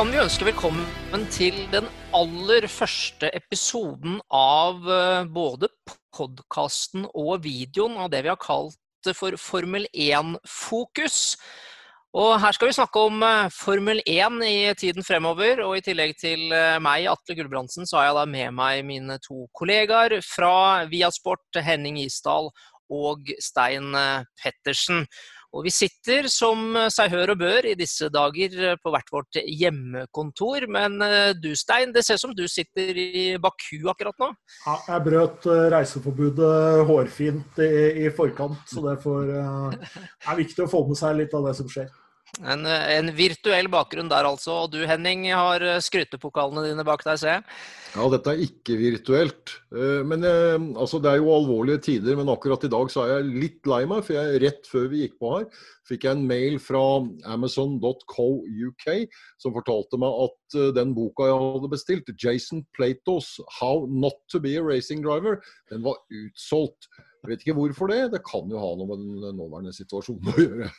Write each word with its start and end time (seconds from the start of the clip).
Kan 0.00 0.14
vi 0.14 0.16
ønske 0.16 0.46
velkommen 0.48 1.24
til 1.28 1.58
den 1.74 1.84
aller 2.16 2.64
første 2.72 3.28
episoden 3.36 4.14
av 4.32 4.86
eh, 4.88 5.26
både 5.28 5.68
podkasten 6.16 7.02
og 7.10 7.42
videoen 7.44 7.98
av 8.00 8.08
det 8.08 8.22
vi 8.24 8.30
har 8.32 8.38
kalt 8.40 9.10
for 9.12 9.36
Formel 9.36 9.84
1-fokus. 9.92 11.18
Og 12.16 12.30
her 12.40 12.56
skal 12.56 12.70
vi 12.70 12.78
snakke 12.78 13.02
om 13.10 13.20
eh, 13.28 13.52
Formel 13.52 14.00
1 14.06 14.40
i 14.48 14.54
tiden 14.80 15.04
fremover. 15.04 15.60
Og 15.66 15.76
i 15.76 15.84
tillegg 15.84 16.16
til 16.16 16.46
eh, 16.48 16.78
meg, 16.80 17.04
Atle 17.12 17.36
Gulbrandsen, 17.36 17.84
så 17.84 18.00
har 18.00 18.08
jeg 18.08 18.16
da 18.22 18.24
med 18.38 18.56
meg 18.56 18.80
mine 18.88 19.18
to 19.20 19.50
kollegaer 19.52 20.16
fra 20.24 20.86
Viasport, 20.88 21.60
Henning 21.60 22.00
Isdal 22.00 22.48
og 22.88 23.28
Stein 23.36 23.92
Pettersen. 24.40 25.04
Og 25.50 25.64
vi 25.66 25.72
sitter 25.74 26.28
som 26.30 26.76
seg 26.94 27.10
hør 27.10 27.32
og 27.34 27.40
bør 27.40 27.66
i 27.66 27.76
disse 27.78 28.06
dager 28.12 28.76
på 28.82 28.92
hvert 28.94 29.10
vårt 29.10 29.38
hjemmekontor. 29.40 30.66
Men 30.70 31.00
eh, 31.02 31.32
du 31.34 31.50
Stein, 31.58 31.94
det 31.94 32.04
ser 32.06 32.20
ut 32.20 32.24
som 32.24 32.34
du 32.36 32.44
sitter 32.50 33.00
i 33.00 33.24
Baku 33.42 33.88
akkurat 33.90 34.16
nå? 34.22 34.30
Ja, 34.66 34.76
jeg 34.92 35.06
brøt 35.08 35.48
eh, 35.50 35.66
reiseforbudet 35.74 36.84
hårfint 36.86 37.58
i, 37.66 37.72
i 38.06 38.12
forkant, 38.14 38.62
så 38.70 38.84
det 38.86 39.00
får, 39.02 39.34
uh, 39.34 39.98
er 40.30 40.38
viktig 40.38 40.66
å 40.66 40.70
få 40.70 40.84
med 40.88 41.00
seg 41.00 41.18
litt 41.18 41.34
av 41.34 41.48
det 41.48 41.56
som 41.58 41.70
skjer. 41.70 41.90
En, 42.38 42.62
en, 42.64 43.10
virtuell 43.16 43.66
bakgrunn 43.70 44.08
der 44.10 44.28
altså. 44.28 44.62
Og 44.64 44.72
du 44.72 44.78
Henning 44.86 45.26
har 45.34 45.62
eh, 45.66 45.80
skrytepokalene 45.82 46.68
dine 46.68 46.84
bak 46.86 47.02
deg, 47.04 47.18
ser 47.20 47.34
jeg. 47.34 47.44
Ja, 47.90 48.06
dette 48.12 48.32
er 48.32 48.42
ikke 48.44 48.76
virtuelt. 48.78 49.54
Eh, 49.74 50.00
men 50.06 50.24
eh, 50.24 50.54
altså, 50.78 51.00
Det 51.02 51.10
er 51.10 51.18
jo 51.18 51.34
alvorlige 51.34 51.82
tider, 51.88 52.16
men 52.16 52.30
akkurat 52.32 52.64
i 52.64 52.72
dag 52.72 52.92
så 52.92 53.04
er 53.04 53.12
jeg 53.16 53.42
litt 53.44 53.70
lei 53.70 53.82
meg. 53.90 54.04
For 54.06 54.16
jeg, 54.16 54.40
rett 54.46 54.70
før 54.70 54.86
vi 54.92 55.02
gikk 55.02 55.18
på 55.20 55.32
her, 55.34 55.46
fikk 55.90 56.06
jeg 56.06 56.16
en 56.16 56.26
mail 56.30 56.60
fra 56.62 56.84
Amazon.co.uk 57.34 58.86
som 59.42 59.56
fortalte 59.56 59.98
meg 60.00 60.24
at 60.28 60.58
den 60.76 60.94
boka 60.94 61.26
jeg 61.26 61.40
hadde 61.42 61.72
bestilt, 61.72 62.12
Jason 62.22 62.62
Platos 62.76 63.34
'How 63.58 63.88
Not 63.90 64.22
To 64.30 64.40
Be 64.42 64.54
a 64.60 64.62
Racing 64.62 65.02
Driver', 65.02 65.42
den 65.72 65.82
var 65.82 65.98
utsolgt. 66.14 66.86
Jeg 67.20 67.34
vet 67.34 67.42
ikke 67.44 67.58
hvorfor 67.58 67.90
det. 67.90 68.04
Det 68.14 68.22
kan 68.24 68.48
jo 68.48 68.60
ha 68.62 68.70
noe 68.78 68.88
med 68.88 69.02
den 69.02 69.36
nåværende 69.36 69.74
situasjonen 69.76 70.30
å 70.30 70.38
gjøre. 70.40 70.70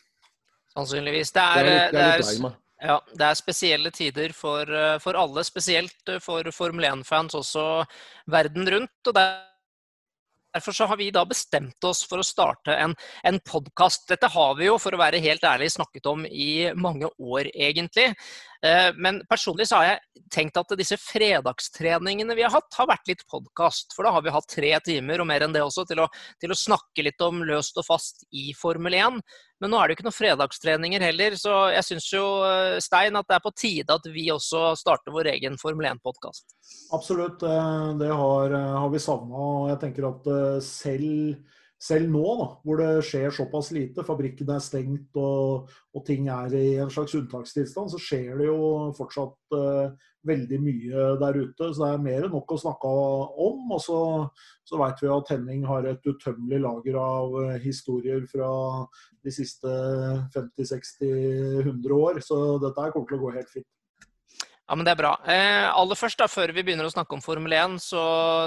Sannsynligvis. 0.71 1.33
Det 1.35 1.43
er, 1.43 1.69
det 1.91 2.01
er, 2.01 2.51
ja, 2.81 2.97
det 3.13 3.27
er 3.27 3.37
spesielle 3.37 3.91
tider 3.93 4.33
for, 4.33 4.65
eh, 4.65 4.97
for 5.03 5.19
alle, 5.19 5.43
spesielt 5.45 6.09
eh, 6.09 6.21
for 6.23 6.47
Formel 6.55 6.87
1-fans 6.89 7.37
også 7.37 7.65
verden 8.31 8.69
rundt. 8.75 8.99
og 9.07 9.17
det 9.17 9.29
Derfor 10.51 10.75
så 10.75 10.85
har 10.85 10.97
vi 10.99 11.11
da 11.15 11.21
bestemt 11.23 11.85
oss 11.87 12.01
for 12.03 12.19
å 12.19 12.25
starte 12.27 12.75
en, 12.75 12.91
en 13.23 13.37
podkast. 13.39 14.09
Dette 14.11 14.27
har 14.33 14.57
vi 14.59 14.65
jo, 14.67 14.73
for 14.83 14.91
å 14.91 14.99
være 14.99 15.21
helt 15.23 15.45
ærlig, 15.47 15.69
snakket 15.71 16.09
om 16.11 16.25
i 16.27 16.67
mange 16.75 17.07
år, 17.07 17.47
egentlig. 17.55 18.09
Eh, 18.65 18.93
men 18.95 19.21
personlig 19.29 19.67
så 19.67 19.79
har 19.79 19.87
jeg 19.87 20.25
tenkt 20.31 20.57
at 20.59 20.73
disse 20.77 20.97
fredagstreningene 21.01 22.35
vi 22.37 22.43
har 22.45 22.53
hatt, 22.53 22.69
har 22.77 22.89
vært 22.91 23.09
litt 23.09 23.23
podkast. 23.29 23.95
For 23.95 24.05
da 24.05 24.13
har 24.15 24.25
vi 24.25 24.33
hatt 24.33 24.49
tre 24.51 24.73
timer, 24.85 25.23
og 25.23 25.29
mer 25.31 25.45
enn 25.45 25.55
det 25.55 25.63
også, 25.65 25.85
til 25.89 26.03
å, 26.03 26.07
til 26.41 26.53
å 26.53 26.57
snakke 26.57 27.05
litt 27.07 27.25
om 27.25 27.41
løst 27.47 27.79
og 27.81 27.87
fast 27.87 28.25
i 28.29 28.51
Formel 28.57 28.97
1. 28.99 29.17
Men 29.61 29.73
nå 29.73 29.77
er 29.77 29.89
det 29.89 29.93
jo 29.93 29.99
ikke 29.99 30.07
noen 30.09 30.17
fredagstreninger 30.17 31.05
heller, 31.05 31.37
så 31.37 31.55
jeg 31.73 31.87
syns 31.89 32.09
jo, 32.13 32.25
eh, 32.45 32.77
Stein, 32.83 33.17
at 33.17 33.29
det 33.29 33.39
er 33.39 33.45
på 33.45 33.53
tide 33.57 33.97
at 33.97 34.11
vi 34.13 34.27
også 34.33 34.75
starter 34.79 35.15
vår 35.15 35.33
egen 35.33 35.57
Formel 35.61 35.89
1-podkast. 35.95 36.53
Absolutt, 36.93 37.41
eh, 37.41 37.87
det 38.01 38.11
har, 38.13 38.53
har 38.77 38.93
vi 38.93 39.01
savna. 39.01 39.47
Og 39.61 39.73
jeg 39.73 39.81
tenker 39.87 40.11
at 40.13 40.31
selv, 40.65 41.41
selv 41.81 42.11
nå, 42.13 42.23
da, 42.37 42.47
hvor 42.61 42.77
det 42.77 42.89
skjer 43.07 43.33
såpass 43.33 43.71
lite, 43.73 44.05
fabrikken 44.05 44.51
er 44.53 44.61
stengt 44.61 45.17
og, 45.17 45.71
og 45.95 46.03
ting 46.05 46.27
er 46.29 46.53
i 46.53 46.65
en 46.83 46.91
slags 46.93 47.15
unntakstilstand, 47.17 47.89
så 47.89 48.01
skjer 48.01 48.37
det 48.37 48.49
jo 48.51 48.91
fortsatt 48.97 49.55
uh, 49.57 49.89
veldig 50.27 50.59
mye 50.61 51.07
der 51.23 51.39
ute. 51.41 51.71
Så 51.71 51.81
det 51.81 51.89
er 51.89 52.03
mer 52.05 52.27
enn 52.27 52.35
nok 52.35 52.53
å 52.53 52.59
snakke 52.61 52.91
om. 53.47 53.73
Og 53.73 53.81
så, 53.81 53.99
så 54.67 54.77
vet 54.83 55.01
vi 55.01 55.09
at 55.09 55.33
Henning 55.33 55.65
har 55.65 55.89
et 55.89 56.05
utømmelig 56.05 56.61
lager 56.67 57.01
av 57.01 57.37
uh, 57.39 57.57
historier 57.65 58.27
fra 58.29 58.51
de 59.25 59.33
siste 59.33 59.73
50-60-100 60.37 61.97
år. 61.97 62.21
Så 62.21 62.41
dette 62.61 62.91
kommer 62.93 63.09
til 63.09 63.17
å 63.17 63.25
gå 63.25 63.37
helt 63.39 63.55
fint. 63.57 63.69
Ja, 64.69 64.77
men 64.77 64.85
Det 64.85 64.93
er 64.93 65.01
bra. 65.01 65.11
Eh, 65.27 65.67
aller 65.67 65.99
først, 65.99 66.17
da, 66.21 66.29
Før 66.31 66.53
vi 66.55 66.63
begynner 66.63 66.87
å 66.87 66.93
snakke 66.93 67.17
om 67.17 67.23
Formel 67.23 67.53
1, 67.53 67.79
så 67.83 68.03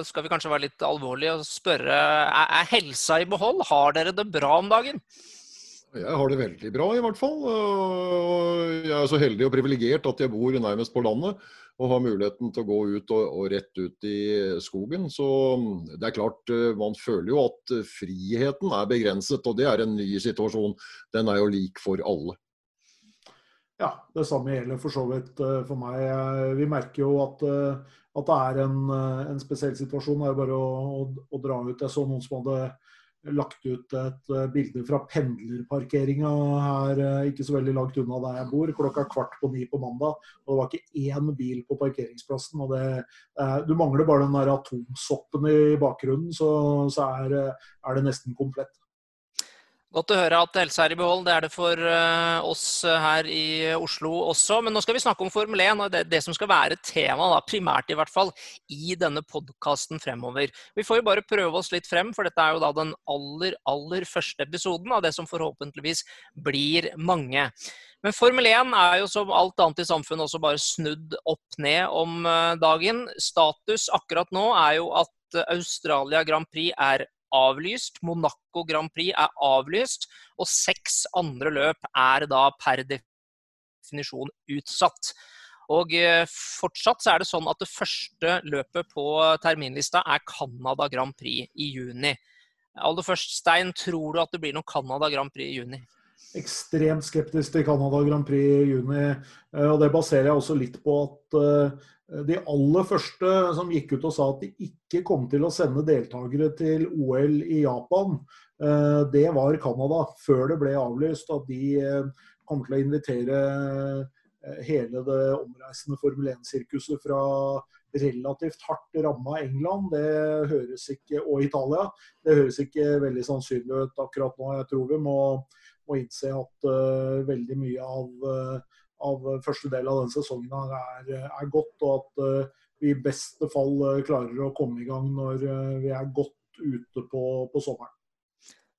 skal 0.06 0.24
vi 0.24 0.30
kanskje 0.32 0.52
være 0.52 0.66
litt 0.68 0.84
alvorlige 0.86 1.34
og 1.36 1.46
spørre 1.48 1.92
er, 1.92 2.52
er 2.62 2.70
helsa 2.70 3.20
i 3.20 3.28
behold. 3.28 3.60
Har 3.68 3.92
dere 3.92 4.14
det 4.16 4.30
bra 4.32 4.58
om 4.58 4.70
dagen? 4.72 5.02
Jeg 5.94 6.16
har 6.18 6.30
det 6.30 6.38
veldig 6.40 6.70
bra, 6.74 6.86
i 6.96 7.02
hvert 7.04 7.18
fall. 7.18 7.44
Jeg 8.82 8.96
er 8.96 9.10
så 9.10 9.20
heldig 9.20 9.46
og 9.46 9.52
privilegert 9.54 10.08
at 10.10 10.24
jeg 10.24 10.32
bor 10.32 10.56
nærmest 10.58 10.94
på 10.94 11.04
landet 11.04 11.38
og 11.82 11.90
har 11.90 12.02
muligheten 12.02 12.52
til 12.54 12.62
å 12.62 12.68
gå 12.68 12.78
ut 12.96 13.12
og, 13.14 13.22
og, 13.24 13.46
rett 13.50 13.80
ut 13.80 14.06
i 14.06 14.18
skogen. 14.62 15.08
Så 15.10 15.26
det 15.98 16.08
er 16.08 16.16
klart, 16.16 16.42
eh, 16.54 16.70
man 16.78 16.94
føler 16.98 17.32
jo 17.32 17.40
at 17.48 17.74
friheten 17.90 18.74
er 18.78 18.90
begrenset, 18.90 19.46
og 19.50 19.58
det 19.58 19.66
er 19.70 19.82
en 19.82 19.96
ny 19.98 20.08
situasjon. 20.22 20.76
Den 21.14 21.30
er 21.30 21.42
jo 21.42 21.50
lik 21.50 21.82
for 21.82 22.02
alle. 22.06 22.38
Ja, 23.82 23.90
det 24.14 24.26
samme 24.28 24.54
gjelder 24.54 24.78
for 24.78 24.94
så 24.94 25.02
vidt 25.10 25.40
eh, 25.42 25.60
for 25.66 25.78
meg. 25.80 26.02
Vi 26.58 26.66
merker 26.70 27.02
jo 27.02 27.14
at, 27.24 27.42
eh, 27.48 28.00
at 28.14 28.28
det 28.28 28.40
er 28.48 28.60
en, 28.68 28.76
en, 28.94 29.40
spesiell 29.42 29.74
situasjon. 29.78 30.22
Det 30.22 30.30
er 30.30 30.38
bare 30.38 30.58
å, 30.58 31.06
å, 31.26 31.40
dra 31.42 31.58
ut. 31.66 31.80
Jeg 31.82 31.90
så 31.90 32.04
noen 32.06 32.22
som 32.22 32.38
hadde 32.38 32.58
lagt 33.32 33.64
ut 33.64 33.94
et 33.96 34.30
eh, 34.34 34.46
bilde 34.52 34.84
fra 34.86 35.00
pendlerparkeringa 35.08 36.30
her 36.64 37.00
eh, 37.00 37.30
ikke 37.30 37.46
så 37.46 37.56
veldig 37.56 37.74
langt 37.76 37.98
unna 38.00 38.20
der 38.26 38.38
jeg 38.40 38.50
bor, 38.50 38.72
klokka 38.76 39.06
kvart 39.10 39.38
på 39.40 39.50
ni 39.54 39.66
på 39.70 39.80
mandag. 39.80 40.20
og 40.44 40.52
Det 40.52 40.58
var 40.60 40.70
ikke 40.70 41.08
én 41.08 41.34
bil 41.38 41.64
på 41.68 41.78
parkeringsplassen. 41.80 42.60
og 42.60 42.74
det, 42.74 43.04
Du 43.68 43.74
mangler 43.74 44.04
bare 44.04 44.26
den 44.26 44.36
der 44.36 44.52
atomsoppen 44.54 45.48
i 45.50 45.58
bakgrunnen, 45.80 46.32
så, 46.32 46.50
så 46.92 47.08
er, 47.24 47.36
er 47.54 47.96
det 47.96 48.06
nesten 48.10 48.36
komplett. 48.36 48.72
Godt 49.94 50.10
å 50.10 50.16
høre 50.18 50.38
at 50.42 50.56
helse 50.58 50.82
er 50.82 50.90
i 50.90 50.96
behold. 50.98 51.20
Det 51.22 51.30
er 51.30 51.44
det 51.44 51.52
for 51.54 51.78
eh, 51.78 52.46
oss 52.48 52.82
her 52.82 53.28
i 53.30 53.70
Oslo 53.76 54.10
også. 54.32 54.56
Men 54.66 54.74
nå 54.74 54.80
skal 54.82 54.96
vi 54.96 55.02
snakke 55.04 55.22
om 55.22 55.30
Formel 55.30 55.62
1, 55.62 55.82
og 55.84 55.92
det, 55.94 56.00
det 56.10 56.18
som 56.24 56.34
skal 56.34 56.50
være 56.50 56.80
tema, 56.82 57.28
da, 57.30 57.38
primært 57.46 57.92
i 57.94 57.98
hvert 58.00 58.10
fall, 58.10 58.32
i 58.74 58.96
denne 58.98 59.22
podkasten 59.22 60.02
fremover. 60.02 60.50
Vi 60.74 60.86
får 60.86 60.98
jo 60.98 61.06
bare 61.06 61.22
prøve 61.22 61.62
oss 61.62 61.70
litt 61.70 61.86
frem, 61.86 62.10
for 62.16 62.26
dette 62.26 62.42
er 62.42 62.56
jo 62.56 62.64
da 62.64 62.72
den 62.74 62.90
aller, 63.06 63.54
aller 63.70 64.08
første 64.10 64.42
episoden 64.48 64.96
av 64.98 65.06
det 65.06 65.14
som 65.14 65.30
forhåpentligvis 65.30 66.02
blir 66.42 66.90
mange. 66.98 67.46
Men 68.02 68.18
Formel 68.18 68.50
1 68.50 68.74
er 68.74 68.98
jo 69.04 69.08
som 69.14 69.30
alt 69.30 69.62
annet 69.62 69.86
i 69.86 69.90
samfunnet 69.94 70.26
også 70.26 70.42
bare 70.42 70.58
snudd 70.58 71.14
opp 71.22 71.62
ned 71.62 71.86
om 71.94 72.26
eh, 72.26 72.54
dagen. 72.58 73.06
Status 73.14 73.86
akkurat 73.94 74.34
nå 74.34 74.48
er 74.58 74.80
jo 74.82 74.90
at 75.04 75.44
Australia 75.54 76.26
Grand 76.26 76.50
Prix 76.50 76.74
er 76.74 77.06
avlyst. 77.34 78.00
Monaco 78.06 78.64
Grand 78.68 78.92
Prix 78.94 79.14
er 79.16 79.32
avlyst. 79.42 80.08
Og 80.38 80.50
seks 80.50 81.04
andre 81.18 81.52
løp 81.54 81.88
er 81.90 82.28
da 82.30 82.48
per 82.60 82.84
definisjon 82.86 84.32
utsatt. 84.56 85.14
Og 85.72 85.94
eh, 85.96 86.26
fortsatt 86.28 87.00
så 87.00 87.14
er 87.14 87.22
det 87.22 87.30
sånn 87.30 87.48
at 87.48 87.60
det 87.62 87.70
første 87.70 88.38
løpet 88.44 88.90
på 88.92 89.06
terminlista 89.42 90.02
er 90.04 90.24
Canada 90.28 90.90
Grand 90.92 91.16
Prix 91.16 91.48
i 91.54 91.70
juni. 91.72 92.12
Aller 92.84 93.06
først, 93.06 93.36
Stein, 93.38 93.70
tror 93.76 94.14
du 94.14 94.20
at 94.22 94.32
det 94.34 94.42
blir 94.42 94.54
noe 94.56 94.66
Canada 94.66 95.08
Grand 95.12 95.32
Prix 95.32 95.46
i 95.46 95.60
juni? 95.60 95.80
Ekstremt 96.34 97.06
skeptisk 97.06 97.54
til 97.54 97.64
Canada 97.66 98.00
Grand 98.06 98.26
Prix 98.26 98.44
i 98.44 98.70
juni. 98.74 99.06
Eh, 99.54 99.68
og 99.70 99.78
det 99.82 99.92
baserer 99.94 100.30
jeg 100.30 100.42
også 100.42 100.58
litt 100.58 100.80
på 100.84 100.98
at 101.06 101.38
eh, 101.40 101.90
de 102.04 102.36
aller 102.36 102.84
første 102.84 103.30
som 103.56 103.70
gikk 103.72 103.94
ut 103.96 104.08
og 104.10 104.12
sa 104.12 104.26
at 104.34 104.42
de 104.42 104.50
ikke 104.66 105.00
kom 105.08 105.24
til 105.32 105.46
å 105.46 105.52
sende 105.52 105.84
deltakere 105.88 106.50
til 106.58 106.84
OL 106.92 107.38
i 107.42 107.62
Japan, 107.62 108.18
eh, 108.60 109.00
det 109.14 109.28
var 109.36 109.56
Canada, 109.62 110.04
før 110.20 110.52
det 110.52 110.58
ble 110.60 110.74
avlyst. 110.76 111.32
At 111.32 111.48
de 111.48 111.62
eh, 111.80 112.28
kom 112.44 112.64
til 112.66 112.76
å 112.76 112.82
invitere 112.82 113.40
eh, 113.48 114.60
hele 114.68 115.00
det 115.06 115.22
omreisende 115.38 115.98
Formel 116.02 116.34
1-sirkuset 116.34 117.00
fra 117.06 117.22
relativt 117.94 118.62
hardt 118.68 118.96
ramma 119.04 119.38
England 119.38 119.92
det 119.94 120.06
høres 120.50 120.88
ikke, 120.92 121.22
og 121.22 121.44
Italia. 121.46 121.86
Det 122.26 122.36
høres 122.36 122.58
ikke 122.60 122.98
veldig 123.04 123.24
sannsynlig 123.24 123.84
ut 123.86 124.02
akkurat 124.02 124.34
nå. 124.38 124.50
Jeg 124.58 124.68
tror 124.72 124.88
vi 124.90 124.98
må, 125.06 125.18
må 125.88 125.98
innse 126.00 126.32
at 126.34 126.66
uh, 126.66 127.22
veldig 127.28 127.58
mye 127.60 127.86
av 127.86 128.26
uh, 128.26 128.80
av 129.04 129.26
første 129.44 129.70
del 129.72 129.88
av 129.90 130.02
den 130.02 130.12
sesongen 130.12 130.74
er, 130.78 131.10
er 131.26 131.50
godt, 131.52 131.74
og 131.82 131.92
at 131.98 132.22
uh, 132.22 132.64
vi 132.82 132.92
i 132.92 133.00
beste 133.00 133.48
fall 133.52 133.76
klarer 134.06 134.40
å 134.44 134.54
komme 134.56 134.82
i 134.82 134.88
gang 134.88 135.10
når 135.16 135.44
vi 135.82 135.92
er 135.94 136.10
godt 136.14 136.60
ute 136.60 137.04
på, 137.10 137.22
på, 137.52 137.62
sommeren. 137.62 137.92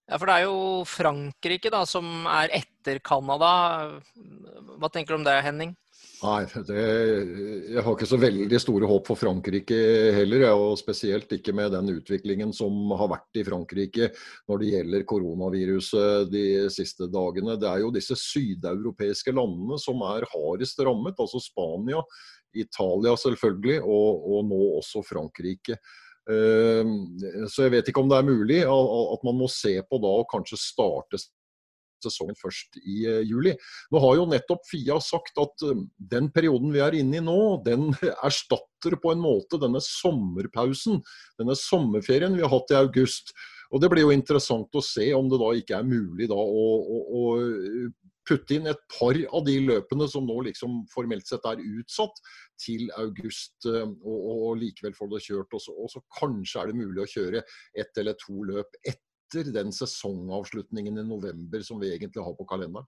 Ja, 0.05 0.19
for 0.19 0.29
Det 0.29 0.35
er 0.35 0.45
jo 0.45 0.83
Frankrike 0.85 1.71
da, 1.73 1.81
som 1.89 2.27
er 2.29 2.53
etter 2.53 2.99
Canada. 3.01 3.49
Hva 4.77 4.91
tenker 4.93 5.15
du 5.15 5.19
om 5.19 5.25
det, 5.25 5.39
Henning? 5.45 5.73
Nei, 6.23 6.45
det, 6.67 6.83
jeg 7.73 7.81
har 7.83 7.95
ikke 7.95 8.07
så 8.07 8.17
veldig 8.21 8.59
store 8.61 8.87
håp 8.89 9.09
for 9.09 9.19
Frankrike 9.19 9.77
heller. 10.15 10.45
Og 10.53 10.77
spesielt 10.79 11.31
ikke 11.35 11.53
med 11.55 11.73
den 11.75 11.91
utviklingen 11.97 12.53
som 12.55 12.93
har 12.95 13.11
vært 13.11 13.41
i 13.41 13.43
Frankrike 13.47 14.09
når 14.49 14.61
det 14.61 14.71
gjelder 14.71 15.05
koronaviruset 15.09 16.31
de 16.31 16.45
siste 16.73 17.09
dagene. 17.11 17.57
Det 17.59 17.69
er 17.69 17.83
jo 17.83 17.91
disse 17.95 18.17
sydeuropeiske 18.21 19.35
landene 19.35 19.79
som 19.81 20.01
er 20.07 20.27
hardest 20.31 20.79
rammet. 20.87 21.19
Altså 21.19 21.43
Spania, 21.43 22.01
Italia 22.55 23.15
selvfølgelig, 23.19 23.81
og, 23.83 24.25
og 24.31 24.49
nå 24.49 24.63
også 24.79 25.03
Frankrike. 25.05 25.79
Ehm, 26.31 26.95
så 27.51 27.67
jeg 27.67 27.75
vet 27.75 27.89
ikke 27.91 28.01
om 28.01 28.09
det 28.09 28.17
er 28.17 28.25
mulig 28.25 28.61
at 28.65 29.25
man 29.27 29.41
må 29.43 29.49
se 29.51 29.75
på 29.85 29.99
da 30.01 30.13
og 30.23 30.29
kanskje 30.31 30.57
starte 30.57 31.19
sesongen 32.05 32.37
først 32.39 32.79
i 32.81 33.01
uh, 33.09 33.21
juli. 33.25 33.55
Nå 33.91 34.01
har 34.03 34.19
jo 34.19 34.29
nettopp 34.31 34.63
Fia 34.69 34.99
sagt 35.03 35.41
at 35.41 35.65
uh, 35.67 35.83
den 36.13 36.29
perioden 36.35 36.73
vi 36.75 36.83
er 36.85 36.97
inne 37.01 37.19
i 37.19 37.25
nå, 37.25 37.39
den 37.65 37.91
erstatter 38.27 38.97
på 39.01 39.11
en 39.13 39.23
måte 39.23 39.59
denne 39.61 39.81
sommerpausen, 39.83 41.01
denne 41.41 41.57
sommerferien 41.59 42.37
vi 42.37 42.45
har 42.45 42.53
hatt 42.53 42.73
i 42.73 42.79
august. 42.79 43.35
Og 43.73 43.81
Det 43.81 43.89
blir 43.91 44.05
jo 44.05 44.13
interessant 44.13 44.77
å 44.77 44.83
se 44.85 45.09
om 45.17 45.29
det 45.31 45.41
da 45.41 45.51
ikke 45.57 45.79
er 45.79 45.87
mulig 45.87 46.29
da 46.31 46.37
å, 46.37 46.65
å, 46.79 46.99
å 47.19 47.23
putte 48.25 48.57
inn 48.57 48.69
et 48.69 48.81
par 48.91 49.17
av 49.37 49.45
de 49.45 49.55
løpene 49.63 50.07
som 50.09 50.25
nå 50.27 50.37
liksom 50.47 50.83
formelt 50.91 51.27
sett 51.29 51.45
er 51.49 51.61
utsatt 51.61 52.21
til 52.61 52.87
august, 52.97 53.67
og, 53.67 54.15
og, 54.15 54.47
likevel 54.61 54.95
få 54.97 55.09
det 55.13 55.21
kjørt. 55.27 55.53
Og 55.55 55.89
så, 55.91 56.03
kanskje 56.19 56.61
er 56.61 56.71
det 56.71 56.79
mulig 56.79 57.03
å 57.03 57.09
kjøre 57.09 57.43
ett 57.77 58.01
eller 58.01 58.17
to 58.21 58.47
løp 58.49 58.79
etter 58.81 59.04
etter 59.25 59.51
den 59.53 59.73
sesongavslutningen 59.73 60.97
i 60.97 61.07
november 61.07 61.63
som 61.65 61.79
vi 61.81 61.93
egentlig 61.93 62.23
har 62.23 62.37
på 62.37 62.47
kalenderen? 62.49 62.87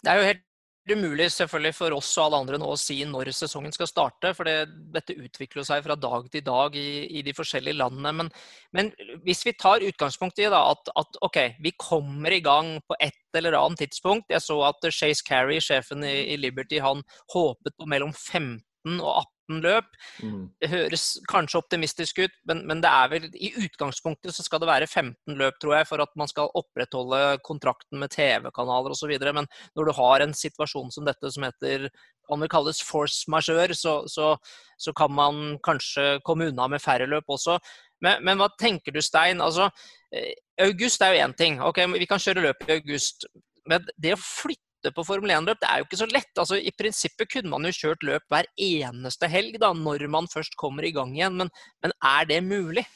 Det 0.00 0.10
er 0.10 0.16
jo 0.20 0.28
helt 0.30 0.46
umulig 0.90 1.26
selvfølgelig 1.30 1.74
for 1.76 1.94
oss 1.94 2.08
og 2.18 2.24
alle 2.24 2.38
andre 2.40 2.58
nå 2.58 2.70
å 2.72 2.78
si 2.78 2.96
når 3.06 3.30
sesongen 3.36 3.74
skal 3.74 3.88
starte. 3.90 4.32
For 4.34 4.48
det, 4.48 4.70
dette 4.94 5.16
utvikler 5.18 5.66
seg 5.66 5.84
fra 5.84 5.96
dag 5.98 6.30
til 6.32 6.44
dag 6.46 6.76
i, 6.78 7.04
i 7.18 7.22
de 7.26 7.34
forskjellige 7.36 7.78
landene. 7.78 8.12
Men, 8.16 8.30
men, 8.76 8.90
hvis 9.26 9.44
vi 9.46 9.54
tar 9.60 9.84
utgangspunkt 9.86 10.40
i 10.40 10.48
da, 10.50 10.62
at, 10.72 10.90
at, 10.98 11.20
ok, 11.26 11.38
vi 11.60 11.74
kommer 11.78 12.32
i 12.34 12.42
gang 12.44 12.78
på 12.88 12.96
et 12.98 13.20
eller 13.36 13.58
annet 13.60 13.84
tidspunkt. 13.84 14.32
Jeg 14.32 14.42
så 14.42 14.56
at 14.66 14.88
Chase 14.88 15.26
Carey, 15.26 15.60
sjefen 15.62 16.06
i, 16.06 16.32
i 16.32 16.40
Liberty, 16.40 16.80
han 16.82 17.04
håpet 17.34 17.76
på 17.76 17.90
mellom 17.90 18.14
15 18.16 18.58
og 18.86 19.24
18 19.50 19.60
løp. 19.64 19.88
Mm. 20.22 20.44
Det 20.62 20.70
høres 20.70 21.04
kanskje 21.28 21.58
optimistisk 21.60 22.20
ut, 22.22 22.36
men, 22.48 22.62
men, 22.68 22.80
det 22.84 22.90
er 22.90 23.10
vel 23.12 23.26
i 23.34 23.50
utgangspunktet 23.64 24.34
så 24.34 24.44
skal 24.46 24.62
det 24.62 24.70
være 24.70 24.88
15 24.88 25.36
løp, 25.36 25.58
tror 25.60 25.76
jeg, 25.78 25.88
for 25.90 26.04
at 26.04 26.14
man 26.20 26.30
skal 26.30 26.52
opprettholde 26.58 27.40
kontrakten 27.46 28.00
med 28.00 28.14
TV-kanaler 28.14 28.94
osv. 28.94 29.12
Men 29.34 29.50
når 29.76 29.90
du 29.90 29.92
har 29.98 30.24
en 30.24 30.34
situasjon 30.36 30.94
som 30.94 31.08
dette 31.08 31.34
som 31.34 31.46
heter 31.46 31.90
kan 32.30 32.42
vel 32.44 32.50
kalles 32.52 32.82
force 32.86 33.26
majeure, 33.30 33.74
så, 33.74 34.04
så, 34.06 34.36
så, 34.78 34.94
kan 34.94 35.12
man 35.12 35.58
kanskje 35.66 36.20
komme 36.26 36.50
unna 36.50 36.68
med 36.70 36.82
færre 36.82 37.08
løp 37.10 37.26
også. 37.26 37.58
Men, 38.04 38.22
men 38.24 38.38
hva 38.40 38.48
tenker 38.60 38.94
du, 38.94 39.02
Stein? 39.02 39.42
Altså, 39.44 39.68
eh, 40.14 40.32
august 40.62 41.02
er 41.02 41.14
jo 41.14 41.24
én 41.26 41.36
ting. 41.36 41.60
Ok, 41.60 41.82
Vi 41.98 42.08
kan 42.08 42.22
kjøre 42.22 42.46
løp 42.46 42.68
i 42.68 42.76
august. 42.78 43.26
Men 43.68 43.84
det 43.98 44.14
å 44.14 44.22
flytte 44.22 44.69
slutte 44.80 44.94
på 44.96 45.04
Formel 45.04 45.30
1-løp, 45.30 45.60
det 45.60 45.68
er 45.68 45.80
jo 45.80 45.88
ikke 45.88 46.00
så 46.00 46.08
lett. 46.08 46.32
Altså, 46.38 46.56
I 46.56 46.72
prinsippet 46.72 47.30
kunne 47.30 47.50
man 47.50 47.64
jo 47.64 47.72
kjørt 47.72 48.02
løp 48.02 48.22
hver 48.30 48.46
eneste 48.56 49.28
helg 49.28 49.58
da, 49.60 49.72
når 49.72 50.08
man 50.08 50.28
først 50.28 50.56
kommer 50.56 50.84
i 50.84 50.92
gang 50.92 51.12
igjen, 51.14 51.36
men, 51.36 51.50
men 51.82 51.92
er 52.02 52.24
det 52.26 52.42
mulig? 52.44 52.86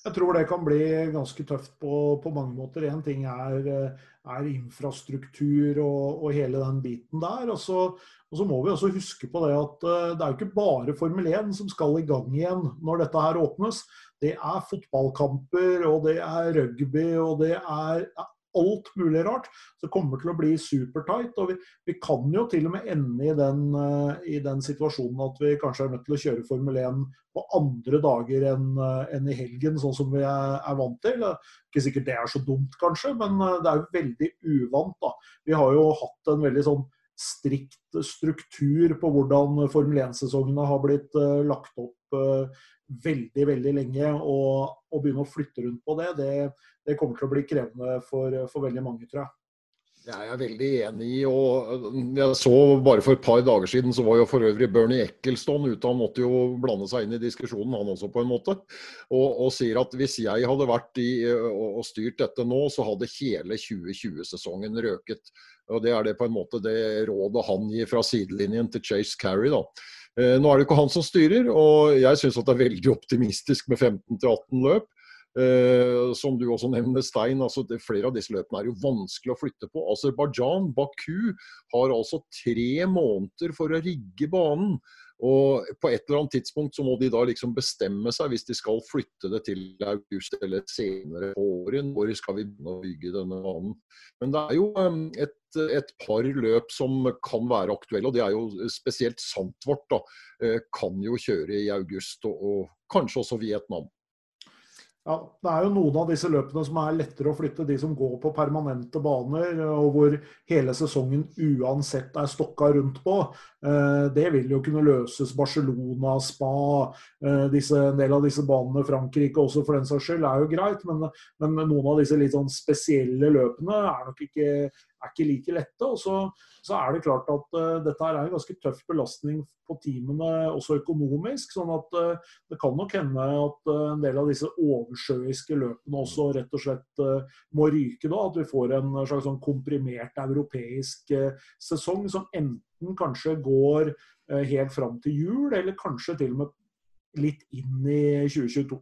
Jeg 0.00 0.14
tror 0.16 0.32
det 0.32 0.48
kan 0.48 0.64
bli 0.64 0.80
ganske 1.12 1.44
tøft 1.44 1.74
på, 1.78 2.16
på 2.22 2.30
mange 2.32 2.56
måter. 2.56 2.86
Én 2.88 3.02
ting 3.04 3.26
er, 3.28 3.92
er 4.24 4.46
infrastruktur 4.48 5.76
og, 5.82 6.22
og, 6.24 6.30
hele 6.32 6.56
den 6.56 6.80
biten 6.80 7.20
der. 7.20 7.50
Og 7.52 7.60
så, 7.60 7.90
og 7.92 8.38
så, 8.38 8.46
må 8.48 8.62
vi 8.64 8.72
også 8.72 8.88
huske 8.94 9.28
på 9.28 9.44
det 9.44 9.52
at 9.58 9.84
eh, 9.84 10.14
det 10.14 10.24
er 10.24 10.32
jo 10.32 10.38
ikke 10.38 10.56
bare 10.56 10.96
Formel 10.96 11.28
1 11.28 11.52
som 11.58 11.68
skal 11.68 12.00
i 12.00 12.06
gang 12.08 12.32
igjen 12.32 12.64
når 12.80 13.04
dette 13.04 13.26
her 13.26 13.42
åpnes. 13.42 13.82
Det 14.24 14.38
er 14.38 14.66
fotballkamper, 14.72 15.84
og 15.88 16.08
det 16.08 16.16
er 16.24 16.54
rugby, 16.56 17.06
og 17.20 17.44
det 17.44 17.58
er 17.60 18.08
alt 18.58 18.90
mulig 18.96 19.24
rart. 19.26 19.48
Så 19.78 19.86
det 19.86 19.92
kommer 19.94 20.20
til 20.20 20.32
å 20.32 20.36
bli 20.38 20.52
supertight. 20.60 21.38
Og 21.40 21.52
vi, 21.52 21.56
vi, 21.88 21.96
kan 22.02 22.28
jo 22.34 22.46
til 22.50 22.68
og 22.68 22.76
med 22.76 22.88
ende 22.90 23.30
i 23.30 23.34
den, 23.38 23.64
uh, 23.74 24.12
i 24.26 24.40
den, 24.44 24.62
situasjonen 24.64 25.24
at 25.26 25.42
vi 25.42 25.56
kanskje 25.60 25.86
er 25.86 25.92
nødt 25.94 26.06
til 26.06 26.16
å 26.16 26.20
kjøre 26.24 26.46
Formel 26.48 26.80
1 26.82 27.02
på 27.30 27.44
andre 27.56 28.00
dager 28.02 28.46
enn 28.52 28.70
uh, 28.78 29.02
en 29.14 29.28
i 29.30 29.36
helgen, 29.38 29.78
sånn 29.80 29.96
som 29.96 30.10
vi 30.14 30.22
er, 30.22 30.56
er, 30.58 30.78
vant 30.78 30.98
til. 31.04 31.26
Ikke 31.70 31.84
sikkert 31.86 32.08
det 32.08 32.16
er 32.18 32.30
så 32.30 32.42
dumt, 32.46 32.78
kanskje, 32.80 33.14
men 33.20 33.36
uh, 33.42 33.60
det 33.60 33.72
er 33.72 33.82
jo 33.82 33.92
veldig 33.98 34.32
uvant. 34.56 34.96
da. 35.04 35.14
Vi 35.46 35.56
har 35.56 35.76
jo 35.76 35.86
hatt 36.02 36.34
en 36.34 36.48
veldig 36.48 36.66
sånn 36.66 36.88
strikt 37.20 38.00
struktur 38.06 38.94
på 38.96 39.08
hvordan 39.12 39.66
Formel 39.68 40.06
1-sesongene 40.06 40.64
har 40.64 40.78
blitt 40.80 41.18
lagt 41.44 41.74
opp 41.76 42.16
veldig 43.04 43.46
veldig 43.54 43.74
lenge. 43.80 44.12
Og 44.20 44.80
og 44.90 45.04
begynne 45.04 45.24
å 45.24 45.28
flytte 45.28 45.66
rundt 45.66 45.84
på 45.86 45.98
det, 46.00 46.14
det, 46.20 46.32
det 46.86 46.96
kommer 46.98 47.18
til 47.18 47.28
å 47.28 47.34
bli 47.34 47.44
krevende 47.48 48.00
for, 48.08 48.34
for 48.50 48.66
veldig 48.66 48.86
mange, 48.86 49.06
tror 49.10 49.24
jeg. 49.24 49.34
Det 50.00 50.14
er 50.16 50.30
jeg 50.30 50.40
veldig 50.40 50.68
enig 50.86 51.08
i. 51.12 51.18
og 51.28 51.96
jeg 52.16 52.36
så 52.40 52.52
Bare 52.80 53.02
for 53.04 53.18
et 53.18 53.22
par 53.22 53.42
dager 53.44 53.68
siden 53.68 53.92
så 53.92 54.00
var 54.06 54.16
jo 54.16 54.24
for 54.30 54.46
øvrig 54.48 54.70
Bernie 54.72 55.04
Eccleston 55.04 55.68
ute. 55.68 55.84
Han 55.84 56.00
måtte 56.00 56.24
jo 56.24 56.56
blande 56.62 56.88
seg 56.88 57.04
inn 57.04 57.18
i 57.18 57.20
diskusjonen, 57.20 57.76
han 57.76 57.92
også, 57.92 58.08
på 58.10 58.24
en 58.24 58.30
måte. 58.30 58.56
Og, 59.12 59.26
og 59.44 59.52
sier 59.52 59.76
at 59.82 59.92
hvis 60.00 60.16
jeg 60.24 60.48
hadde 60.48 60.70
vært 60.72 61.02
i 61.04 61.10
og 61.36 61.84
styrt 61.84 62.16
dette 62.24 62.48
nå, 62.48 62.64
så 62.72 62.88
hadde 62.88 63.10
hele 63.12 63.60
2020-sesongen 63.60 64.82
røket. 64.88 65.34
Og 65.70 65.84
Det 65.84 65.92
er 65.92 66.08
det 66.08 66.16
på 66.18 66.26
en 66.26 66.34
måte 66.34 66.64
det 66.64 66.80
rådet 67.12 67.46
han 67.52 67.68
gir 67.70 67.92
fra 67.92 68.02
sidelinjen 68.02 68.72
til 68.72 68.86
Chase 68.94 69.20
Carey. 69.20 69.52
da. 69.52 69.60
Eh, 70.18 70.38
nå 70.42 70.50
er 70.50 70.58
det 70.58 70.66
ikke 70.66 70.78
han 70.78 70.90
som 70.92 71.04
styrer, 71.06 71.50
og 71.52 71.98
jeg 72.00 72.18
syns 72.18 72.40
det 72.40 72.54
er 72.54 72.64
veldig 72.64 72.90
optimistisk 72.92 73.70
med 73.70 73.78
15-18 73.78 74.64
løp. 74.66 74.88
Uh, 75.38 76.10
som 76.18 76.34
du 76.34 76.48
også 76.50 76.66
nevner, 76.72 77.04
Stein, 77.06 77.38
altså 77.38 77.62
det, 77.62 77.76
flere 77.84 78.08
av 78.08 78.16
disse 78.16 78.32
løpene 78.34 78.64
er 78.64 78.66
jo 78.66 78.80
vanskelig 78.82 79.30
å 79.30 79.36
flytte 79.38 79.68
på. 79.70 79.84
Aserbajdsjan, 79.92 80.72
Baku, 80.74 81.36
har 81.70 81.94
altså 81.94 82.18
tre 82.34 82.88
måneder 82.90 83.54
for 83.54 83.70
å 83.70 83.78
rigge 83.78 84.26
banen. 84.32 84.80
Og 85.26 85.66
på 85.82 85.90
et 85.90 86.06
eller 86.06 86.22
annet 86.22 86.34
tidspunkt 86.38 86.76
så 86.76 86.84
må 86.86 86.94
de 87.00 87.10
da 87.12 87.20
liksom 87.28 87.52
bestemme 87.56 88.12
seg 88.14 88.32
hvis 88.32 88.46
de 88.48 88.56
skal 88.56 88.80
flytte 88.88 89.28
det 89.32 89.42
til 89.50 89.60
august 89.84 90.36
eller 90.40 90.64
senere 90.70 91.34
på 91.36 91.44
året. 91.60 91.84
Når 91.90 92.14
skal 92.18 92.38
vi 92.38 92.46
begynne 92.48 92.78
å 92.78 92.80
bygge 92.84 93.12
denne 93.18 93.40
banen? 93.44 93.76
Men 94.22 94.34
det 94.34 94.42
er 94.42 94.56
jo 94.56 94.70
et, 95.26 95.36
et, 95.76 95.94
par 96.00 96.24
løp 96.24 96.72
som 96.72 97.10
kan 97.26 97.48
være 97.50 97.76
aktuelle, 97.76 98.08
og 98.08 98.16
det 98.16 98.24
er 98.24 98.36
jo 98.36 98.68
spesielt 98.72 99.20
Santvort. 99.20 99.84
da, 99.92 100.00
eh, 100.46 100.58
Kan 100.76 101.00
jo 101.04 101.20
kjøre 101.20 101.58
i 101.58 101.70
august, 101.74 102.24
og, 102.24 102.40
og 102.40 102.92
kanskje 102.92 103.24
også 103.24 103.40
Vietnam. 103.42 103.88
Ja, 105.10 105.16
Det 105.42 105.50
er 105.50 105.64
jo 105.64 105.70
noen 105.74 105.96
av 105.98 106.10
disse 106.12 106.28
løpene 106.30 106.62
som 106.62 106.76
er 106.82 106.98
lettere 106.98 107.30
å 107.32 107.34
flytte, 107.34 107.64
de 107.66 107.74
som 107.80 107.94
går 107.98 108.12
på 108.22 108.30
permanente 108.36 109.00
baner, 109.02 109.58
og 109.64 109.88
hvor 109.94 110.16
hele 110.52 110.74
sesongen 110.76 111.24
uansett 111.34 112.14
er 112.20 112.28
stokka 112.30 112.68
rundt 112.76 113.00
på. 113.02 113.16
Eh, 113.64 114.04
det 114.14 114.28
vil 114.36 114.52
jo 114.54 114.60
kunne 114.62 114.84
løses. 114.86 115.32
Barcelona, 115.36 116.14
Spa, 116.22 116.92
eh, 117.24 117.48
disse, 117.50 117.80
en 117.88 117.98
del 117.98 118.14
av 118.14 118.22
disse 118.22 118.44
banene, 118.46 118.86
Frankrike 118.86 119.42
også 119.42 119.64
for 119.66 119.80
den 119.80 119.88
saks 119.88 120.12
skyld, 120.12 120.28
er 120.28 120.44
jo 120.44 120.52
greit. 120.52 120.84
Men, 120.86 121.08
men 121.40 121.58
noen 121.64 121.90
av 121.94 121.98
disse 122.04 122.20
litt 122.20 122.36
sånn 122.36 122.52
spesielle 122.52 123.32
løpene 123.34 123.80
er 123.80 124.06
nok 124.12 124.22
ikke 124.28 124.52
er 125.00 125.12
ikke 125.12 125.26
like 125.28 125.54
lette. 125.56 125.86
Og 125.86 125.98
så, 126.00 126.16
så 126.64 126.76
er 126.78 126.94
det 126.94 127.02
klart 127.04 127.28
at 127.32 127.56
uh, 127.56 127.78
dette 127.84 128.06
er 128.06 128.20
en 128.20 128.32
ganske 128.34 128.56
tøff 128.62 128.82
belastning 128.88 129.40
på 129.68 129.76
teamene 129.82 130.30
også 130.50 130.80
økonomisk. 130.80 131.54
sånn 131.56 131.72
at 131.74 131.98
uh, 131.98 132.36
det 132.50 132.60
kan 132.62 132.76
nok 132.76 132.94
hende 132.98 133.26
at 133.46 133.72
uh, 133.72 133.86
en 133.94 134.04
del 134.04 134.20
av 134.20 134.30
disse 134.30 134.50
oversjøiske 134.50 135.58
løpene 135.60 136.04
også 136.04 136.30
rett 136.36 136.56
og 136.56 136.64
slett 136.64 137.04
må 137.56 137.70
ryke 137.72 138.10
da. 138.10 138.22
At 138.28 138.40
vi 138.40 138.48
får 138.50 138.76
en 138.78 138.94
slags 139.02 139.26
sånn 139.28 139.42
komprimert 139.42 140.18
europeisk 140.20 141.12
sesong 141.60 142.06
som 142.12 142.28
enten 142.36 142.96
kanskje 142.98 143.36
går 143.42 143.94
helt 144.46 144.70
fram 144.72 145.00
til 145.02 145.16
jul, 145.24 145.54
eller 145.56 145.74
kanskje 145.78 146.14
til 146.20 146.36
og 146.36 146.42
med 146.44 146.52
litt 147.18 147.42
inn 147.56 147.86
i 147.90 148.02
2022. 148.30 148.78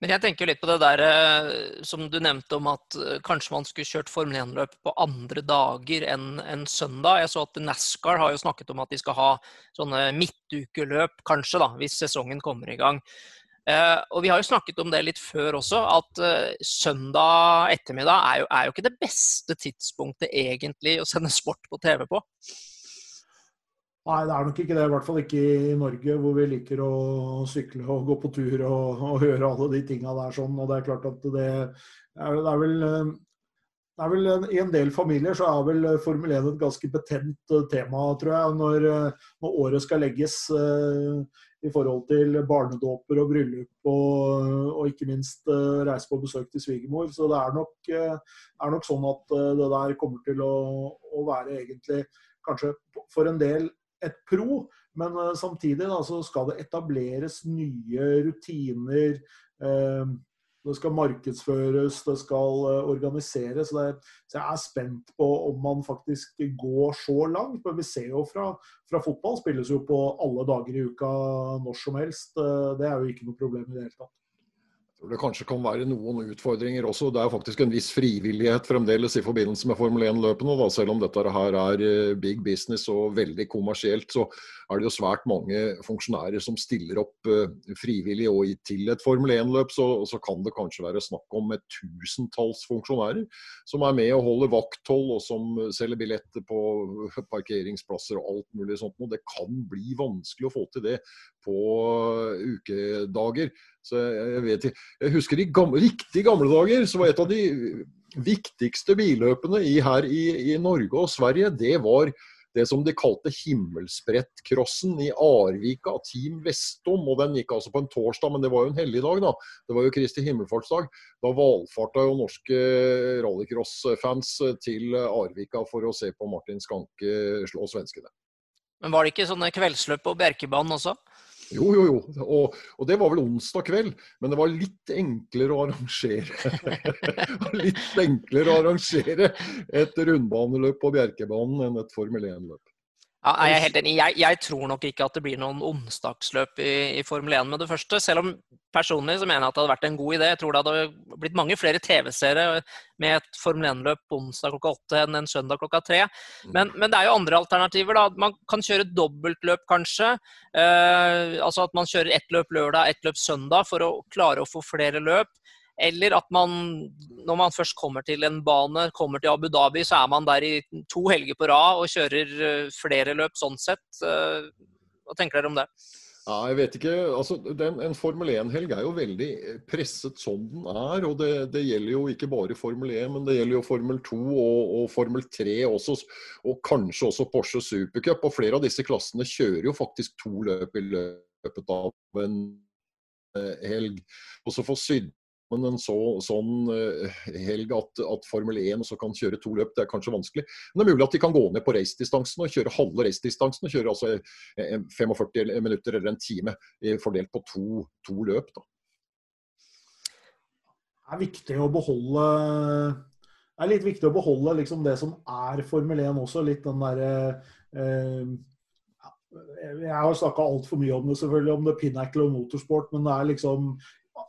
Men 0.00 0.14
jeg 0.14 0.22
tenker 0.22 0.48
litt 0.48 0.60
på 0.62 0.68
det 0.70 0.78
der 0.80 1.00
eh, 1.04 1.48
som 1.84 2.06
du 2.08 2.16
nevnte 2.24 2.56
om 2.56 2.70
at 2.72 2.96
eh, 2.96 3.18
kanskje 3.24 3.52
man 3.52 3.66
skulle 3.68 3.88
kjørt 3.88 4.12
Formel 4.12 4.38
1-løp 4.40 4.78
på 4.86 4.94
andre 5.04 5.42
dager 5.44 6.06
enn 6.08 6.40
en 6.40 6.64
søndag. 6.68 7.20
Jeg 7.20 7.32
så 7.34 7.44
at 7.44 7.60
NASCAR 7.60 8.20
har 8.22 8.32
jo 8.32 8.40
snakket 8.40 8.72
om 8.72 8.80
at 8.80 8.94
de 8.94 9.00
skal 9.00 9.18
ha 9.18 9.28
sånne 9.76 10.06
midtukeløp, 10.16 11.20
kanskje, 11.28 11.60
da, 11.60 11.68
hvis 11.82 11.98
sesongen 12.00 12.40
kommer 12.40 12.72
i 12.72 12.78
gang. 12.80 13.02
Eh, 13.68 13.98
og 14.16 14.24
vi 14.24 14.32
har 14.32 14.40
jo 14.40 14.48
snakket 14.48 14.80
om 14.80 14.88
det 14.94 15.02
litt 15.04 15.20
før 15.20 15.60
også, 15.60 15.82
at 15.98 16.24
søndag 16.64 17.76
ettermiddag 17.76 18.24
er 18.30 18.40
jo, 18.40 18.50
er 18.56 18.66
jo 18.66 18.74
ikke 18.74 18.88
det 18.88 18.96
beste 19.04 19.58
tidspunktet 19.66 20.32
egentlig 20.32 20.96
å 21.02 21.08
sende 21.08 21.32
sport 21.34 21.68
på 21.68 21.76
TV 21.84 22.08
på. 22.08 22.24
Nei, 24.10 24.20
det 24.26 24.34
er 24.34 24.46
nok 24.48 24.58
ikke 24.58 24.74
det. 24.74 24.84
I 24.84 24.90
hvert 24.90 25.06
fall 25.06 25.18
ikke 25.20 25.40
i 25.70 25.74
Norge, 25.78 26.14
hvor 26.18 26.32
vi 26.34 26.44
liker 26.50 26.80
å 26.82 26.92
sykle 27.46 27.84
og 27.94 28.08
gå 28.08 28.16
på 28.24 28.30
tur 28.34 28.62
og, 28.66 29.02
og 29.14 29.26
gjøre 29.26 29.50
alle 29.52 29.68
de 29.76 29.82
tinga 29.86 30.14
der 30.16 30.34
sånn. 30.34 30.56
Og 30.58 30.70
det 30.70 30.78
er 30.78 30.86
klart 30.88 31.10
at 31.10 31.26
det 31.26 31.44
er, 31.46 31.68
det 32.16 32.54
er 32.54 32.62
vel 32.64 32.86
eh, 32.88 33.12
det 34.00 34.06
er 34.06 34.12
vel 34.14 34.54
I 34.56 34.58
en 34.62 34.70
del 34.72 34.90
familier 34.96 35.36
så 35.36 35.44
er 35.50 35.64
vel 35.66 35.86
Formel 36.00 36.32
1 36.32 36.46
et 36.48 36.60
ganske 36.62 36.88
betent 36.88 37.52
tema, 37.68 38.04
tror 38.16 38.32
jeg, 38.32 38.54
når, 38.56 38.86
når 39.44 39.58
året 39.60 39.84
skal 39.84 40.00
legges 40.00 40.36
uh, 40.56 41.20
i 41.60 41.72
forhold 41.74 42.06
til 42.08 42.38
barnedåper 42.48 43.20
og 43.20 43.34
bryllup 43.34 43.90
og, 43.92 44.48
og 44.72 44.88
ikke 44.88 45.10
minst 45.10 45.44
uh, 45.52 45.82
reise 45.84 46.08
på 46.08 46.16
besøk 46.22 46.48
til 46.48 46.64
svigermor. 46.64 47.10
Så 47.12 47.28
det 47.28 47.42
er 47.42 47.52
nok, 47.58 47.74
uh, 47.92 48.40
er 48.64 48.72
nok 48.72 48.88
sånn 48.88 49.04
at 49.10 49.36
det 49.60 49.68
der 49.74 49.94
kommer 50.00 50.24
til 50.24 50.40
å, 50.48 50.54
å, 50.96 51.26
være 51.28 51.60
egentlig 51.60 52.00
kanskje 52.48 52.72
for 53.12 53.28
en 53.28 53.42
del 53.42 53.68
et 54.04 54.16
pro, 54.28 54.64
men 54.98 55.16
samtidig 55.38 55.86
da, 55.86 56.00
så 56.06 56.22
skal 56.26 56.50
det 56.50 56.60
etableres 56.64 57.42
nye 57.48 58.10
rutiner. 58.26 59.20
Uh, 59.60 60.18
det 60.64 60.74
skal 60.76 60.92
markedsføres, 60.92 62.02
det 62.04 62.16
skal 62.20 62.64
eh, 62.68 62.88
organiseres. 62.92 63.70
Så, 63.72 63.84
jeg 64.34 64.42
er 64.42 64.60
spent 64.60 65.12
på 65.16 65.28
om 65.48 65.62
man 65.64 65.84
faktisk 65.84 66.42
går 66.60 66.92
så 67.00 67.26
langt. 67.32 67.64
Men 67.64 67.78
vi 67.78 67.86
ser 67.88 68.10
jo 68.12 68.26
fra, 68.28 68.50
fra, 68.90 69.00
fotball 69.04 69.40
spilles 69.40 69.72
jo 69.72 69.80
på 69.88 70.00
alle 70.20 70.44
dager 70.52 70.76
i 70.76 70.86
uka 70.92 71.12
når 71.64 71.80
som 71.84 71.96
helst. 72.00 72.36
Eh, 72.36 72.72
det 72.80 72.90
er 72.90 72.98
jo 72.98 73.12
ikke 73.12 73.28
noe 73.28 73.40
problem 73.40 73.70
i 73.70 73.78
det 73.78 73.86
hele 73.86 73.96
tatt 73.96 74.19
tror 75.00 75.10
det 75.14 75.20
kanskje 75.20 75.46
kan 75.48 75.62
være 75.64 75.86
noen 75.88 76.28
utfordringer 76.34 76.84
også. 76.84 77.08
Det 77.14 77.22
er 77.22 77.32
faktisk 77.32 77.60
en 77.64 77.72
viss 77.72 77.88
frivillighet 77.94 78.68
fremdeles 78.68 79.16
i 79.16 79.24
forbindelse 79.24 79.68
med 79.70 79.78
Formel 79.78 80.04
1-løpene. 80.10 80.68
Selv 80.70 80.92
om 80.92 81.00
dette 81.00 81.24
her 81.36 81.56
er 81.56 81.84
eh, 81.86 82.16
big 82.20 82.42
business 82.44 82.88
og 82.92 83.16
veldig 83.16 83.48
kommersielt, 83.48 84.10
så 84.12 84.26
er 84.70 84.78
det 84.78 84.86
jo 84.86 84.92
svært 84.94 85.24
mange 85.28 85.60
funksjonærer 85.82 86.42
som 86.42 86.56
stiller 86.60 87.00
opp 87.02 87.28
eh, 87.30 87.50
frivillig. 87.80 88.28
Og 88.30 88.52
til 88.66 88.90
et 88.92 89.02
Formel 89.04 89.34
1-løp 89.34 89.72
så, 89.74 89.86
så, 90.06 90.20
kan 90.22 90.44
det 90.46 90.54
kanskje 90.56 90.84
være 90.86 91.02
snakk 91.02 91.36
om 91.36 91.50
et 91.56 91.64
tusentalls 91.74 92.62
funksjonærer 92.70 93.24
som 93.68 93.84
er 93.86 93.96
med 93.98 94.12
og 94.16 94.24
holder 94.28 94.52
vakthold, 94.54 95.14
og 95.16 95.22
som 95.24 95.58
selger 95.74 96.00
billetter 96.00 96.44
på 96.46 96.60
parkeringsplasser 97.32 98.20
og 98.20 98.30
alt 98.34 98.48
mulig 98.60 98.78
sånt. 98.80 98.98
Og 99.02 99.10
det 99.12 99.22
kan 99.28 99.62
bli 99.70 99.96
vanskelig 99.98 100.50
å 100.50 100.54
få 100.54 100.66
til 100.70 100.86
det 100.86 100.98
på 101.44 101.56
ukedager. 102.56 103.50
Så 103.82 103.98
jeg, 103.98 104.44
vet. 104.44 104.68
Jeg 105.00 105.14
husker 105.16 105.40
i 105.40 105.48
gamle, 105.50 105.80
riktig 105.82 106.26
gamle 106.26 106.50
dager 106.50 106.84
så 106.86 107.00
var 107.00 107.10
et 107.10 107.22
av 107.22 107.30
de 107.30 107.40
viktigste 108.18 108.96
billøpene 108.98 109.62
i, 109.66 109.78
her 109.84 110.06
i, 110.06 110.24
i, 110.50 110.58
Norge 110.60 110.98
og 110.98 111.10
Sverige, 111.10 111.50
det 111.54 111.76
var 111.84 112.10
det 112.56 112.66
som 112.66 112.82
de 112.84 112.94
kalte 112.96 113.30
Himmelsbrettcrossen 113.34 114.96
i 115.04 115.10
Arvika, 115.14 115.94
Team 116.06 116.40
Vestom. 116.44 117.06
og 117.08 117.20
Den 117.22 117.36
gikk 117.38 117.54
altså 117.56 117.72
på 117.74 117.84
en 117.84 117.90
torsdag, 117.92 118.34
men 118.34 118.44
det 118.44 118.50
var 118.52 118.66
jo 118.66 118.72
en 118.72 118.80
helligdag. 118.80 119.22
da. 119.22 119.32
Det 119.68 119.76
var 119.76 119.86
jo 119.86 119.94
Kristi 119.94 120.24
himmelfartsdag. 120.26 120.88
Da 121.22 121.34
valfarta 121.36 122.06
jo 122.08 122.18
norske 122.18 122.58
rallycross-fans 123.26 124.32
til 124.64 124.96
Arvika 124.98 125.62
for 125.70 125.86
å 125.86 125.94
se 125.94 126.10
på 126.12 126.30
Martin 126.30 126.62
Skanke 126.62 127.46
slå 127.50 127.70
svenskene. 127.70 128.10
Men 128.80 128.94
var 128.94 129.04
det 129.04 129.12
ikke 129.12 129.28
sånne 129.28 129.52
kveldsløp 129.52 130.02
på 130.06 130.16
Bjerkebanen 130.18 130.78
også? 130.78 130.96
Jo, 131.50 131.68
jo, 131.74 131.84
jo. 131.88 132.24
Og, 132.24 132.56
og, 132.78 132.84
det 132.88 132.98
var 133.00 133.10
vel 133.12 133.22
onsdag 133.24 133.66
kveld, 133.66 133.94
men 134.22 134.32
det 134.32 134.38
var 134.38 134.52
litt 134.52 134.92
enklere 134.94 135.56
å 135.56 135.64
arrangere 135.66 136.52
Litt 137.62 137.98
enklere 137.98 138.52
å 138.52 138.58
arrangere 138.62 139.32
et 139.82 139.98
rundbaneløp 139.98 140.78
på 140.82 140.92
Bjerkebanen 140.94 141.66
enn 141.66 141.80
et 141.82 141.96
Formel 141.96 142.28
1-løp. 142.30 142.62
Ja, 143.20 143.34
jeg 143.44 143.52
er 143.52 143.64
helt 143.66 143.76
enig. 143.76 143.90
Jeg, 143.98 144.16
jeg, 144.16 144.36
tror 144.40 144.68
nok 144.70 144.84
ikke 144.88 145.04
at 145.04 145.16
det 145.16 145.20
blir 145.26 145.40
noen 145.40 145.58
onsdagsløp 145.60 146.60
i, 146.64 146.72
i, 146.96 147.02
Formel 147.04 147.34
1 147.36 147.50
med 147.50 147.60
det 147.60 147.66
første. 147.68 147.98
Selv 148.00 148.22
om 148.22 148.30
personlig 148.72 149.18
så 149.20 149.26
mener 149.28 149.44
jeg 149.44 149.50
at 149.50 149.58
det 149.58 149.60
hadde 149.60 149.72
vært 149.74 149.84
en 149.90 149.98
god 149.98 150.14
idé. 150.16 150.30
Jeg 150.30 150.38
tror 150.40 150.56
det 150.56 150.62
hadde 150.62 151.18
blitt 151.20 151.36
mange 151.36 151.58
flere 151.60 151.82
TV-seere 151.84 152.46
med 153.02 153.18
et 153.18 153.40
Formel 153.42 153.68
1-løp 153.74 154.16
onsdag 154.16 154.54
klokka 154.54 154.72
åtte 154.72 155.02
enn 155.02 155.20
en 155.20 155.28
søndag 155.28 155.60
klokka 155.60 155.82
tre. 155.84 156.00
Mm. 156.46 156.54
Men, 156.56 156.72
men, 156.78 156.86
det 156.88 156.96
er 156.96 157.10
jo 157.10 157.18
andre 157.18 157.42
alternativer. 157.42 158.00
da. 158.00 158.22
Man 158.24 158.38
kan 158.48 158.64
kjøre 158.64 158.88
dobbeltløp, 158.88 159.68
kanskje. 159.68 160.14
Eh, 160.56 161.36
altså 161.44 161.68
at 161.68 161.76
man 161.76 161.92
kjører 161.92 162.14
ett 162.16 162.32
løp 162.32 162.56
lørdag, 162.56 162.88
ett 162.88 163.04
løp 163.04 163.20
søndag 163.20 163.68
for 163.68 163.84
å 163.84 163.92
klare 164.08 164.40
å 164.40 164.48
få 164.48 164.64
flere 164.64 165.04
løp. 165.04 165.28
Eller 165.80 166.16
at 166.18 166.26
man, 166.34 166.50
når 167.26 167.38
man 167.40 167.54
først 167.54 167.76
kommer 167.78 168.04
til 168.04 168.26
en 168.26 168.42
bane, 168.44 168.90
kommer 168.96 169.22
til 169.22 169.32
Abu 169.32 169.48
Dhabi, 169.48 169.84
så 169.86 170.02
er 170.02 170.10
man 170.12 170.28
der 170.28 170.44
i 170.44 170.54
to 170.92 171.06
helger 171.08 171.38
på 171.38 171.48
rad 171.48 171.80
og 171.80 171.88
kjører 171.88 172.36
eh, 172.48 172.74
flere 172.76 173.16
løp 173.16 173.38
sånn 173.40 173.56
sett. 173.60 173.86
Eh, 174.04 174.50
hva 175.08 175.16
tenker 175.16 175.40
dere 175.40 175.50
om 175.50 175.58
det? 175.58 175.66
Ja, 176.28 176.36
jeg 176.50 176.56
vet 176.58 176.76
ikke. 176.76 176.92
Altså, 177.16 177.38
den, 177.58 177.78
en 177.82 177.96
Formel 177.96 178.28
1-helg 178.34 178.74
er 178.76 178.84
jo 178.84 178.92
veldig 178.94 179.28
presset 179.70 180.20
som 180.20 180.42
den 180.52 180.66
er. 180.68 181.06
og 181.08 181.16
det, 181.18 181.30
det, 181.54 181.64
gjelder 181.64 181.94
jo 181.94 182.02
ikke 182.12 182.28
bare 182.30 182.56
Formel 182.58 182.92
1, 182.92 183.14
men 183.14 183.24
det 183.26 183.38
gjelder 183.38 183.56
jo 183.56 183.62
Formel 183.66 184.02
2 184.06 184.18
og, 184.28 184.74
og 184.76 184.90
Formel 184.92 185.24
3 185.32 185.56
også. 185.66 185.96
Og 186.44 186.60
kanskje 186.66 187.08
også 187.08 187.26
Porsche 187.32 187.62
Supercup. 187.64 188.28
Og 188.28 188.36
flere 188.36 188.60
av 188.60 188.66
disse 188.66 188.84
klassene 188.86 189.26
kjører 189.26 189.70
jo 189.70 189.76
faktisk 189.76 190.18
to 190.20 190.44
løp 190.46 190.76
i 190.76 190.84
løpet 190.92 191.72
av 191.72 192.22
en 192.22 192.36
eh, 193.40 193.66
helg. 193.72 194.04
Og 194.44 194.54
så 194.54 194.66
får 194.66 194.80
sydd 194.84 195.10
men 195.50 195.66
en 195.68 195.78
så, 195.82 195.96
sånn 196.24 196.70
eh, 196.74 197.20
helg 197.46 197.74
at, 197.76 198.02
at, 198.04 198.28
Formel 198.30 198.60
1 198.62 198.84
også 198.84 198.98
kan 199.00 199.14
kjøre 199.16 199.40
to 199.42 199.54
løp, 199.58 199.74
det 199.76 199.84
er 199.84 199.90
kanskje 199.90 200.14
vanskelig. 200.14 200.46
Men 200.72 200.82
det 200.82 200.86
er 200.86 200.94
mulig 200.94 201.06
at 201.08 201.16
de 201.16 201.22
kan 201.22 201.34
gå 201.34 201.44
ned 201.54 201.66
på 201.66 201.74
racedistansen 201.76 202.44
og 202.46 202.54
kjøre 202.54 202.74
halve 202.76 203.06
racedistansen. 203.08 203.66
Og 203.66 203.74
kjøre 203.74 203.94
altså 203.94 204.14
45 204.96 205.30
eh, 205.42 205.60
minutter 205.62 205.98
eller 205.98 206.12
en 206.12 206.20
time 206.20 206.56
fordelt 207.02 207.32
på 207.34 207.44
to, 207.50 207.84
to 208.06 208.16
løp. 208.30 208.50
Da. 208.56 208.66
Det 211.10 211.16
er 211.16 211.24
viktig 211.26 211.56
å 211.58 211.70
beholde 211.72 212.26
det 213.60 213.66
er 213.66 213.72
litt 213.74 213.82
viktig 213.84 214.08
å 214.08 214.14
beholde 214.14 214.54
liksom 214.56 214.80
det 214.86 214.94
som 214.96 215.10
er 215.28 215.60
Formel 215.68 215.98
1 216.00 216.16
også. 216.22 216.40
Litt 216.46 216.62
den 216.64 216.80
derre 216.80 217.10
eh, 217.76 218.30
Jeg 219.82 219.92
har 219.92 220.16
snakka 220.16 220.46
altfor 220.48 220.80
mye 220.80 220.94
om 220.96 221.10
det, 221.10 221.18
selvfølgelig, 221.20 221.52
om 221.52 221.66
det 221.68 221.74
pinnacle 221.82 222.24
og 222.24 222.32
motorsport, 222.38 222.88
men 222.94 223.04
det 223.04 223.12
er 223.12 223.28
liksom 223.34 223.66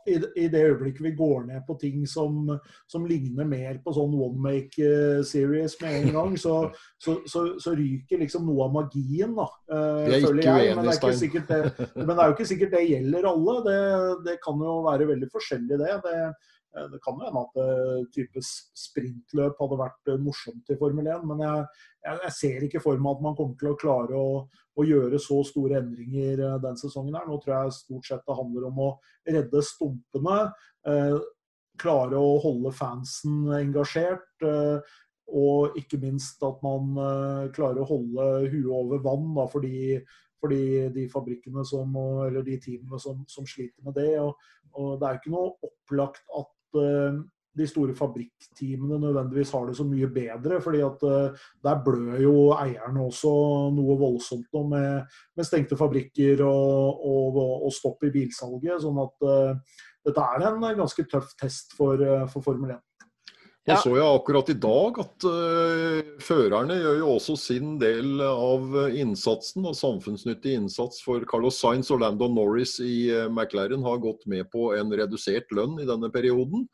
i, 0.08 0.46
det 0.52 0.62
øyeblikket 0.68 1.04
vi 1.04 1.14
går 1.18 1.46
ned 1.48 1.64
på 1.66 1.76
ting 1.80 2.06
som, 2.08 2.48
som 2.90 3.04
ligner 3.08 3.48
mer 3.48 3.78
på 3.84 3.94
sånn 3.96 4.14
one 4.16 4.40
make 4.42 4.80
uh, 4.80 5.20
series 5.26 5.76
med 5.82 5.98
en 5.98 6.16
gang, 6.16 6.36
så, 6.40 6.56
så, 7.02 7.18
så, 7.28 7.44
så, 7.62 7.74
ryker 7.76 8.20
liksom 8.22 8.46
noe 8.48 8.68
av 8.68 8.76
magien, 8.76 9.34
da. 9.36 9.48
Vi 9.68 10.16
er 10.16 10.18
ikke 10.18 10.32
uenige, 10.32 10.76
men, 10.78 10.88
det 10.88 11.60
men 11.96 12.12
det 12.12 12.18
er 12.18 12.30
jo 12.30 12.36
ikke 12.36 12.50
sikkert 12.50 12.74
det 12.76 12.84
gjelder 12.88 13.28
alle. 13.32 13.58
Det, 13.66 13.78
det 14.28 14.38
kan 14.44 14.60
jo 14.64 14.80
være 14.86 15.08
veldig 15.12 15.30
forskjellig, 15.32 15.80
det. 15.80 15.94
det 16.06 16.22
Eh, 16.22 16.30
det 16.72 17.00
kan 17.04 17.18
jo 17.18 17.26
hende 17.26 17.40
at 17.42 17.58
uh, 17.60 18.04
type 18.14 18.40
sprintløp 18.42 19.58
hadde 19.60 19.78
vært 19.80 20.10
uh, 20.12 20.20
morsomt 20.22 20.70
i 20.72 20.76
Formel 20.80 21.10
1, 21.12 21.26
men 21.28 21.42
jeg, 21.44 21.66
jeg, 22.06 22.32
ser 22.38 22.64
ikke 22.66 22.80
for 22.80 23.02
meg 23.02 23.18
at 23.18 23.26
man 23.26 23.36
kommer 23.36 23.58
til 23.60 23.72
å 23.72 23.78
klare 23.80 24.16
å, 24.16 24.30
å 24.48 24.86
gjøre 24.88 25.20
så 25.20 25.42
store 25.44 25.82
endringer 25.82 26.40
den 26.62 26.80
sesongen. 26.80 27.18
her. 27.18 27.28
Nå 27.28 27.36
tror 27.42 27.54
jeg 27.58 27.76
stort 27.76 28.08
sett 28.08 28.24
det 28.28 28.38
handler 28.38 28.70
om 28.70 28.82
å 28.86 28.90
redde 29.28 29.62
stumpene, 29.68 30.38
klare 31.82 32.18
å 32.18 32.38
holde 32.42 32.72
fansen 32.74 33.52
engasjert. 33.58 34.24
og 35.32 35.76
ikke 35.78 36.00
minst 36.00 36.42
at 36.44 36.64
man 36.64 36.96
klarer 37.54 37.84
å 37.84 37.88
holde 37.88 38.26
huet 38.48 38.72
over 38.72 39.04
vann 39.04 39.28
da, 39.36 39.46
fordi, 39.48 40.00
fordi 40.40 40.88
de 40.96 41.06
fabrikkene 41.12 41.64
som, 41.68 41.94
eller 42.26 42.42
de 42.48 42.58
teamene 42.64 42.98
som, 43.00 43.22
som 43.28 43.46
sliter 43.46 43.84
med 43.84 43.94
det. 44.00 44.16
Og, 44.24 44.34
og 44.72 44.98
det 44.98 45.08
er 45.08 45.20
ikke 45.20 45.36
noe 45.36 45.54
opplagt 45.68 46.24
at 46.40 46.50
Eh, 46.80 47.22
de 47.52 47.66
store 47.68 47.92
fabrikkteamene 47.92 48.96
nødvendigvis 48.96 49.50
har 49.52 49.66
det 49.68 49.74
så 49.76 49.84
mye 49.84 50.08
bedre. 50.08 50.60
fordi 50.64 50.78
at 50.80 51.02
uh, 51.04 51.42
der 51.64 51.82
blør 51.84 52.16
jo 52.16 52.36
eierne 52.56 53.02
også 53.04 53.32
noe 53.76 53.98
voldsomt 54.00 54.46
nå 54.56 54.62
med, 54.70 55.02
med 55.36 55.44
stengte 55.44 55.76
fabrikker 55.76 56.40
og, 56.46 57.04
og, 57.04 57.36
og, 57.66 57.72
stopp 57.76 58.08
i 58.08 58.12
bilsalget. 58.14 58.80
Sånn 58.80 59.02
at 59.04 59.28
uh, 59.28 59.82
dette 60.06 60.24
er 60.24 60.46
en 60.48 60.64
ganske 60.80 61.04
tøff 61.04 61.36
test 61.36 61.76
for, 61.76 62.00
for 62.32 62.48
Formel 62.48 62.72
1. 62.72 62.80
Ja. 63.68 63.76
så 63.78 63.92
jeg 63.94 64.02
akkurat 64.02 64.48
i 64.50 64.56
dag 64.58 64.96
at 64.98 65.24
førerne 66.26 66.80
gjør 66.80 66.96
jo 66.98 67.10
også 67.12 67.36
sin 67.38 67.76
del 67.78 68.18
av 68.26 68.74
innsatsen, 68.90 69.62
og 69.70 69.76
samfunnsnyttig 69.78 70.56
innsats 70.58 70.98
for 71.04 71.22
Carlos 71.30 71.60
Sainz 71.62 71.92
og 71.94 72.02
Landon 72.02 72.34
Norris 72.34 72.80
i 72.82 73.06
McLaren 73.28 73.86
har 73.86 74.02
gått 74.02 74.26
med 74.26 74.50
på 74.50 74.72
en 74.74 74.90
redusert 74.98 75.46
lønn 75.54 75.78
i 75.78 75.86
denne 75.86 76.10
perioden. 76.10 76.66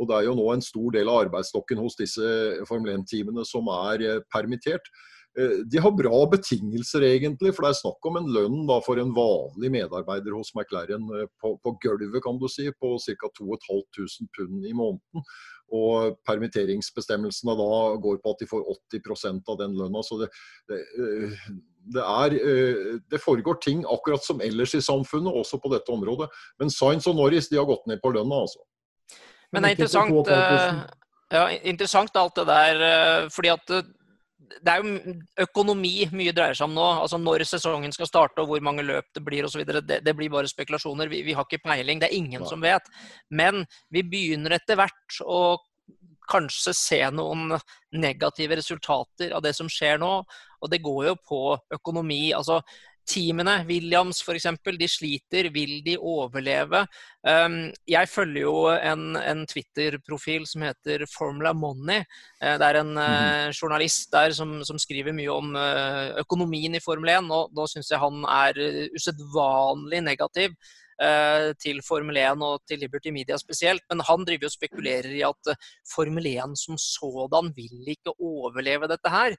Og 0.00 0.10
det 0.10 0.18
er 0.18 0.28
jo 0.28 0.36
nå 0.38 0.46
en 0.52 0.64
stor 0.64 0.94
del 0.94 1.10
av 1.10 1.24
arbeidsstokken 1.24 1.80
hos 1.80 1.98
disse 1.98 2.28
Formel 2.68 2.96
1-teamene 2.96 3.44
som 3.48 3.68
er 3.72 4.04
uh, 4.04 4.22
permittert. 4.34 4.92
De 5.34 5.80
har 5.82 5.90
bra 5.98 6.20
betingelser, 6.30 7.02
egentlig, 7.08 7.50
for 7.56 7.66
det 7.66 7.72
er 7.72 7.78
snakk 7.80 8.06
om 8.06 8.20
en 8.20 8.28
lønn 8.30 8.60
da, 8.68 8.76
for 8.86 9.00
en 9.02 9.10
vanlig 9.16 9.66
medarbeider 9.74 10.30
hos 10.30 10.52
McLaren 10.54 11.08
på, 11.42 11.56
på 11.58 11.72
gulvet, 11.82 12.20
kan 12.22 12.38
du 12.38 12.46
si, 12.46 12.68
på 12.78 12.92
ca. 13.02 13.30
2500 13.40 14.28
pund 14.38 14.68
i 14.70 14.70
måneden. 14.78 15.26
Og 15.72 16.18
permitteringsbestemmelsene 16.28 17.54
da 17.58 17.78
går 18.02 18.18
på 18.22 18.34
at 18.34 18.42
de 18.42 18.48
får 18.50 18.66
80% 18.92 19.48
av 19.48 19.58
den 19.62 19.78
lønna. 19.78 20.02
Så 20.04 20.18
det, 20.20 20.28
det, 20.70 20.82
det, 21.94 22.04
er, 22.04 22.36
det, 23.10 23.22
foregår 23.22 23.58
ting 23.64 23.82
akkurat 23.88 24.24
som 24.24 24.42
ellers 24.44 24.76
i 24.76 24.82
samfunnet, 24.84 25.32
også 25.32 25.58
på 25.62 25.72
dette 25.72 25.90
området. 25.94 26.28
Men 26.60 26.70
Science 26.70 27.10
og 27.10 27.18
Norris 27.18 27.48
de 27.50 27.58
har 27.58 27.68
gått 27.70 27.88
ned 27.90 28.02
på 28.04 28.12
lønna, 28.14 28.44
altså. 28.44 28.62
Men 29.54 29.62
det 29.64 29.72
er 29.72 29.78
interessant, 29.78 30.94
Ja, 31.32 31.48
Interessant 31.66 32.16
alt 32.20 32.36
det 32.36 32.44
der. 32.46 32.80
Eh, 32.86 33.28
fordi 33.32 33.50
at 33.50 33.70
det 34.62 34.72
er 34.72 34.82
jo 34.82 35.14
økonomi 35.44 35.92
mye 36.14 36.32
dreier 36.36 36.56
seg 36.56 36.68
om 36.68 36.76
nå. 36.76 36.86
altså 37.02 37.18
Når 37.20 37.44
sesongen 37.48 37.94
skal 37.94 38.08
starte 38.10 38.42
og 38.42 38.50
hvor 38.50 38.64
mange 38.64 38.84
løp 38.86 39.08
det 39.16 39.24
blir 39.26 39.46
osv. 39.46 39.64
Det, 39.66 40.00
det 40.04 40.16
blir 40.16 40.32
bare 40.32 40.50
spekulasjoner. 40.50 41.10
Vi, 41.10 41.22
vi, 41.26 41.36
har 41.36 41.46
ikke 41.46 41.64
peiling. 41.64 42.00
Det 42.02 42.10
er 42.10 42.18
ingen 42.18 42.46
som 42.48 42.62
vet. 42.64 42.88
Men 43.30 43.64
vi 43.94 44.04
begynner 44.06 44.56
etter 44.58 44.78
hvert 44.80 45.20
å 45.24 45.58
kanskje 46.30 46.72
se 46.76 47.00
noen 47.12 47.52
negative 47.92 48.56
resultater 48.60 49.34
av 49.36 49.44
det 49.44 49.52
som 49.56 49.68
skjer 49.70 50.00
nå. 50.00 50.12
Og 50.64 50.72
det 50.72 50.82
går 50.84 51.10
jo 51.10 51.16
på 51.28 51.42
økonomi. 51.76 52.32
altså 52.32 52.62
Teamene, 53.08 53.58
Williams 53.68 54.22
f.eks., 54.24 54.46
de 54.78 54.88
sliter. 54.88 55.50
Vil 55.54 55.80
de 55.84 55.96
overleve? 56.00 56.84
Um, 57.24 57.58
jeg 57.88 58.08
følger 58.10 58.46
jo 58.46 58.54
en, 58.74 59.16
en 59.20 59.42
Twitter-profil 59.48 60.46
som 60.48 60.64
heter 60.64 61.04
Formula 61.12 61.52
Money. 61.56 62.04
Uh, 62.40 62.54
det 62.60 62.70
er 62.70 62.80
en 62.80 62.94
uh, 62.96 63.50
journalist 63.52 64.12
der 64.12 64.32
som, 64.36 64.56
som, 64.64 64.80
skriver 64.80 65.16
mye 65.16 65.32
om 65.32 65.52
uh, 65.56 66.14
økonomien 66.24 66.76
i 66.76 66.82
Formel 66.84 67.12
1, 67.14 67.28
og 67.32 67.52
da 67.56 67.68
syns 67.70 67.92
jeg 67.92 68.02
han 68.02 68.24
er 68.24 68.64
usedvanlig 68.96 70.02
negativ 70.08 70.56
til 71.58 71.80
Formel 71.82 72.20
1 72.22 72.42
og 72.46 72.60
til 72.70 72.78
Liberty 72.78 73.10
Media 73.10 73.34
spesielt. 73.34 73.82
Men 73.90 74.04
han 74.06 74.22
driver 74.22 74.46
og 74.46 74.52
spekulerer 74.54 75.08
i 75.10 75.24
at 75.26 75.48
Formel 75.90 76.28
1 76.30 76.54
som 76.54 76.78
sådan 76.78 77.50
vil 77.56 77.88
ikke 77.90 78.14
overleve 78.22 78.86
dette 78.86 79.10
her. 79.10 79.34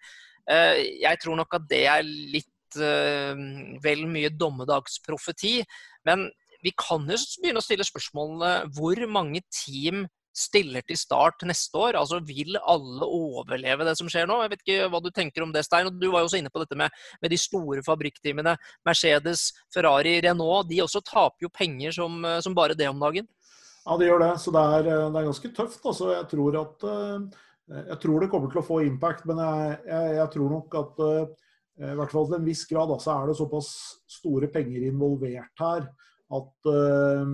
Jeg 1.00 1.22
tror 1.24 1.40
nok 1.40 1.56
at 1.56 1.70
det 1.72 1.80
er 1.88 2.04
litt 2.04 2.52
vel 2.76 4.06
mye 4.12 4.34
dommedagsprofeti. 4.34 5.60
Men 6.06 6.28
vi 6.66 6.74
kan 6.78 7.06
jo 7.10 7.18
begynne 7.42 7.62
å 7.62 7.66
stille 7.66 7.86
spørsmålene 7.86 8.72
hvor 8.76 9.02
mange 9.12 9.44
team 9.54 10.06
stiller 10.36 10.84
til 10.86 10.98
start 11.00 11.46
neste 11.48 11.80
år? 11.80 11.98
Altså 12.00 12.20
Vil 12.28 12.58
alle 12.60 13.08
overleve 13.08 13.88
det 13.88 13.96
som 14.00 14.10
skjer 14.12 14.28
nå? 14.30 14.42
Jeg 14.44 14.54
vet 14.54 14.66
ikke 14.66 14.90
hva 14.92 15.02
du 15.04 15.10
tenker 15.16 15.46
om 15.46 15.54
det, 15.56 15.64
Stein. 15.66 15.90
Du 16.00 16.10
var 16.12 16.24
jo 16.24 16.30
også 16.30 16.42
inne 16.42 16.52
på 16.54 16.62
dette 16.64 16.78
med, 16.80 16.92
med 17.24 17.32
de 17.32 17.40
store 17.40 17.86
fabrikkteamene. 17.86 18.58
Mercedes, 18.88 19.48
Ferrari, 19.74 20.18
Renault. 20.26 20.70
De 20.72 20.84
også 20.84 21.04
taper 21.06 21.48
jo 21.48 21.54
penger 21.54 21.96
som, 21.96 22.20
eh, 22.26 22.42
som 22.44 22.58
bare 22.58 22.78
det 22.78 22.90
om 22.92 23.02
dagen. 23.02 23.30
Ja, 23.86 23.98
de 24.02 24.10
gjør 24.10 24.24
det. 24.26 24.34
Så 24.44 24.52
det 24.56 24.68
er, 24.76 24.92
eh, 24.92 25.08
det 25.08 25.22
er 25.22 25.32
ganske 25.32 25.56
tøft. 25.56 25.82
Altså, 25.86 26.14
jeg 26.18 26.30
tror 26.34 26.62
at 26.66 26.90
jeg 27.66 27.98
tror 27.98 28.22
det 28.22 28.30
kommer 28.30 28.52
til 28.52 28.60
å 28.62 28.66
få 28.68 28.76
impact, 28.86 29.24
men 29.26 29.40
jeg, 29.42 29.78
jeg, 29.90 30.10
jeg 30.20 30.32
tror 30.36 30.52
nok 30.52 30.76
at 30.78 31.00
Eh, 31.02 31.24
i 31.76 31.96
hvert 32.00 32.12
fall 32.14 32.30
til 32.30 32.38
en 32.38 32.46
viss 32.48 32.64
grad, 32.70 32.92
altså, 32.94 33.12
er 33.12 33.28
det 33.28 33.38
såpass 33.40 33.70
store 34.08 34.48
penger 34.54 34.86
involvert 34.88 35.60
her 35.60 35.90
at 36.34 36.70
uh, 36.72 37.34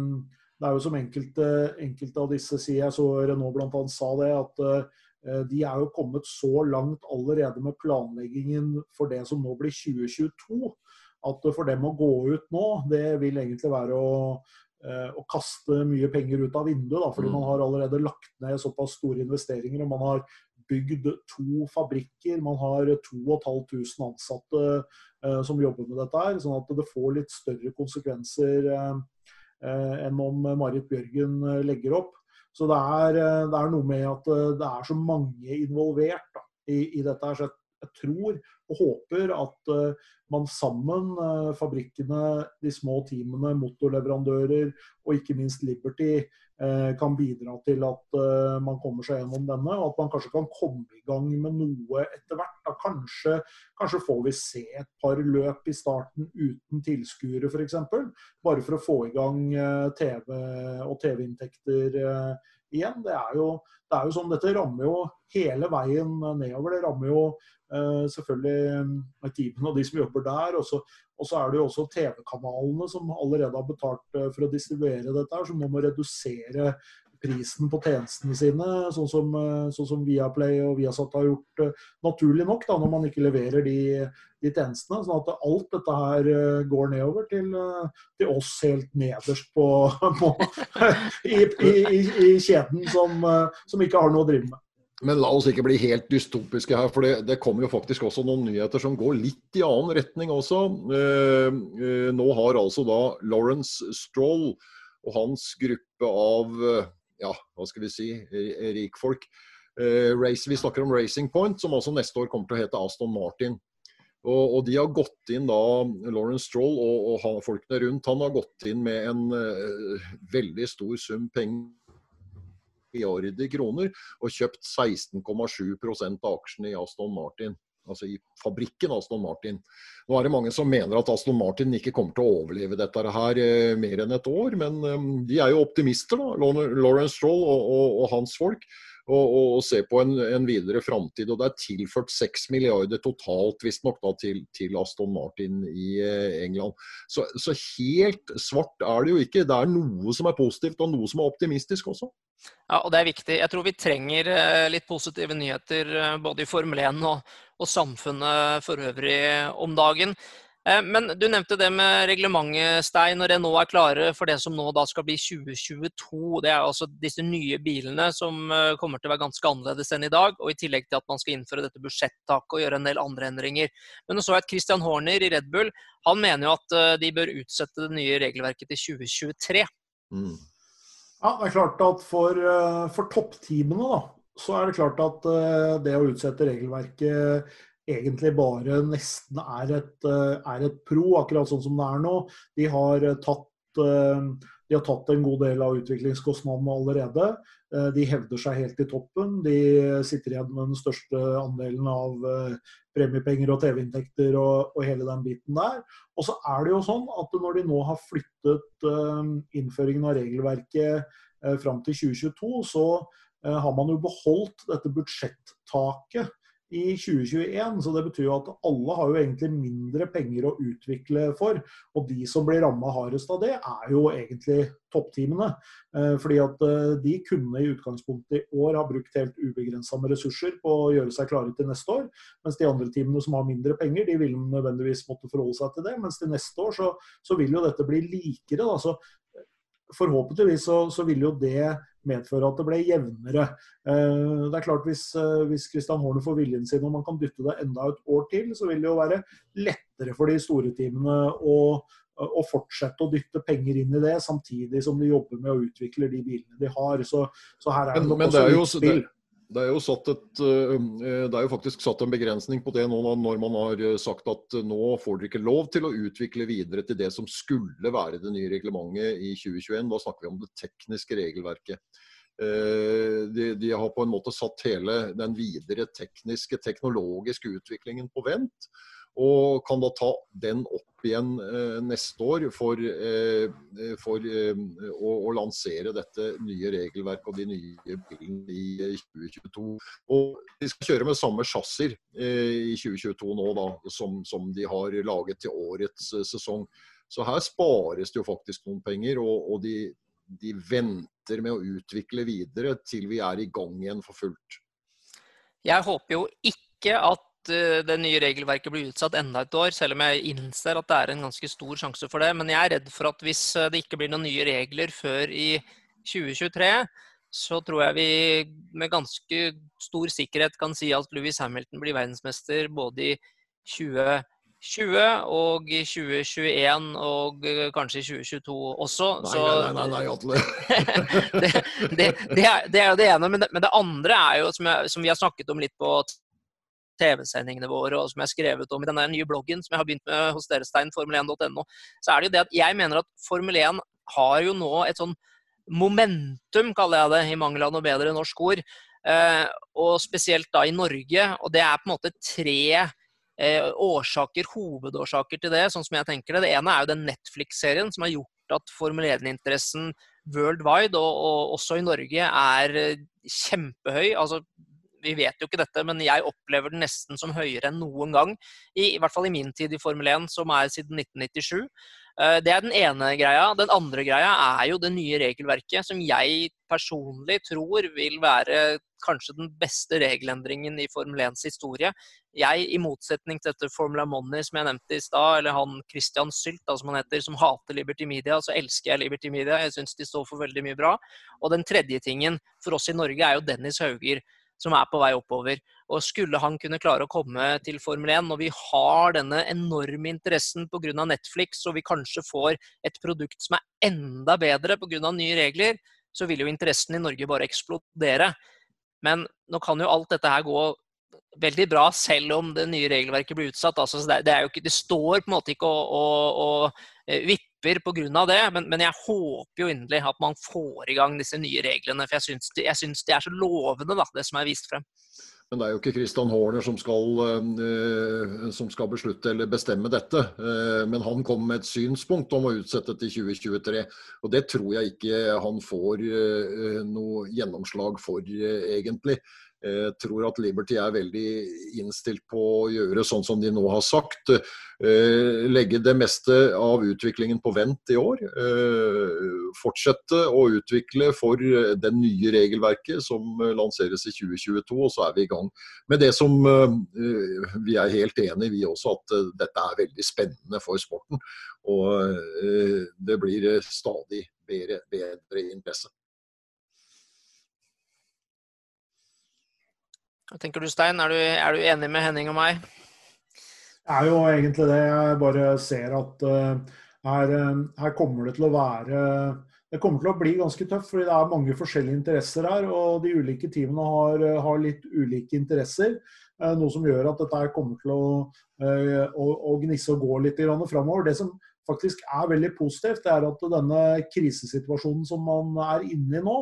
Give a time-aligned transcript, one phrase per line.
[0.61, 1.45] det er jo som enkelte,
[1.81, 3.83] enkelte, av disse sier, jeg så Renault bl.a.
[3.89, 9.23] sa det, at uh, de er jo kommet så langt allerede med planleggingen for det
[9.29, 10.73] som nå blir 2022,
[11.29, 14.13] at for dem å gå ut nå, det vil egentlig være å,
[14.85, 16.99] uh, å kaste mye penger ut av vinduet.
[17.07, 17.35] Da, fordi mm.
[17.37, 20.25] man har allerede lagt ned såpass store investeringer og man har
[20.71, 22.41] bygd to fabrikker.
[22.43, 24.63] Man har 2500 ansatte
[25.25, 26.39] eh, som jobber med dette her.
[26.41, 28.97] Sånn at det får litt større konsekvenser eh,
[29.67, 32.15] eh, enn om Marit Bjørgen legger opp.
[32.51, 34.25] Så det er, det er, noe med at
[34.59, 37.23] det er så mange involvert da, i, i, dette.
[37.23, 37.47] her, så
[37.81, 38.39] jeg, tror
[38.71, 39.71] og håper at
[40.31, 41.09] man sammen,
[41.59, 44.71] fabrikkene, de små teamene, motorleverandører
[45.03, 46.21] og ikke minst Liberty,
[46.61, 50.29] Eh, kan bidra til at eh, man kommer seg gjennom denne, og at man kanskje
[50.29, 52.59] kan komme i gang med noe etter hvert.
[52.67, 53.39] Da kanskje,
[53.79, 57.73] kanskje får vi se et par løp i starten uten tilskuere f.eks.
[58.45, 60.37] Bare for å få i gang eh, TV
[60.85, 61.97] og TV-inntekter
[62.73, 62.99] igjen.
[63.05, 63.47] Det er, jo,
[63.89, 64.95] det er jo sånn, Dette rammer jo
[65.35, 66.75] hele veien nedover.
[66.75, 70.59] Det rammer jo uh, selvfølgelig teamene og de som jobber der.
[70.59, 70.81] Og så,
[71.21, 75.05] og så er det jo også TV-kanalene som allerede har betalt uh, for å distribuere
[75.07, 76.73] dette, her, som nå må redusere
[77.21, 81.63] prisen på tjenestene sine, sånn som, uh, sånn som Viaplay og Viasat har gjort
[82.07, 83.77] naturlig nok, da, når man ikke leverer de,
[84.41, 85.03] de tjenestene.
[85.05, 86.31] Sånn at alt dette her
[86.71, 87.53] går nedover til,
[88.19, 89.67] til oss helt nederst på,
[90.21, 90.33] på
[91.29, 93.23] i, i, i, i, kjeden som,
[93.69, 94.59] som ikke har noe å drive med.
[95.01, 98.23] Men la oss ikke bli helt dystopiske her, for det, det, kommer jo faktisk også
[98.25, 100.59] noen nyheter som går litt i annen retning også.
[100.93, 101.47] Eh,
[101.81, 107.85] eh, nå har altså da Lawrence Stroll og hans gruppe av eh, ja, hva skal
[107.85, 108.07] vi si,
[108.77, 109.27] rikfolk
[109.79, 113.13] eh, Vi snakker om Racing Point, som altså neste år kommer til å hete Aston
[113.13, 113.59] Martin.
[114.21, 115.57] Og, og de har gått inn da,
[116.13, 120.67] Lawrence Stroll og, og han, folkene rundt han har gått inn med en eh, veldig
[120.69, 121.71] stor sum penger
[122.91, 127.55] milliarder kroner og kjøpt 16,7% av aksjene i Aston Martin.
[127.89, 129.57] Altså i fabrikken Aston Martin.
[130.09, 133.15] Nå er det mange som mener at Aston Martin ikke kommer til å overleve dette
[133.17, 136.53] her eh, mer enn et år, men eh, de er jo optimister, da.
[136.77, 138.65] Lawrence Stroll og, og, og hans folk
[139.09, 141.29] og, og se på en, en videre framtid.
[141.31, 146.77] Og det er tilført 6 milliarder totalt visstnok til, til Aston Martin i eh, England.
[147.09, 149.45] Så, så, helt svart er det jo ikke.
[149.47, 152.11] Det er noe som er positivt og noe som er optimistisk også.
[152.71, 153.39] Ja, og det er viktig.
[153.41, 157.67] Jeg tror vi trenger eh, litt positive nyheter eh, både i Formel 1 og, og
[157.67, 159.17] samfunnet for øvrig
[159.59, 160.13] om dagen.
[160.69, 163.19] Eh, men du nevnte det med reglementet, Stein.
[163.27, 166.39] Det nå er klare for det som nå da skal bli 2022.
[166.45, 168.39] Det er altså disse nye bilene som
[168.79, 170.39] kommer til å være ganske annerledes enn i dag.
[170.39, 173.33] Og i tillegg til at man skal innføre dette budsjettaket og gjøre en del andre
[173.33, 173.73] endringer.
[174.07, 175.73] Men så jeg at Christian Horner i Red Bull
[176.07, 179.67] han mener jo at de bør utsette det nye regelverket til 2023.
[180.15, 180.39] Mm.
[181.21, 182.37] Ja, det er klart at for,
[182.95, 183.99] for toppteamene da,
[184.41, 185.27] så er det klart at
[185.85, 187.51] det å utsette regelverket
[187.89, 192.15] egentlig bare nesten er et, eh, er et, pro, akkurat sånn som det er nå.
[192.57, 193.47] De har eh, tatt,
[193.81, 194.27] eh,
[194.69, 197.33] de har tatt en god del av utviklingskostnadene allerede.
[197.95, 199.37] De hevder seg helt i toppen.
[199.45, 199.57] De
[200.03, 202.25] sitter igjen med den største andelen av
[202.95, 205.79] premiepenger og TV-inntekter og, og, hele den biten der.
[206.17, 208.87] Og så er det jo sånn at når de nå har flyttet
[209.57, 211.17] innføringen av regelverket
[211.63, 212.85] fram til 2022, så
[213.41, 216.29] har man jo beholdt dette budsjettaket
[216.71, 217.81] i 2021.
[217.83, 221.59] Så det betyr jo at alle har jo egentlig mindre penger å utvikle for.
[221.97, 225.51] Og de som blir ramma hardest av det, er jo egentlig toppteamene.
[225.95, 230.13] Eh, fordi at eh, de kunne i utgangspunktet i år ha brukt helt ubegrensa med
[230.15, 232.07] ressurser på å gjøre seg klare til neste år.
[232.45, 235.87] Mens de andre teamene som har mindre penger, de vil nødvendigvis måtte forholde seg til
[235.87, 235.97] det.
[236.03, 236.91] Mens til neste år så,
[237.27, 238.63] så vil jo dette bli likere.
[238.63, 238.77] Da.
[238.81, 238.95] Så
[239.97, 241.71] forhåpentligvis så, så vil jo det
[242.07, 243.47] medføre at det ble jevnere.
[243.87, 247.19] Eh, det er klart Hvis, eh, hvis Christian Horne får viljen sin og man kan
[247.21, 249.21] dytte det enda et år til, så vil det jo være
[249.61, 251.57] lettere for de store teamene å,
[252.21, 256.09] å fortsette å dytte penger inn i det, samtidig som de jobber med å utvikle
[256.11, 257.03] de bilene de har.
[257.07, 257.25] Så,
[257.61, 259.03] så her er det nok også litt spill.
[259.05, 259.20] Det
[259.51, 260.75] det er, et, eh,
[261.27, 264.29] det er, jo faktisk satt en begrensning på det nå når man har eh, sagt
[264.31, 267.91] at eh, nå får dere ikke lov til å utvikle videre til det som skulle
[267.91, 269.91] være det nye reglementet i 2021.
[269.91, 271.83] Da snakker vi om det tekniske regelverket.
[272.41, 278.69] De, de har på en måte satt hele den videre tekniske, teknologiske utviklingen på vent.
[279.19, 283.49] Og kan da ta den opp igjen eh, neste år for, eh,
[283.99, 284.57] for eh,
[284.93, 289.65] å, å, lansere dette nye regelverket og de nye bilene i 2022.
[290.15, 294.95] Og De skal kjøre med samme chassis i 2022 nå da, som, som, de har
[295.07, 296.67] laget til årets sesong.
[297.11, 299.19] Så her spares det jo faktisk noen penger.
[299.19, 299.89] og, og de,
[300.39, 304.61] de venter med å utvikle videre til vi er i gang igjen for fullt.
[305.67, 309.95] Jeg håper jo ikke at Eh, det nye regelverket blir utsatt enda et år, selv
[309.95, 312.33] om jeg innser at det er en ganske stor sjanse for det.
[312.37, 315.31] Men jeg er redd for at hvis eh, det ikke blir noen nye regler før
[315.33, 315.55] i
[316.05, 316.71] 2023,
[317.31, 318.09] så tror jeg vi
[318.77, 319.41] med ganske
[319.81, 323.13] stor sikkerhet kan si at Louis Hamilton blir verdensmester både i
[323.71, 324.97] 2020
[325.31, 329.11] og i 2021 og eh, kanskje i 2022 også.
[329.25, 330.41] Nei, så, nei, nei, nei, Atle.
[331.41, 331.53] det,
[331.95, 333.31] det, det, er, det, er jo det ene.
[333.31, 335.79] Men det, men det andre er jo, som, jeg, som vi har snakket om litt
[335.81, 335.95] på
[337.01, 339.89] TV-sendingene våre, og som jeg har skrevet om i denne nye bloggen som jeg har
[339.89, 341.65] begynt med hos dere, Stein, formel1.no,
[341.99, 343.81] så er det jo det at jeg mener at Formel 1
[344.15, 345.17] har jo nå et sånn
[345.71, 348.63] momentum, kaller jeg det, i mangel av noe bedre norsk ord.
[349.07, 349.45] Eh,
[349.81, 351.27] og spesielt da i Norge.
[351.41, 352.91] Og det er på en måte tre
[353.41, 356.45] eh, årsaker, hovedårsaker til det, sånn som jeg tenker det.
[356.45, 359.91] Det ene er jo den Netflix-serien som har gjort at Formel 1-interessen
[360.35, 364.11] worldwide, og, og, også i Norge, er eh, kjempehøy.
[364.19, 364.43] Altså
[365.03, 368.35] vi vet jo ikke dette, men jeg opplever den nesten som høyere enn noen gang.
[368.75, 371.65] I, i hvert fall i min tid i Formel 1, som er siden 1997.
[372.19, 373.51] Eh, det er den ene greia.
[373.57, 379.35] Den andre greia er jo det nye regelverket, som jeg personlig tror vil være kanskje
[379.37, 381.91] den beste regelendringen i Formel 1s historie.
[382.37, 386.31] Jeg, i motsetning til dette Formula Money som jeg nevnte i stad, eller han Christian
[386.35, 389.59] Sylt, da, som han heter, som hater Liberty Media, så elsker jeg Liberty Media.
[389.65, 390.93] Jeg syns de står for veldig mye bra.
[391.41, 394.21] Og den tredje tingen for oss i Norge er jo Dennis Hauger
[394.61, 395.61] som er på vei oppover.
[395.91, 400.13] Og Skulle han kunne klare å komme til Formel 1 når vi har denne enorme
[400.13, 400.93] interessen pga.
[401.01, 405.11] Netflix, og vi kanskje får et produkt som er enda bedre pga.
[405.11, 405.81] nye regler,
[406.13, 408.33] så vil jo interessen i Norge bare eksplodere.
[409.01, 410.63] Men nå kan jo alt dette her gå
[411.41, 413.79] veldig bra, selv om det nye regelverket blir utsatt.
[413.79, 416.03] Altså, det, ikke, det, står på en måte ikke å,
[416.67, 416.89] eh,
[417.27, 418.25] vipper pga.
[418.25, 422.07] det, men, men, jeg håper jo inderlig at man får i gang disse nye reglene.
[422.07, 424.85] For jeg syns, jeg syns de er så lovende, da, det som er vist frem.
[425.51, 429.91] Men det er jo ikke Christian Horner som skal, uh, som skal, beslutte eller bestemme
[429.91, 430.23] dette.
[430.39, 433.83] Uh, men han kom med et synspunkt om å utsette til 2023.
[434.23, 436.05] Og det tror jeg ikke han får
[436.87, 439.19] noe gjennomslag for, egentlig.
[439.61, 441.27] Jeg tror at Liberty er veldig
[441.81, 444.31] innstilt på å gjøre sånn som de nå har sagt.
[444.81, 448.23] Eh, legge det meste av utviklingen på vent i år.
[448.25, 449.27] Eh,
[449.59, 455.27] fortsette å utvikle for det nye regelverket som lanseres i 2022, og så er vi
[455.27, 455.51] i gang
[455.91, 456.75] med det som eh,
[457.61, 461.21] vi er helt enig i, vi også, at dette er veldig spennende for sporten.
[461.69, 462.17] Og
[462.97, 465.91] det blir stadig bedre, bedre interesse.
[470.31, 470.99] Hva tenker du, Stein?
[471.03, 472.61] Er du, er du, enig med Henning og meg?
[473.35, 474.77] Det er jo egentlig det.
[474.79, 479.01] Jeg bare ser at uh, her, uh, her, kommer det til å være
[479.73, 482.69] Det kommer til å bli ganske tøft, fordi det er mange forskjellige interesser her.
[482.71, 485.99] Og de ulike teamene har, har litt ulike interesser.
[486.41, 488.05] Noe som gjør at dette kommer til å,
[488.65, 491.05] å, å gnisse og gå litt framover.
[491.05, 491.35] Det som
[491.69, 493.81] faktisk er veldig positivt, det er at denne
[494.13, 496.37] krisesituasjonen som man er inne i nå,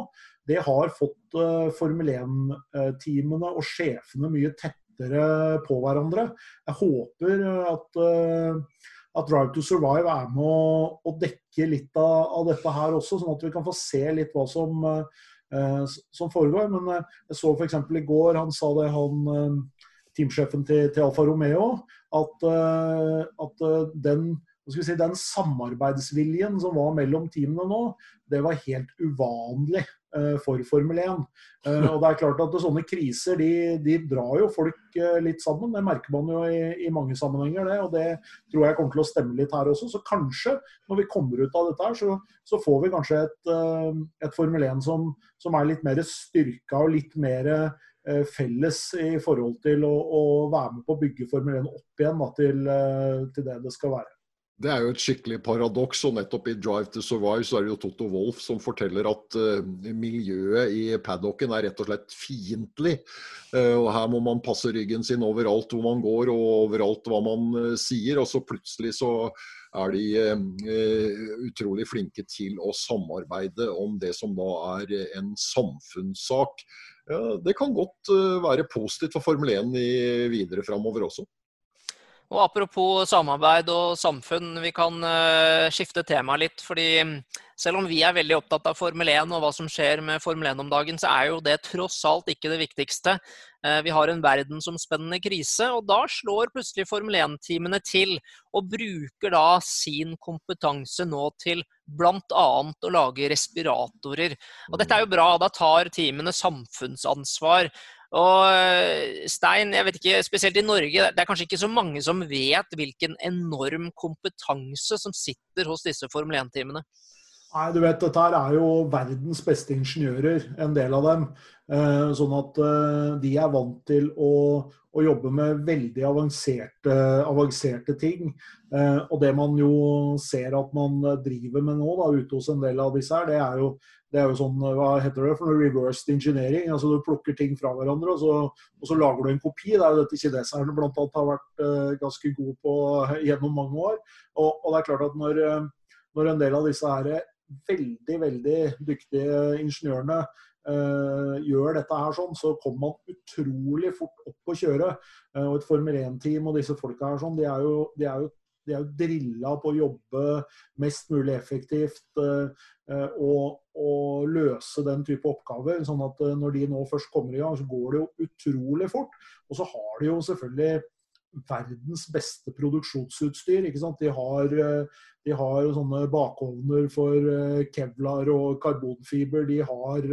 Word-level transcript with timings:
det 0.49 0.61
har 0.65 0.93
fått 0.95 1.37
uh, 1.37 1.69
Formel 1.77 2.09
1-teamene 2.15 3.51
og 3.51 3.65
sjefene 3.65 4.31
mye 4.33 4.53
tettere 4.57 5.59
på 5.67 5.77
hverandre. 5.83 6.29
Jeg 6.67 6.79
håper 6.79 7.43
at, 7.69 7.99
uh, 7.99 8.87
at 9.19 9.29
Drive 9.29 9.53
to 9.55 9.65
Survive 9.65 10.09
er 10.09 10.31
med 10.33 10.45
å, 10.45 10.87
å 11.05 11.15
dekke 11.21 11.69
litt 11.69 11.99
av, 11.99 12.31
av, 12.39 12.47
dette 12.49 12.77
her 12.79 12.97
også, 12.97 13.19
sånn 13.19 13.35
at 13.35 13.45
vi 13.45 13.53
kan 13.53 13.65
få 13.67 13.75
se 13.75 14.03
litt 14.15 14.33
hva 14.33 14.45
som, 14.47 14.85
som 16.15 16.29
foregår. 16.31 16.69
Men 16.71 16.91
jeg 16.93 17.37
så 17.37 17.51
f.eks. 17.55 17.75
i 17.97 18.03
går, 18.05 18.37
han 18.37 18.53
sa 18.53 18.69
det, 18.77 18.85
han 18.93 19.63
teamsjefen 20.17 20.61
til, 20.67 20.91
til 20.93 21.07
Alfa 21.07 21.25
Romeo, 21.25 21.71
at, 22.15 22.45
at 23.43 23.65
den 24.05 24.29
si, 24.73 24.95
den 24.97 25.15
samarbeidsviljen 25.17 26.59
som 26.61 26.75
var 26.77 26.95
mellom 26.97 27.29
teamene 27.33 27.65
nå, 27.69 27.81
det 28.29 28.41
var 28.45 28.59
helt 28.65 28.91
uvanlig 29.01 29.83
uh, 30.15 30.37
for 30.43 30.61
Formel 30.67 30.99
1. 31.01 31.23
Uh, 31.65 31.71
eh, 31.71 31.87
og 31.89 31.99
det 32.01 32.09
er 32.09 32.19
klart 32.21 32.41
at 32.43 32.57
Sånne 32.61 32.83
kriser 32.87 33.39
de, 33.39 33.51
de 33.83 33.97
drar 34.09 34.35
jo 34.41 34.49
folk 34.53 34.97
uh, 34.99 35.17
litt 35.23 35.43
sammen. 35.43 35.73
Det 35.75 35.83
merker 35.85 36.13
man 36.15 36.31
jo 36.33 36.43
i, 36.45 36.61
i, 36.85 36.91
mange 36.93 37.17
sammenhenger. 37.19 37.69
det, 37.69 37.79
og 37.83 37.91
Det 37.95 38.05
tror 38.51 38.67
jeg 38.67 38.77
kommer 38.77 38.95
til 38.95 39.03
å 39.03 39.09
stemme 39.09 39.37
litt 39.39 39.55
her 39.55 39.71
også. 39.71 39.89
Så 39.91 40.03
kanskje, 40.07 40.57
når 40.91 41.01
vi 41.01 41.09
kommer 41.11 41.43
ut 41.43 41.57
av 41.57 41.71
dette, 41.71 41.89
her, 41.89 41.97
så, 41.97 42.19
så 42.47 42.61
får 42.63 42.85
vi 42.85 42.93
kanskje 42.95 43.23
et, 43.25 43.53
et 44.25 44.37
Formel 44.37 44.67
1 44.69 44.85
som, 44.85 45.11
som, 45.41 45.57
er 45.57 45.71
litt 45.71 45.85
mer 45.87 46.01
styrka 46.05 46.83
og 46.83 46.93
litt 46.97 47.17
mer 47.19 47.49
felles 48.31 48.77
i 48.97 49.09
forhold 49.21 49.59
til 49.61 49.83
å, 49.85 49.91
å, 49.91 50.21
være 50.49 50.77
med 50.77 50.85
på 50.87 50.95
å 50.95 51.01
bygge 51.01 51.27
Formel 51.29 51.59
1 51.59 51.67
opp 51.67 52.01
igjen 52.01 52.23
da, 52.23 52.29
til, 52.37 52.71
til 53.35 53.45
det 53.51 53.59
det 53.65 53.75
skal 53.75 53.99
være. 53.99 54.18
Det 54.59 54.67
er 54.67 54.81
jo 54.83 54.89
et 54.91 54.99
skikkelig 54.99 55.37
paradoks. 55.39 56.01
og 56.03 56.17
Nettopp 56.17 56.49
i 56.51 56.53
'Drive 56.59 56.91
to 56.91 56.99
Survive' 56.99 57.47
så 57.47 57.57
er 57.57 57.63
det 57.63 57.71
jo 57.71 57.79
Toto 57.79 58.07
Wolff 58.11 58.41
som 58.43 58.59
forteller 58.59 59.07
at 59.07 59.37
uh, 59.39 59.63
miljøet 59.95 60.73
i 60.75 60.97
paddocken 60.99 61.53
er 61.55 61.69
rett 61.69 61.79
og 61.79 61.87
slett 61.87 62.11
fiendtlig. 62.11 62.97
Uh, 63.53 63.79
og 63.79 63.87
Her 63.95 64.09
må 64.11 64.19
man 64.19 64.43
passe 64.43 64.67
ryggen 64.75 65.03
sin 65.03 65.23
overalt 65.23 65.71
hvor 65.71 65.85
man 65.87 66.03
går 66.03 66.33
og 66.33 66.43
overalt 66.67 67.07
hva 67.07 67.21
man 67.23 67.47
uh, 67.55 67.77
sier. 67.79 68.19
Og 68.19 68.27
så 68.27 68.43
plutselig 68.43 68.97
så 68.99 69.31
er 69.79 69.91
de 69.93 70.03
utrolig 71.45 71.85
flinke 71.85 72.23
til 72.25 72.57
å 72.57 72.73
samarbeide 72.73 73.67
om 73.69 73.99
det 74.01 74.15
som 74.17 74.33
da 74.33 74.47
er 74.79 75.11
en 75.19 75.35
samfunnssak. 75.37 76.63
Det 77.45 77.53
kan 77.53 77.75
godt 77.77 78.09
være 78.41 78.65
positivt 78.65 79.13
for 79.13 79.21
Formel 79.21 79.53
1 79.53 79.77
i 79.77 79.91
videre 80.33 80.65
framover 80.65 81.05
også. 81.05 81.27
Og 82.29 82.43
Apropos 82.43 83.09
samarbeid 83.09 83.71
og 83.73 83.95
samfunn, 83.97 84.59
vi 84.61 84.69
kan 84.75 85.01
uh, 85.01 85.65
skifte 85.73 86.03
tema 86.05 86.35
litt. 86.37 86.61
fordi 86.61 87.01
mm, 87.01 87.15
selv 87.57 87.79
om 87.81 87.87
vi 87.89 88.03
er 88.05 88.13
veldig 88.13 88.35
opptatt 88.37 88.69
av 88.69 88.77
Formel 88.77 89.09
1 89.09 89.33
og 89.33 89.41
hva 89.41 89.49
som 89.55 89.65
skjer 89.71 90.03
med 90.05 90.21
Formel 90.21 90.51
1 90.51 90.61
om 90.61 90.69
dagen, 90.69 91.01
så 91.01 91.09
er 91.09 91.31
jo 91.31 91.39
det 91.41 91.57
tross 91.65 91.97
alt 92.05 92.29
ikke 92.29 92.51
det 92.53 92.61
viktigste. 92.61 93.17
Uh, 93.65 93.81
vi 93.81 93.89
har 93.95 94.13
en 94.13 94.21
verdensomspennende 94.21 95.17
krise, 95.25 95.71
og 95.73 95.89
da 95.89 96.03
slår 96.05 96.53
plutselig 96.53 96.85
Formel 96.91 97.17
1-teamene 97.17 97.81
til. 97.81 98.19
Og 98.53 98.69
bruker 98.77 99.33
da 99.33 99.57
sin 99.65 100.13
kompetanse 100.21 101.09
nå 101.09 101.31
til 101.41 101.65
bl.a. 101.89 102.49
å 102.61 102.93
lage 102.93 103.33
respiratorer. 103.33 104.37
Og 104.69 104.77
dette 104.77 104.93
er 104.93 105.01
jo 105.01 105.13
bra, 105.17 105.31
da 105.41 105.49
tar 105.49 105.89
teamene 105.97 106.33
samfunnsansvar. 106.35 107.73
Og 108.17 108.47
eh, 108.49 109.27
Stein, 109.29 109.73
jeg 109.75 109.85
vet 109.85 109.99
ikke, 109.99 110.21
spesielt 110.25 110.57
i 110.57 110.65
Norge, 110.65 111.11
det 111.13 111.21
er 111.21 111.29
kanskje 111.29 111.45
ikke 111.45 111.61
så 111.61 111.69
mange 111.69 112.01
som 112.01 112.23
vet 112.25 112.73
hvilken 112.77 113.13
enorm 113.21 113.91
kompetanse 113.93 114.97
som 114.97 115.13
sitter 115.13 115.69
hos 115.69 115.85
disse 115.85 116.09
Formel 116.13 116.39
1-teamene? 116.41 116.81
Nei, 117.49 117.67
du 117.73 117.79
vet, 117.81 118.01
Dette 118.01 118.21
her 118.21 118.35
er 118.37 118.55
jo 118.57 118.65
verdens 118.93 119.41
beste 119.45 119.73
ingeniører, 119.73 120.51
en 120.61 120.73
del 120.73 120.93
av 120.97 121.05
dem. 121.05 121.23
Eh, 121.69 122.09
sånn 122.17 122.33
at 122.37 122.59
eh, 122.65 123.13
de 123.21 123.35
er 123.41 123.53
vant 123.53 123.77
til 123.89 124.09
å, 124.17 124.33
å 124.65 125.05
jobbe 125.05 125.33
med 125.33 125.63
veldig 125.69 126.05
avanserte, 126.09 126.97
avanserte 127.25 127.97
ting. 128.01 128.33
Og 128.69 129.15
det 129.17 129.31
man 129.33 129.55
jo 129.57 129.71
ser 130.21 130.53
at 130.53 130.73
man 130.77 130.99
driver 131.25 131.63
med 131.65 131.79
nå 131.81 131.93
da, 131.97 132.11
ute 132.13 132.37
hos 132.37 132.51
en 132.53 132.61
del 132.61 132.77
av 132.77 132.93
disse 132.93 133.17
her, 133.17 133.25
det 133.25 133.39
er 133.41 133.63
jo 133.63 133.71
det 134.09 134.19
er 134.19 134.31
jo 134.31 134.37
sånn, 134.39 134.57
hva 134.57 134.89
heter 135.03 135.27
det 135.27 135.35
for 135.37 135.51
noe, 135.51 135.61
reversed 135.61 136.09
engineering. 136.09 136.69
altså 136.73 136.89
Du 136.89 137.03
plukker 137.05 137.35
ting 137.37 137.53
fra 137.59 137.75
hverandre, 137.77 138.15
og 138.15 138.21
så, 138.23 138.37
og 138.81 138.89
så 138.89 138.97
lager 138.97 139.25
du 139.25 139.31
en 139.33 139.41
kopi. 139.43 139.75
Det 139.75 139.85
er 139.85 139.93
jo 139.93 140.01
dette 140.01 140.17
kineserne 140.17 140.73
bl.a. 140.73 140.89
har 140.89 141.27
vært 141.27 141.61
uh, 141.61 141.91
ganske 142.01 142.31
gode 142.37 142.55
på 142.65 142.75
gjennom 143.27 143.53
mange 143.61 143.83
år. 143.91 143.99
Og, 144.41 144.49
og, 144.49 144.71
det 144.71 144.79
er 144.79 144.87
klart 144.87 145.05
at 145.05 145.19
når, 145.19 145.41
eh, 145.45 145.67
når 146.17 146.31
en 146.31 146.41
del 146.41 146.57
av 146.57 146.65
disse 146.65 146.95
her 146.95 147.11
veldig, 147.69 148.17
veldig 148.25 148.59
dyktige 148.87 149.37
ingeniørene 149.61 150.19
uh, 150.23 151.35
gjør 151.45 151.77
dette 151.77 152.01
her 152.01 152.17
sånn, 152.17 152.33
så 152.37 152.55
kommer 152.63 152.79
man 152.87 153.13
utrolig 153.13 153.93
fort 153.97 154.25
opp 154.29 154.53
å 154.53 154.57
kjøre. 154.57 154.91
Uh, 155.37 155.45
og 155.51 155.59
et 155.59 155.69
Formel 155.69 156.01
1-team 156.01 156.49
og 156.49 156.57
disse 156.57 156.77
folka 156.81 157.13
her 157.13 157.21
sånn, 157.21 157.37
de 157.37 157.45
er 157.45 157.65
jo, 157.65 157.75
de 157.99 158.09
er 158.09 158.25
jo 158.25 158.33
de 158.69 158.75
er 158.75 158.83
jo 158.83 158.91
drilla 158.99 159.55
på 159.61 159.71
å 159.71 159.77
jobbe 159.77 160.25
mest 160.83 161.09
mulig 161.13 161.33
effektivt 161.35 162.21
uh, 162.21 162.47
og, 163.17 163.59
og, 163.73 164.29
løse 164.29 164.85
den 164.85 165.03
type 165.07 165.29
oppgaver. 165.29 165.81
sånn 165.87 166.05
at 166.05 166.23
uh, 166.25 166.37
når 166.37 166.55
de 166.55 166.69
nå 166.71 166.85
først 166.91 167.11
kommer 167.13 167.35
i 167.35 167.41
gang, 167.41 167.57
så 167.57 167.67
går 167.69 167.91
det 167.91 168.01
jo 168.01 168.29
utrolig 168.29 168.89
fort. 168.93 169.19
Og 169.49 169.59
så 169.59 169.67
har 169.73 169.99
de 169.99 170.09
jo 170.11 170.21
selvfølgelig 170.29 170.81
verdens 171.49 172.07
beste 172.09 172.53
produksjonsutstyr. 172.57 173.67
ikke 173.69 173.81
sant? 173.81 173.99
De 174.01 174.09
har, 174.09 174.47
de 174.49 175.35
har 175.37 175.67
sånne 175.75 176.07
bakovner 176.09 176.87
for 176.89 177.67
kevlar 177.75 178.31
og 178.33 178.57
karbonfiber. 178.63 179.45
De 179.45 179.59
har 179.61 180.07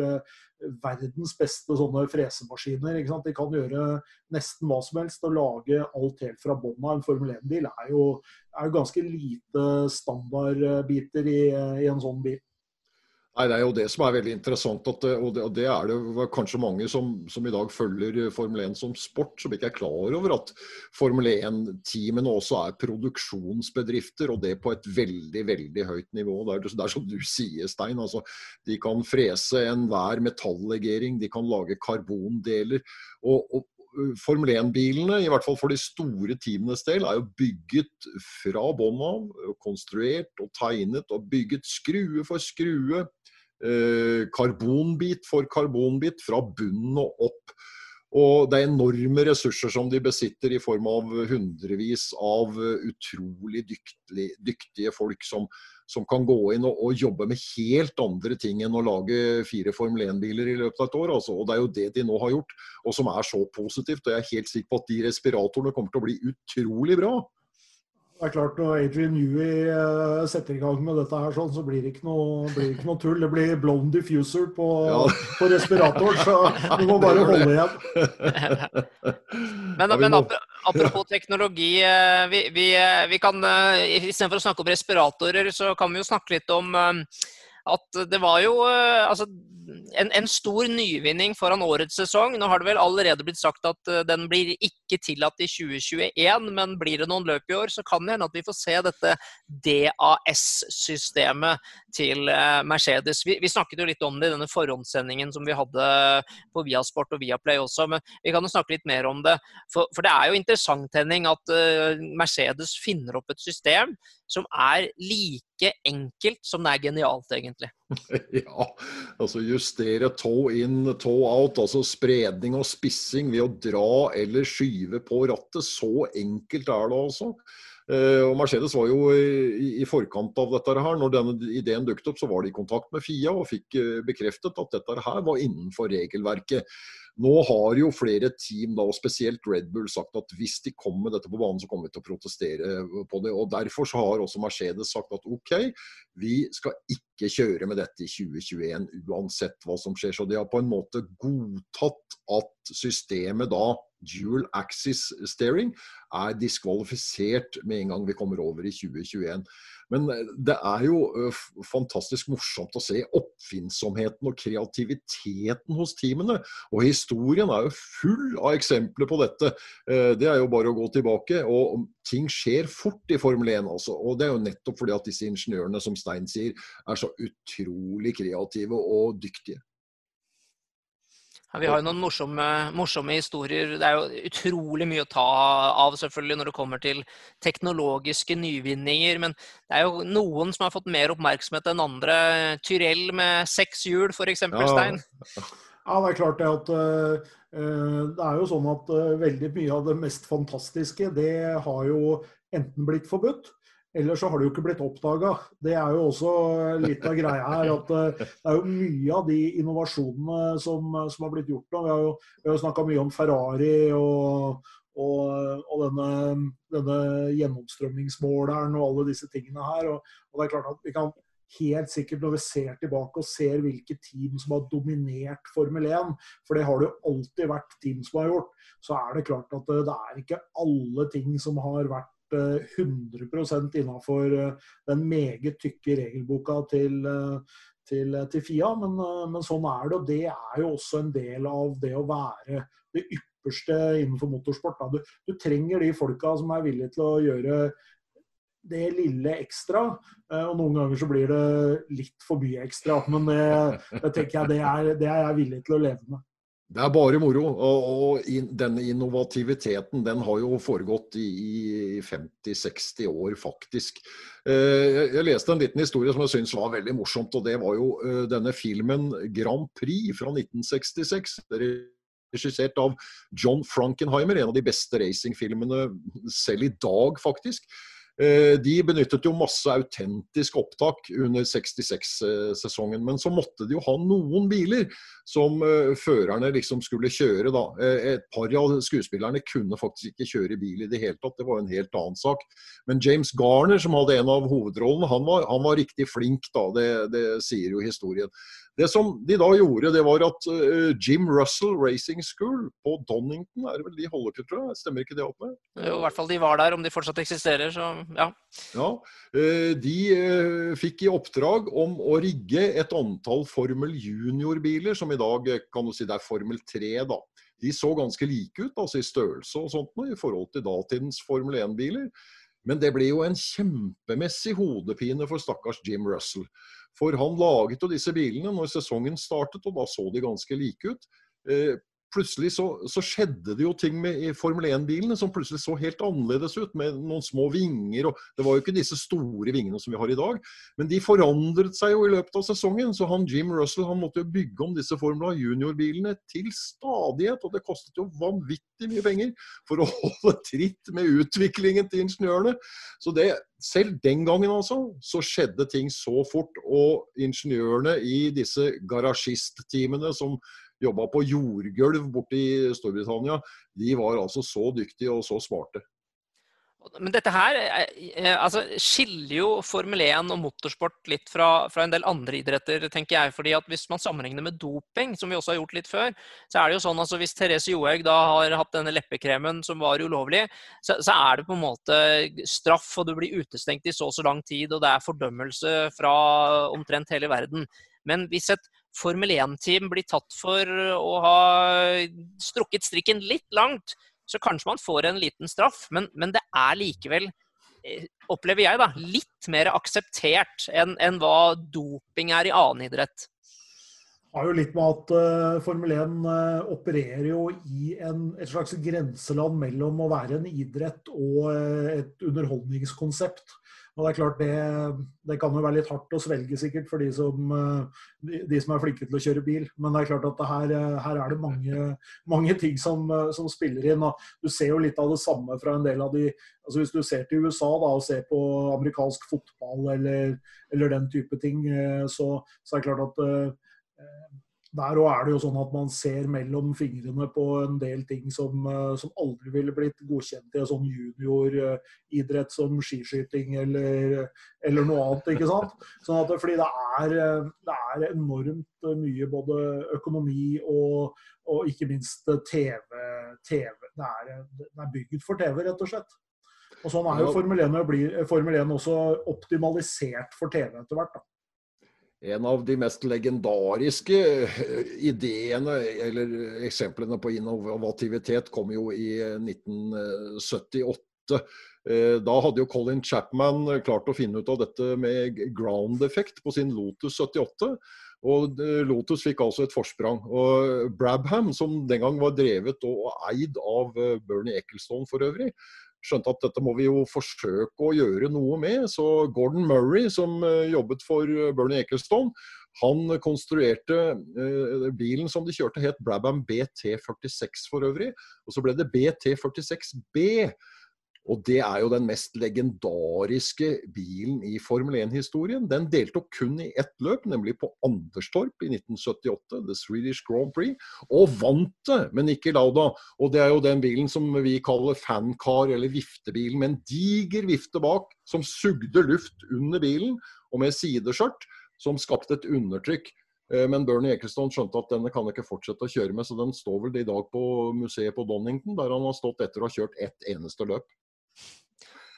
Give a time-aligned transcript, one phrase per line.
[0.82, 2.98] verdens beste sånne fresemaskiner.
[3.24, 4.00] De kan gjøre
[4.34, 6.96] nesten hva som helst og lage alt helt fra bånn av.
[6.96, 11.40] En Formel 1-bil er, er, jo ganske lite standardbiter i,
[11.84, 12.40] i en sånn bil.
[13.36, 14.86] Nei, Det er jo det som er veldig interessant.
[14.88, 18.62] At, og, det, og, det, er det kanskje mange som, som, i dag følger Formel
[18.64, 20.52] 1 som sport, som ikke er klar over at
[20.96, 26.38] Formel 1-teamene også er produksjonsbedrifter, og det på et veldig veldig høyt nivå.
[26.48, 28.00] Det er, det er som du sier, Stein.
[28.00, 28.24] Altså,
[28.64, 32.80] de kan frese enhver metallegering, de kan lage karbondeler.
[33.20, 33.68] og, og
[34.20, 38.10] Formel 1-bilene, i hvert fall for de store teamenes del, er jo bygget
[38.42, 39.28] fra bånn av.
[39.64, 43.06] Konstruert og tegnet og bygget skrue for skrue
[43.64, 47.54] Eh, karbonbit for karbonbit fra bunnen og opp.
[48.14, 54.28] Og det er enorme ressurser som de besitter i form av hundrevis av utrolig dyktige,
[54.38, 55.48] dyktige folk som,
[55.90, 59.74] som, kan gå inn og, og, jobbe med helt andre ting enn å lage fire
[59.74, 61.14] Formel 1-biler i løpet av et år.
[61.18, 61.34] Altså.
[61.34, 64.06] Og Det er jo det de nå har gjort, og som er så positivt.
[64.06, 67.16] Og jeg er helt sikker på at de respiratorene kommer til å bli utrolig bra.
[68.16, 71.64] Det er klart Når Adrian Newey uh, setter i gang med dette, her sånn, så
[71.66, 73.18] blir det ikke noe, blir det ikke noe tull.
[73.20, 75.02] Det blir blown diffuser på, ja.
[75.36, 77.74] på respiratoren, så du må bare holde igjen.
[79.82, 81.74] men, men apropos teknologi.
[81.84, 83.44] Eh, vi, vi, eh, vi kan,
[83.84, 86.72] Istedenfor å snakke om respiratorer, så kan vi jo snakke litt om
[87.66, 89.26] at det var jo altså,
[89.94, 92.36] en, en, stor nyvinning foran årets sesong.
[92.38, 96.50] Nå har det vel allerede blitt sagt at uh, den blir ikke tillatt i 2021,
[96.56, 98.76] men blir det noen løp i år, så kan det hende at vi får se
[98.86, 99.14] dette
[99.66, 101.54] DAS-systemet
[101.96, 103.24] til uh, Mercedes.
[103.26, 105.84] Vi, vi, snakket jo litt om det i denne forhåndssendingen som vi hadde
[106.54, 109.36] på Viasport og Viaplay også, men vi kan jo snakke litt mer om det.
[109.72, 111.44] For, for det er jo interessant, Henning, at
[112.18, 113.96] Mercedes finner opp et system
[114.30, 117.70] som er like enkelt som det er genialt, egentlig.
[118.40, 118.66] Ja,
[119.22, 125.00] altså justere toe in, toe out, altså spredning og spissing ved å dra eller skyve
[125.06, 125.64] på rattet.
[125.66, 127.32] Så enkelt er det altså.
[127.86, 130.98] Eh, og Mercedes var jo i, i forkant av dette her.
[130.98, 134.00] Når denne ideen dukket opp, så var de i kontakt med Fia og fikk eh,
[134.06, 136.66] bekreftet at dette her var innenfor regelverket.
[137.22, 141.06] Nå har jo flere team, da, og spesielt Red Bull, sagt at hvis de kommer
[141.06, 142.72] med dette på banen, så kommer vi til å protestere
[143.08, 143.32] på det.
[143.32, 145.54] og Derfor så har også Mercedes sagt at OK,
[146.20, 150.12] vi skal ikke kjøre med dette i 2021 uansett hva som skjer.
[150.12, 153.64] Så de har på en måte godtatt at systemet da
[154.06, 155.72] dual axis steering
[156.14, 159.44] er diskvalifisert med en gang vi kommer over i 2021.
[159.92, 166.38] Men eh, det er jo eh, fantastisk morsomt å se oppfinnsomheten og kreativiteten hos teamene.
[166.72, 169.52] Og historien er jo full av eksempler på dette.
[169.90, 171.44] Eh, det er jo bare å gå tilbake.
[171.46, 173.94] Og ting skjer fort i Formel 1, altså.
[173.94, 178.16] Og det er jo nettopp fordi at disse ingeniørene, som Stein sier, er så utrolig
[178.18, 179.62] kreative og dyktige.
[181.52, 183.76] Ja, vi har jo noen morsomme, morsomme, historier.
[183.78, 185.26] Det er jo utrolig mye å ta
[185.86, 187.04] av selvfølgelig når det kommer til
[187.44, 189.20] teknologiske nyvinninger.
[189.22, 192.16] Men det er jo noen som har fått mer oppmerksomhet enn andre.
[192.66, 194.66] Tyrell med seks hjul f.eks., ja.
[194.68, 195.00] Stein?
[195.86, 199.76] Ja, det er klart det at uh, Det er jo sånn at uh, veldig mye
[199.76, 202.00] av det mest fantastiske, det har jo
[202.54, 203.52] enten blitt forbudt,
[203.96, 205.32] Ellers så har det jo ikke blitt oppdaga.
[205.64, 206.30] Det er jo også
[206.82, 207.70] litt av greia her.
[207.72, 211.84] at eh, Det er jo mye av de innovasjonene som, som har blitt gjort nå.
[211.86, 214.66] Vi har jo, vi snakka mye om Ferrari og,
[215.00, 216.08] og, og denne,
[216.76, 216.98] denne,
[217.38, 219.88] gjennomstrømningsmåleren og alle disse tingene her.
[219.94, 221.14] Og, og, det er klart at vi kan
[221.56, 226.12] helt sikkert når vi ser tilbake og ser hvilke team som har dominert Formel 1,
[226.44, 229.56] for det har det jo alltid vært team som har gjort, så er det klart
[229.56, 235.58] at det, det er ikke alle ting som har vært 100% innafor eh, den meget
[235.62, 237.38] tykke regelboka til, eh,
[237.88, 239.96] til, til Fia, men, eh, men, sånn er det.
[239.96, 242.64] Og det er jo også en del av det å være
[242.96, 244.86] det ypperste innenfor motorsport.
[244.92, 247.58] Du, du, trenger de folka som er villige til å gjøre
[248.66, 249.88] det lille ekstra.
[250.34, 251.42] Og noen ganger så blir det
[251.94, 253.44] litt for mye ekstra, men det,
[253.92, 256.24] det tenker jeg det er, det er jeg villig til å leve med.
[256.66, 257.44] Det er bare moro.
[257.46, 264.00] Og, og in, denne innovativiteten den har jo foregått i, i 50-60 år, faktisk.
[264.48, 267.38] Eh, jeg, leste en liten historie som jeg syns var veldig morsomt.
[267.38, 271.38] og Det var jo eh, denne filmen 'Grand Prix' fra 1966.
[272.34, 272.98] Regissert av
[273.30, 275.86] John Frankenheimer, en av de beste racingfilmene
[276.34, 277.70] selv i dag, faktisk.
[278.16, 283.96] Eh, de benyttet jo masse autentisk opptak under 66-sesongen, men så måtte de jo ha
[284.00, 284.86] noen biler
[285.28, 287.52] som uh, førerne liksom skulle kjøre.
[287.52, 287.64] da.
[287.76, 291.48] Uh, et par av skuespillerne kunne faktisk ikke kjøre bil i det hele tatt, det
[291.48, 292.40] var en helt annen sak.
[292.88, 296.70] Men James Garner, som hadde en av hovedrollene, han var, han var riktig flink, da.
[296.76, 298.32] Det, det sier jo historien.
[298.76, 300.46] Det som de da gjorde, det var at
[301.00, 304.76] Jim Russell Racing School på Donington, er det vel de holder til, tror jeg?
[304.82, 305.54] Stemmer ikke det opp med?
[305.80, 308.28] Jo, i hvert fall de var der, om de fortsatt eksisterer, så ja.
[308.72, 308.88] Ja,
[309.36, 315.20] uh, De uh, fikk i oppdrag om å rigge et antall Formel Junior-biler, som i
[315.20, 317.20] dag kan du si det er Formel 3, da.
[317.62, 321.56] De så ganske like ut, altså i størrelse og sånt, i forhold til datidens Formel
[321.62, 322.10] 1-biler.
[322.66, 326.44] Men det ble jo en kjempemessig hodepine for stakkars Jim Russell.
[326.98, 330.96] For han laget jo disse bilene når sesongen startet, og da så de ganske like
[330.96, 331.06] ut.
[332.16, 336.56] Plutselig så, så, skjedde det jo ting med Formel 1-bilene som plutselig så helt annerledes
[336.56, 338.08] ut, med noen små vinger.
[338.08, 340.40] og Det var jo ikke disse store vingene som vi har i dag,
[340.80, 342.94] men de forandret seg jo i løpet av sesongen.
[342.96, 347.44] Så han Jim Russell han måtte jo bygge om disse Formula Junior-bilene til stadighet.
[347.44, 349.34] Og det kostet jo vanvittig mye penger
[349.68, 352.56] for å holde tritt med utviklingen til ingeniørene.
[353.02, 353.30] Så det,
[353.62, 356.56] selv den gangen altså, så skjedde ting så fort.
[356.64, 360.38] Og ingeniørene i disse garasjistteamene som
[360.82, 363.40] jobba på jordgulv borte i Storbritannia,
[363.76, 365.84] de var altså så dyktige og så smarte.
[367.00, 371.84] Men dette her eh, eh, altså, skiller jo Formel 1 og motorsport litt fra, fra,
[371.84, 373.34] en del andre idretter, tenker jeg.
[373.34, 376.14] fordi at Hvis man sammenligner med doping, som vi også har gjort litt før,
[376.52, 379.82] så er det jo sånn altså hvis Therese Johaug da har hatt denne leppekremen som
[379.82, 380.44] var ulovlig,
[380.78, 381.98] så, så, er det på en måte
[382.46, 385.76] straff, og du blir utestengt i så og så lang tid, og det er fordømmelse
[385.96, 386.14] fra
[386.70, 387.66] omtrent hele verden.
[388.06, 391.38] Men hvis et Formel 1-team blir tatt for å ha
[392.42, 395.86] strukket strikken litt langt, så kanskje man får en liten straff.
[395.94, 397.28] Men, men det er likevel,
[397.84, 403.28] eh, opplever jeg, da, litt mer akseptert enn, enn hva doping er i annen idrett.
[404.36, 408.26] Det har jo litt med at uh, Formel 1 uh, eh, opererer jo i en,
[408.36, 413.54] et slags grenseland mellom å være en idrett og uh, et underholdningskonsept.
[413.96, 414.54] Og det er klart det,
[415.24, 417.52] det, kan jo være litt hardt å svelge sikkert for de som,
[418.20, 419.64] de, de som er flinke til å kjøre bil.
[419.80, 421.86] Men det er klart at her, her, er det mange,
[422.28, 424.04] mange ting som, som, spiller inn.
[424.04, 426.92] Og du ser jo litt av det samme fra en del av de altså Hvis
[426.92, 428.38] du ser til USA da, og ser på
[428.74, 430.32] amerikansk fotball eller,
[430.74, 431.62] eller den type ting,
[432.10, 432.26] så,
[432.66, 433.20] så er det klart at
[434.76, 438.26] der òg er det jo sånn at man ser mellom fingrene på en del ting
[438.34, 444.26] som, eh, som aldri ville blitt godkjent i en sånn junioridrett som skiskyting eller,
[444.64, 445.30] eller, noe annet.
[445.34, 445.86] ikke sant?
[446.06, 446.68] Sånn at, fordi det
[447.00, 447.16] er,
[447.68, 449.62] det er enormt mye både
[449.96, 451.16] økonomi og,
[451.52, 453.00] og ikke minst TV.
[453.46, 453.72] TV.
[453.96, 456.18] Det, er, det er bygget for TV, rett og slett.
[456.84, 458.98] Og sånn er jo Formel 1, blir, Formel 1 også
[459.32, 461.16] optimalisert for TV etter hvert.
[461.16, 461.24] da
[462.20, 471.42] en av de mest legendariske eh, ideene eller eksemplene på innovativitet kom jo i 1978.
[471.86, 476.42] Eh, da hadde jo Colin Chapman klart å finne ut av dette med ground effect
[476.42, 477.74] på sin Lotus 78.
[478.26, 480.22] Og eh, Lotus fikk altså et forsprang.
[480.24, 483.92] Og Brabham, som den gang var drevet og eid av
[484.24, 485.52] Bernie Ecclestone for øvrig,
[486.06, 488.86] skjønte at dette må vi jo forsøke å gjøre noe med.
[488.92, 492.32] Så Gordon Murray, som eh, jobbet for eh, Bernie Ecclestone,
[492.82, 498.12] han konstruerte eh, bilen som de kjørte, het Brabham BT46 for øvrig.
[498.46, 500.26] Og så ble det BT46B.
[501.26, 505.66] Og det er jo den mest legendariske bilen i Formel 1-historien.
[505.70, 510.78] Den deltok kun i ett løp, nemlig på Anderstorp i 1978, The Swedish Grand Prix,
[511.10, 512.92] og vant det men ikke Lauda.
[513.18, 517.48] Og det er jo den bilen som vi kaller fancar, eller viftebilen, med en diger
[517.50, 520.18] vifte bak som sugde luft under bilen,
[520.54, 521.48] og med sideskjørt
[521.82, 523.10] som skapte et undertrykk.
[523.52, 526.54] Eh, men Bernie Eccleston skjønte at denne kan ikke fortsette å kjøre med, så den
[526.56, 527.42] står vel i dag på
[527.76, 530.86] museet på Donington, der han har stått etter å ha kjørt ett eneste løp.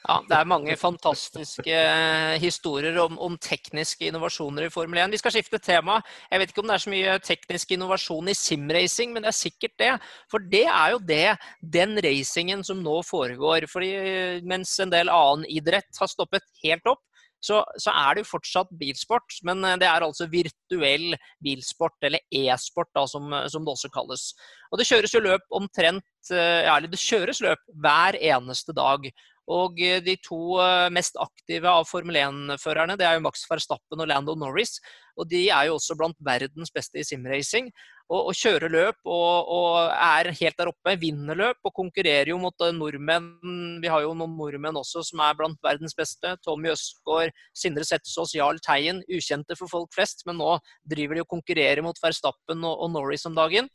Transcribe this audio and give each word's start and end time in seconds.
Ja, 0.07 0.21
Det 0.23 0.35
er 0.37 0.47
mange 0.47 0.75
fantastiske 0.79 1.75
eh, 1.75 2.37
historier 2.39 2.95
om, 3.03 3.17
om, 3.19 3.35
tekniske 3.35 4.07
innovasjoner 4.07 4.67
i 4.67 4.71
Formel 4.71 5.01
1. 5.03 5.11
Vi 5.11 5.19
skal 5.19 5.33
skifte 5.35 5.59
tema. 5.59 5.97
Jeg 6.31 6.39
vet 6.39 6.53
ikke 6.53 6.63
om 6.63 6.69
det 6.69 6.75
er 6.77 6.83
så 6.85 6.93
mye 6.93 7.17
teknisk 7.25 7.73
innovasjon 7.75 8.31
i 8.31 8.37
simracing, 8.37 9.11
men 9.11 9.25
det 9.25 9.33
er 9.33 9.39
sikkert 9.41 9.75
det. 9.81 9.91
For 10.31 10.45
det 10.53 10.63
er 10.71 10.95
jo 10.95 11.01
det, 11.03 11.35
den 11.59 11.99
racingen 12.05 12.63
som 12.63 12.79
nå 12.83 13.01
foregår. 13.03 13.67
Fordi 13.71 13.91
eh, 13.99 14.41
mens 14.47 14.77
en 14.79 14.93
del 14.93 15.11
annen 15.11 15.47
idrett 15.51 15.99
har 15.99 16.11
stoppet 16.11 16.47
helt 16.63 16.87
opp, 16.87 17.03
så, 17.43 17.61
så, 17.79 17.91
er 17.95 18.15
det 18.15 18.23
jo 18.25 18.33
fortsatt 18.33 18.71
bilsport, 18.79 19.35
men 19.47 19.63
eh, 19.67 19.77
det 19.83 19.87
er 19.89 20.05
altså 20.05 20.29
virtuell 20.31 21.11
bilsport, 21.43 21.97
eller 22.07 22.23
e-sport, 22.31 22.95
som, 23.11 23.27
som, 23.51 23.67
det 23.67 23.75
også 23.75 23.91
kalles. 23.91 24.29
Og 24.71 24.79
det 24.79 24.87
kjøres 24.87 25.15
jo 25.15 25.23
løp 25.27 25.59
omtrent 25.59 26.05
ja, 26.29 26.75
eller 26.75 26.91
det 26.91 26.99
kjøres 27.01 27.39
løp 27.41 27.61
hver 27.81 28.15
eneste 28.19 28.75
dag. 28.75 29.07
Og 29.49 29.79
eh, 29.81 29.99
de 30.05 30.15
to 30.21 30.59
eh, 30.61 30.87
mest 30.93 31.17
aktive 31.21 31.69
av 31.71 31.87
Formel 31.89 32.19
1-førerne 32.21 32.97
det 32.99 33.07
er 33.07 33.17
jo 33.17 33.25
Max 33.25 33.47
Verstappen 33.49 34.01
og 34.03 34.09
Lando 34.09 34.35
Norris. 34.37 34.77
Og 35.19 35.27
de 35.27 35.47
er 35.51 35.67
jo 35.67 35.77
også 35.79 35.97
blant 35.99 36.19
verdens 36.23 36.71
beste 36.71 37.01
i 37.01 37.05
simracing. 37.07 37.71
Og, 38.09 38.29
og 38.31 38.37
kjører 38.37 38.71
løp 38.73 39.09
og, 39.09 39.49
og, 39.53 39.89
er 39.93 40.31
helt 40.37 40.57
der 40.57 40.69
oppe. 40.71 40.95
Vinner 41.01 41.37
løp 41.37 41.65
og 41.65 41.73
konkurrerer 41.77 42.31
jo 42.31 42.37
mot 42.41 42.65
eh, 42.65 42.75
nordmenn. 42.75 43.79
Vi 43.81 43.89
har 43.89 44.05
jo 44.05 44.13
noen 44.17 44.37
nordmenn 44.37 44.77
også 44.79 45.03
som 45.09 45.23
er 45.25 45.37
blant 45.39 45.57
verdens 45.65 45.97
beste. 45.97 46.35
Tommy 46.45 46.69
Østgaard, 46.75 47.33
Sindre 47.57 47.87
Setsaas, 47.89 48.35
Jarl 48.37 48.61
Teien. 48.65 49.01
Ukjente 49.09 49.57
for 49.57 49.71
folk 49.71 49.89
flest, 49.97 50.27
men 50.29 50.37
nå 50.41 50.59
driver 50.93 51.17
de 51.17 51.25
og 51.25 51.33
konkurrerer 51.33 51.81
mot 51.85 51.97
Verstappen 52.05 52.61
og, 52.61 52.77
og 52.85 52.93
Norris 52.93 53.25
om 53.29 53.37
dagen. 53.37 53.69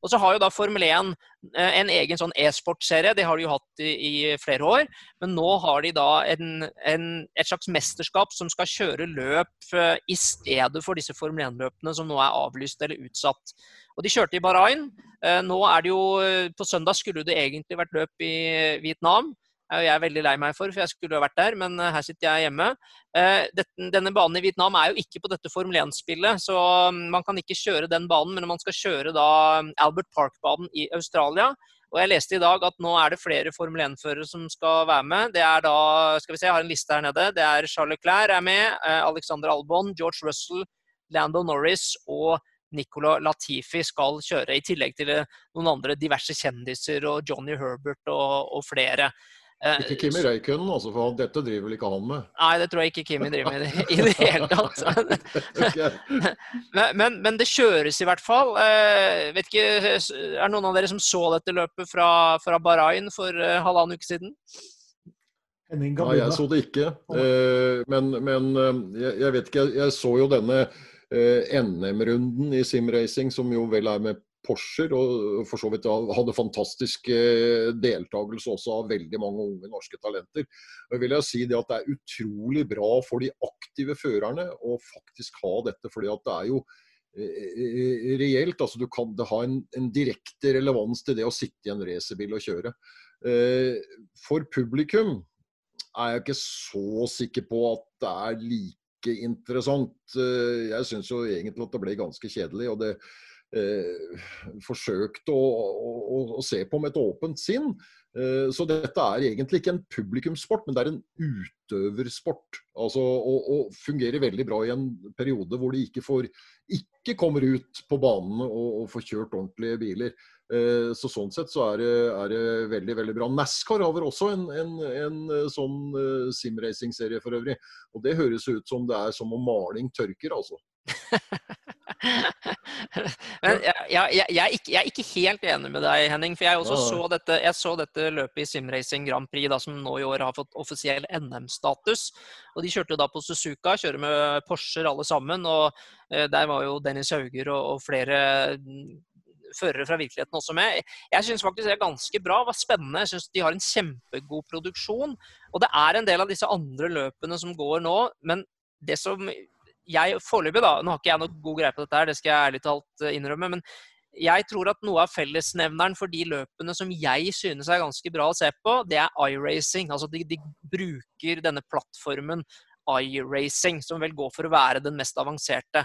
Og 0.00 0.10
så 0.12 0.20
har 0.20 0.34
jo 0.34 0.40
da 0.42 0.48
Formel 0.52 0.84
1 0.86 1.10
eh, 1.54 1.74
en 1.80 1.90
egen 1.92 2.20
sånn 2.20 2.32
e-sportserie. 2.38 3.12
Det 3.16 3.26
har 3.26 3.36
de 3.36 3.44
jo 3.44 3.52
hatt 3.52 3.82
i, 3.84 3.90
i, 3.90 4.14
flere 4.40 4.66
år. 4.66 4.86
Men 5.20 5.34
nå 5.36 5.48
har 5.64 5.84
de 5.84 5.92
da 5.96 6.08
en, 6.30 6.64
en, 6.88 7.06
et 7.36 7.50
slags 7.50 7.68
mesterskap 7.72 8.32
som 8.36 8.50
skal 8.52 8.70
kjøre 8.70 9.10
løp 9.10 9.74
eh, 9.76 9.96
i 10.08 10.16
stedet 10.18 10.84
for 10.84 10.98
disse 10.98 11.16
Formel 11.18 11.50
1-løpene 11.50 11.94
som 11.96 12.08
nå 12.08 12.20
er 12.20 12.40
avlyst 12.46 12.82
eller 12.86 13.02
utsatt. 13.04 13.54
Og 13.98 14.06
De 14.06 14.12
kjørte 14.12 14.38
i 14.38 14.44
Bahrain. 14.44 14.88
Eh, 15.24 15.42
nå 15.44 15.60
er 15.68 15.84
det 15.84 15.92
jo, 15.92 16.02
På 16.56 16.64
søndag 16.64 16.96
skulle 16.96 17.26
det 17.26 17.36
egentlig 17.36 17.78
vært 17.80 17.96
løp 17.96 18.24
i 18.24 18.34
Vietnam 18.80 19.34
er 19.70 19.86
jeg 19.86 20.02
veldig 20.02 20.22
lei 20.26 20.36
meg 20.40 20.54
for, 20.56 20.72
for 20.72 20.82
jeg 20.82 20.92
skulle 20.92 21.16
jo 21.16 21.22
vært 21.22 21.36
der, 21.38 21.56
men 21.58 21.78
eh, 21.78 21.92
her 21.94 22.04
sitter 22.06 22.26
jeg 22.26 22.46
hjemme. 22.48 22.70
Eh, 23.16 23.46
denne 23.94 24.12
banen 24.14 24.38
i 24.40 24.44
Vietnam 24.44 24.76
er 24.78 24.90
jo 24.90 25.02
ikke 25.02 25.22
på 25.22 25.30
dette 25.32 25.52
Formel 25.52 25.78
1-spillet, 25.82 26.42
så 26.42 26.56
mm, 26.90 27.02
man 27.14 27.26
kan 27.26 27.38
ikke 27.40 27.58
kjøre 27.58 27.90
den 27.90 28.08
banen, 28.10 28.36
men 28.36 28.48
man 28.50 28.62
skal 28.62 28.76
kjøre 28.76 29.14
da 29.16 29.28
mm, 29.62 29.74
Albert 29.86 30.10
Park-banen 30.16 30.70
i 30.74 30.88
Australia. 30.96 31.52
Og 31.90 31.98
jeg 31.98 32.10
leste 32.12 32.36
i 32.38 32.42
dag 32.42 32.62
at 32.62 32.76
nå 32.82 32.92
er 33.00 33.10
det 33.10 33.18
flere 33.22 33.54
Formel 33.54 33.82
1-førere 33.88 34.26
som 34.28 34.44
skal 34.50 34.86
være 34.90 35.06
med. 35.10 35.32
Det 35.34 35.42
er 35.42 35.64
da, 35.64 35.74
skal 36.22 36.36
vi 36.36 36.38
se, 36.38 36.46
jeg 36.46 36.54
har 36.54 36.66
en 36.66 36.70
liste 36.70 36.94
her 36.94 37.02
nede. 37.02 37.30
Det 37.34 37.42
er 37.42 37.66
Charles 37.70 37.98
Leclerc 37.98 38.36
er 38.36 38.46
med, 38.46 38.78
eh, 38.86 39.02
Alexander 39.06 39.50
Albon, 39.54 39.94
George 39.98 40.26
Russell, 40.26 40.62
Lando 41.14 41.42
Norris 41.42 41.92
og 42.06 42.38
Nicola 42.78 43.16
Latifi 43.18 43.82
skal 43.82 44.20
kjøre, 44.22 44.54
i 44.54 44.62
tillegg 44.62 44.94
til 44.98 45.10
noen 45.10 45.72
andre 45.72 45.96
diverse 45.98 46.36
kjendiser 46.38 47.02
og 47.10 47.26
Johnny 47.26 47.56
Herbert 47.58 48.12
og, 48.12 48.54
og 48.54 48.62
flere. 48.66 49.10
Eh, 49.60 49.82
ikke 49.84 50.06
Kimi 50.06 50.22
Røykunen, 50.24 50.68
altså, 50.72 50.88
for 50.94 51.12
dette 51.18 51.42
driver 51.44 51.66
vel 51.66 51.74
ikke 51.76 51.88
han 51.92 52.04
med? 52.08 52.28
Nei, 52.40 52.52
det 52.62 52.68
tror 52.72 52.80
jeg 52.80 52.92
ikke 52.94 53.02
Kimi 53.10 53.28
driver 53.28 53.52
med 53.52 53.90
i 53.92 53.98
det 54.06 54.14
hele 54.16 54.46
tatt. 54.48 54.80
men, 56.76 56.96
men, 56.96 57.18
men, 57.20 57.36
det 57.36 57.48
kjøres 57.50 58.00
i 58.00 58.06
hvert 58.08 58.22
fall. 58.24 58.54
Eh, 58.56 59.28
vet 59.36 59.50
ikke, 59.50 59.66
Er 59.92 60.00
det 60.00 60.48
noen 60.54 60.70
av 60.70 60.78
dere 60.78 60.88
som 60.88 61.02
så 61.04 61.26
dette 61.34 61.52
løpet 61.52 61.90
fra, 61.92 62.08
fra 62.40 62.60
Bahrain 62.62 63.12
for 63.12 63.36
uh, 63.36 63.58
halvannen 63.66 64.00
uke 64.00 64.08
siden? 64.08 64.32
Nei, 65.76 65.92
jeg 66.16 66.32
så 66.34 66.48
det 66.50 66.64
ikke. 66.64 66.88
Men, 67.92 68.10
men 68.16 68.48
jeg, 68.96 69.12
jeg, 69.20 69.34
vet 69.36 69.52
ikke, 69.52 69.66
jeg, 69.68 69.76
jeg 69.76 69.94
så 69.94 70.16
jo 70.18 70.30
denne 70.32 70.64
NM-runden 71.12 72.56
i 72.56 72.64
simracing, 72.66 73.28
som 73.34 73.52
jo 73.52 73.68
vel 73.70 73.92
er 73.92 74.02
med 74.08 74.24
Porscher, 74.50 74.90
og 74.96 75.46
for 75.46 75.62
så 75.62 75.70
vidt 75.70 75.86
hadde 75.86 76.34
fantastisk 76.34 77.10
eh, 77.14 77.70
deltakelse 77.78 78.50
også 78.50 78.80
av 78.80 78.90
veldig 78.90 79.20
mange 79.22 79.46
unge 79.46 79.70
norske 79.70 79.98
talenter. 80.02 80.46
Og 80.90 81.02
vil 81.02 81.14
jeg 81.14 81.26
si 81.28 81.42
det 81.46 81.58
at 81.58 81.70
Det 81.70 81.78
er 81.78 81.92
utrolig 81.94 82.64
bra 82.70 82.90
for 83.06 83.22
de 83.22 83.30
aktive 83.46 83.94
førerne 83.98 84.48
å 84.50 84.78
faktisk 84.82 85.38
ha 85.44 85.54
dette. 85.70 85.92
fordi 85.92 86.10
at 86.10 86.24
det 86.26 86.34
er 86.34 86.50
jo 86.50 86.58
eh, 87.14 87.46
eh, 87.46 88.18
reelt. 88.24 88.58
altså 88.60 88.82
Du 88.82 88.88
kan 88.90 89.14
ha 89.30 89.40
en, 89.46 89.60
en 89.76 89.88
direkte 89.94 90.56
relevans 90.58 91.04
til 91.06 91.18
det 91.20 91.28
å 91.28 91.34
sitte 91.34 91.70
i 91.70 91.74
en 91.74 91.86
racerbil 91.86 92.34
og 92.34 92.46
kjøre. 92.48 92.74
For 94.16 94.46
publikum 94.48 95.18
er 96.00 96.14
jeg 96.14 96.20
ikke 96.22 96.38
så 96.40 97.08
sikker 97.12 97.44
på 97.50 97.58
at 97.74 97.82
det 98.00 98.12
er 98.26 98.44
like 98.48 99.16
interessant. 99.28 100.14
Jeg 100.16 100.86
syns 100.88 101.10
jo 101.12 101.26
egentlig 101.28 101.66
at 101.66 101.74
det 101.74 101.82
ble 101.82 101.98
ganske 102.00 102.32
kjedelig. 102.32 102.70
og 102.72 102.80
det 102.80 102.94
eh, 103.56 104.20
forsøkt 104.64 105.30
å, 105.32 105.38
å, 105.38 106.20
å, 106.38 106.44
se 106.44 106.62
på 106.68 106.80
med 106.80 106.92
et 106.92 107.00
åpent 107.00 107.40
sinn. 107.40 107.72
Eh, 108.18 108.48
så 108.54 108.66
dette 108.66 109.04
er 109.14 109.28
egentlig 109.28 109.60
ikke 109.60 109.74
en 109.76 109.84
publikumssport, 109.94 110.66
men 110.66 110.76
det 110.76 110.82
er 110.82 110.90
en 110.92 111.00
utøversport. 111.20 112.60
Altså, 112.80 113.02
og, 113.02 113.38
og, 113.54 113.78
fungerer 113.84 114.22
veldig 114.22 114.46
bra 114.48 114.64
i 114.66 114.74
en 114.74 114.88
periode 115.18 115.60
hvor 115.60 115.74
de 115.74 115.84
ikke, 115.86 116.02
får, 116.04 116.28
ikke 116.80 117.16
kommer 117.20 117.46
ut 117.46 117.82
på 117.90 118.00
banene 118.02 118.46
og, 118.46 118.82
og 118.82 118.92
får 118.92 119.06
kjørt 119.12 119.34
ordentlige 119.38 119.80
biler. 119.82 120.14
Eh, 120.50 120.90
så 120.98 121.10
Sånn 121.10 121.30
sett 121.34 121.52
så 121.52 121.68
er 121.68 121.82
det, 121.82 121.92
er 122.10 122.34
det, 122.34 122.44
veldig 122.74 122.98
veldig 123.02 123.16
bra. 123.20 123.30
NASCAR 123.34 123.86
har 123.86 123.94
vel 123.94 124.08
også 124.10 124.32
en, 124.34 124.48
en, 124.62 124.76
en 125.04 125.20
sånn 125.52 126.32
simracing-serie 126.34 127.22
for 127.22 127.38
øvrig. 127.38 127.58
Og 127.94 128.02
Det 128.06 128.18
høres 128.18 128.48
ut 128.50 128.66
som 128.66 128.88
det 128.90 128.98
er 128.98 129.14
som 129.14 129.34
om 129.36 129.46
maling 129.46 129.92
tørker, 129.94 130.34
altså. 130.38 130.58
Men 133.42 133.58
jeg, 133.60 133.74
jeg, 133.92 134.04
jeg, 134.16 134.40
er 134.40 134.54
ikke, 134.54 134.70
jeg, 134.72 134.78
er 134.80 134.88
ikke, 134.88 135.04
helt 135.10 135.44
enig 135.52 135.70
med 135.74 135.84
deg, 135.84 136.06
Henning. 136.12 136.36
For 136.38 136.46
jeg 136.46 136.62
også 136.62 136.78
så 136.86 137.08
dette, 137.12 137.36
jeg 137.44 137.56
så 137.58 137.74
dette 137.80 138.06
løpet 138.16 138.42
i 138.42 138.48
Simracing 138.48 139.08
Grand 139.08 139.28
Prix, 139.30 139.50
da, 139.52 139.58
som 139.62 139.76
nå 139.84 139.98
i 140.00 140.06
år 140.06 140.24
har 140.24 140.36
fått 140.36 140.56
offisiell 140.60 141.06
NM-status. 141.10 142.08
Og 142.56 142.64
De 142.64 142.72
kjørte 142.72 142.98
da 143.00 143.08
på 143.10 143.22
Suzuka, 143.24 143.76
kjører 143.80 144.00
med 144.02 144.48
Porscher 144.48 144.88
alle 144.90 145.06
sammen. 145.06 145.44
og 145.48 145.70
eh, 146.12 146.26
Der 146.32 146.48
var 146.50 146.64
jo 146.66 146.80
Dennis 146.84 147.12
Hauger 147.14 147.52
og, 147.52 147.74
og 147.74 147.84
flere 147.84 148.20
mm, 148.60 148.88
førere 149.58 149.86
fra 149.88 149.98
virkeligheten 150.00 150.40
også 150.40 150.56
med. 150.56 150.80
Jeg 151.12 151.26
syns 151.26 151.44
faktisk 151.44 151.68
det 151.68 151.76
er 151.76 151.84
ganske 151.84 152.22
bra. 152.24 152.40
Det 152.42 152.50
var 152.52 152.58
spennende. 152.58 153.04
Jeg 153.04 153.14
syns 153.14 153.28
de 153.28 153.44
har 153.44 153.56
en 153.56 153.64
kjempegod 153.66 154.48
produksjon. 154.50 155.16
Og 155.52 155.62
det 155.62 155.70
er 155.84 156.00
en 156.00 156.08
del 156.08 156.24
av 156.24 156.30
disse 156.30 156.48
andre 156.48 156.92
løpene 156.92 157.38
som 157.40 157.56
går 157.56 157.84
nå. 157.84 157.96
Men 158.24 158.44
det 158.80 158.96
som 158.96 159.28
jeg 159.88 160.20
foreløpig, 160.24 160.62
da, 160.64 160.74
nå 160.82 160.92
har 160.92 161.00
ikke 161.00 161.12
jeg 161.12 161.22
noe 161.22 161.40
god 161.44 161.58
greie 161.60 161.72
på 161.76 161.84
dette, 161.84 161.96
her, 161.96 162.10
det 162.10 162.18
skal 162.18 162.30
jeg 162.30 162.50
ærlig 162.50 162.60
talt 162.64 163.04
eh, 163.06 163.16
innrømme. 163.16 163.54
men 163.56 163.64
jeg 164.20 164.42
tror 164.50 164.72
at 164.72 164.80
noe 164.82 165.04
av 165.04 165.12
fellesnevneren 165.12 165.94
for 165.94 166.10
de 166.10 166.24
løpene 166.26 166.74
som 166.74 166.90
jeg 166.90 167.30
synes 167.36 167.68
er 167.70 167.78
ganske 167.78 168.10
bra 168.10 168.26
å 168.30 168.34
se 168.34 168.48
på, 168.64 168.80
det 168.90 168.98
er 168.98 169.12
iRacing. 169.30 169.92
Altså 169.94 170.08
de, 170.10 170.24
de 170.26 170.38
bruker 170.72 171.42
denne 171.44 171.62
plattformen 171.70 172.42
iRacing, 172.90 173.78
som 173.86 174.02
vel 174.02 174.16
går 174.18 174.32
for 174.34 174.48
å 174.48 174.52
være 174.52 174.82
den 174.82 174.98
mest 174.98 175.18
avanserte. 175.20 175.84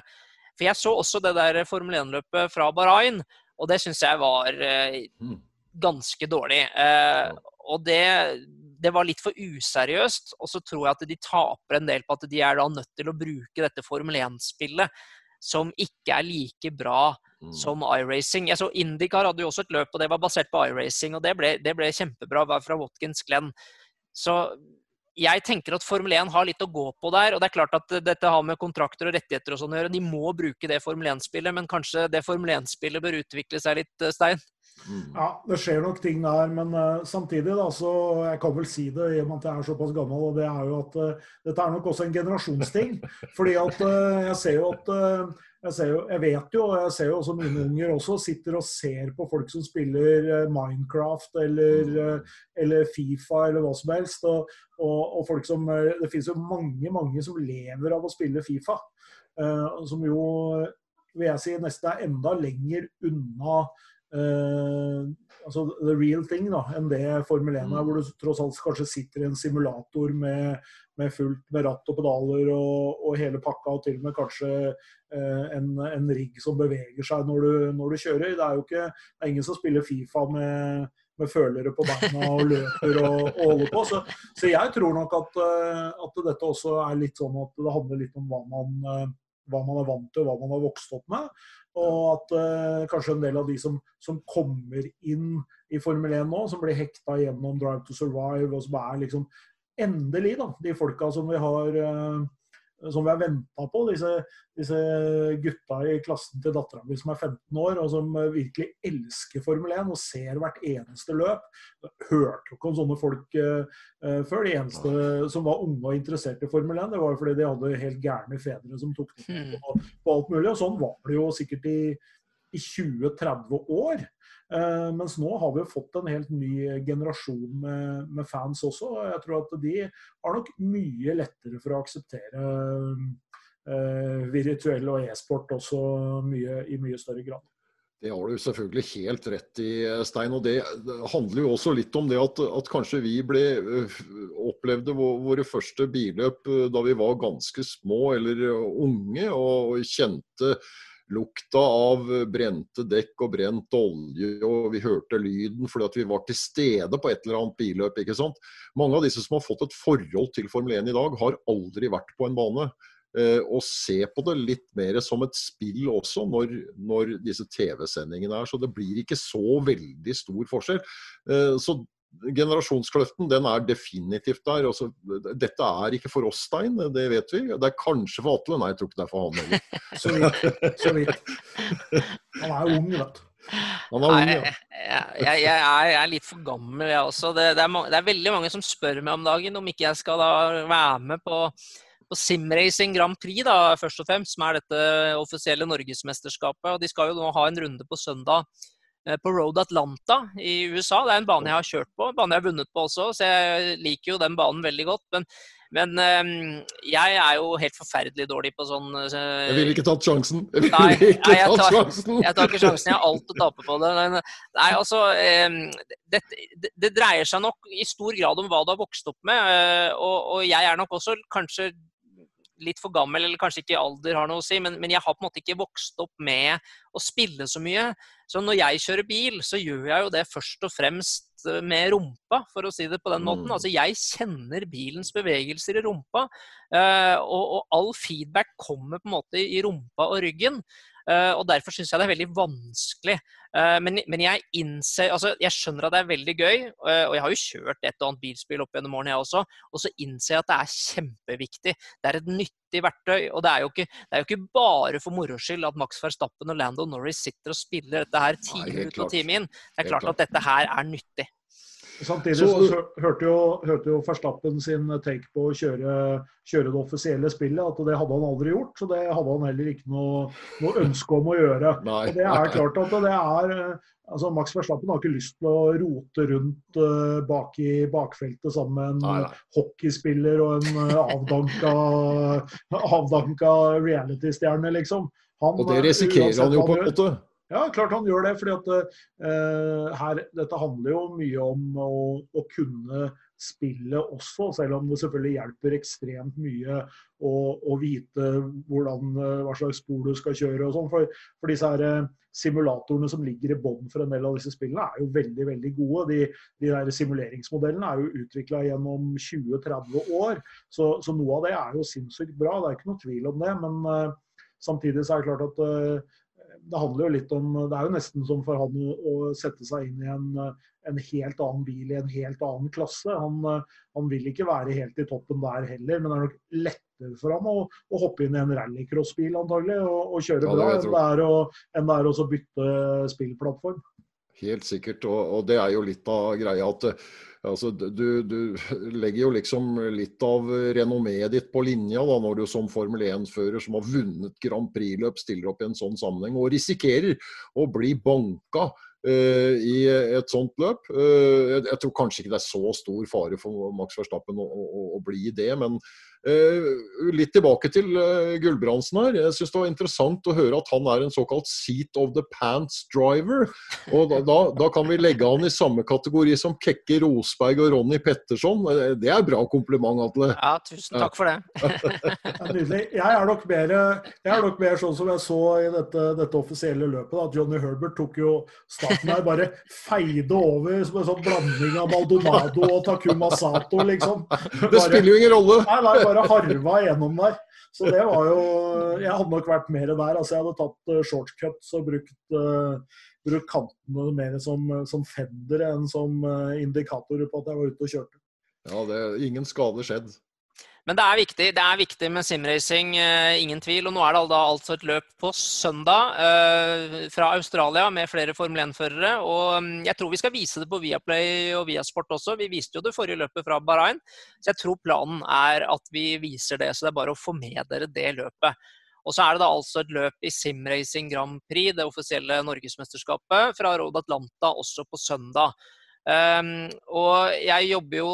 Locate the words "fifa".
52.96-53.48, 58.46-58.78, 79.88-80.24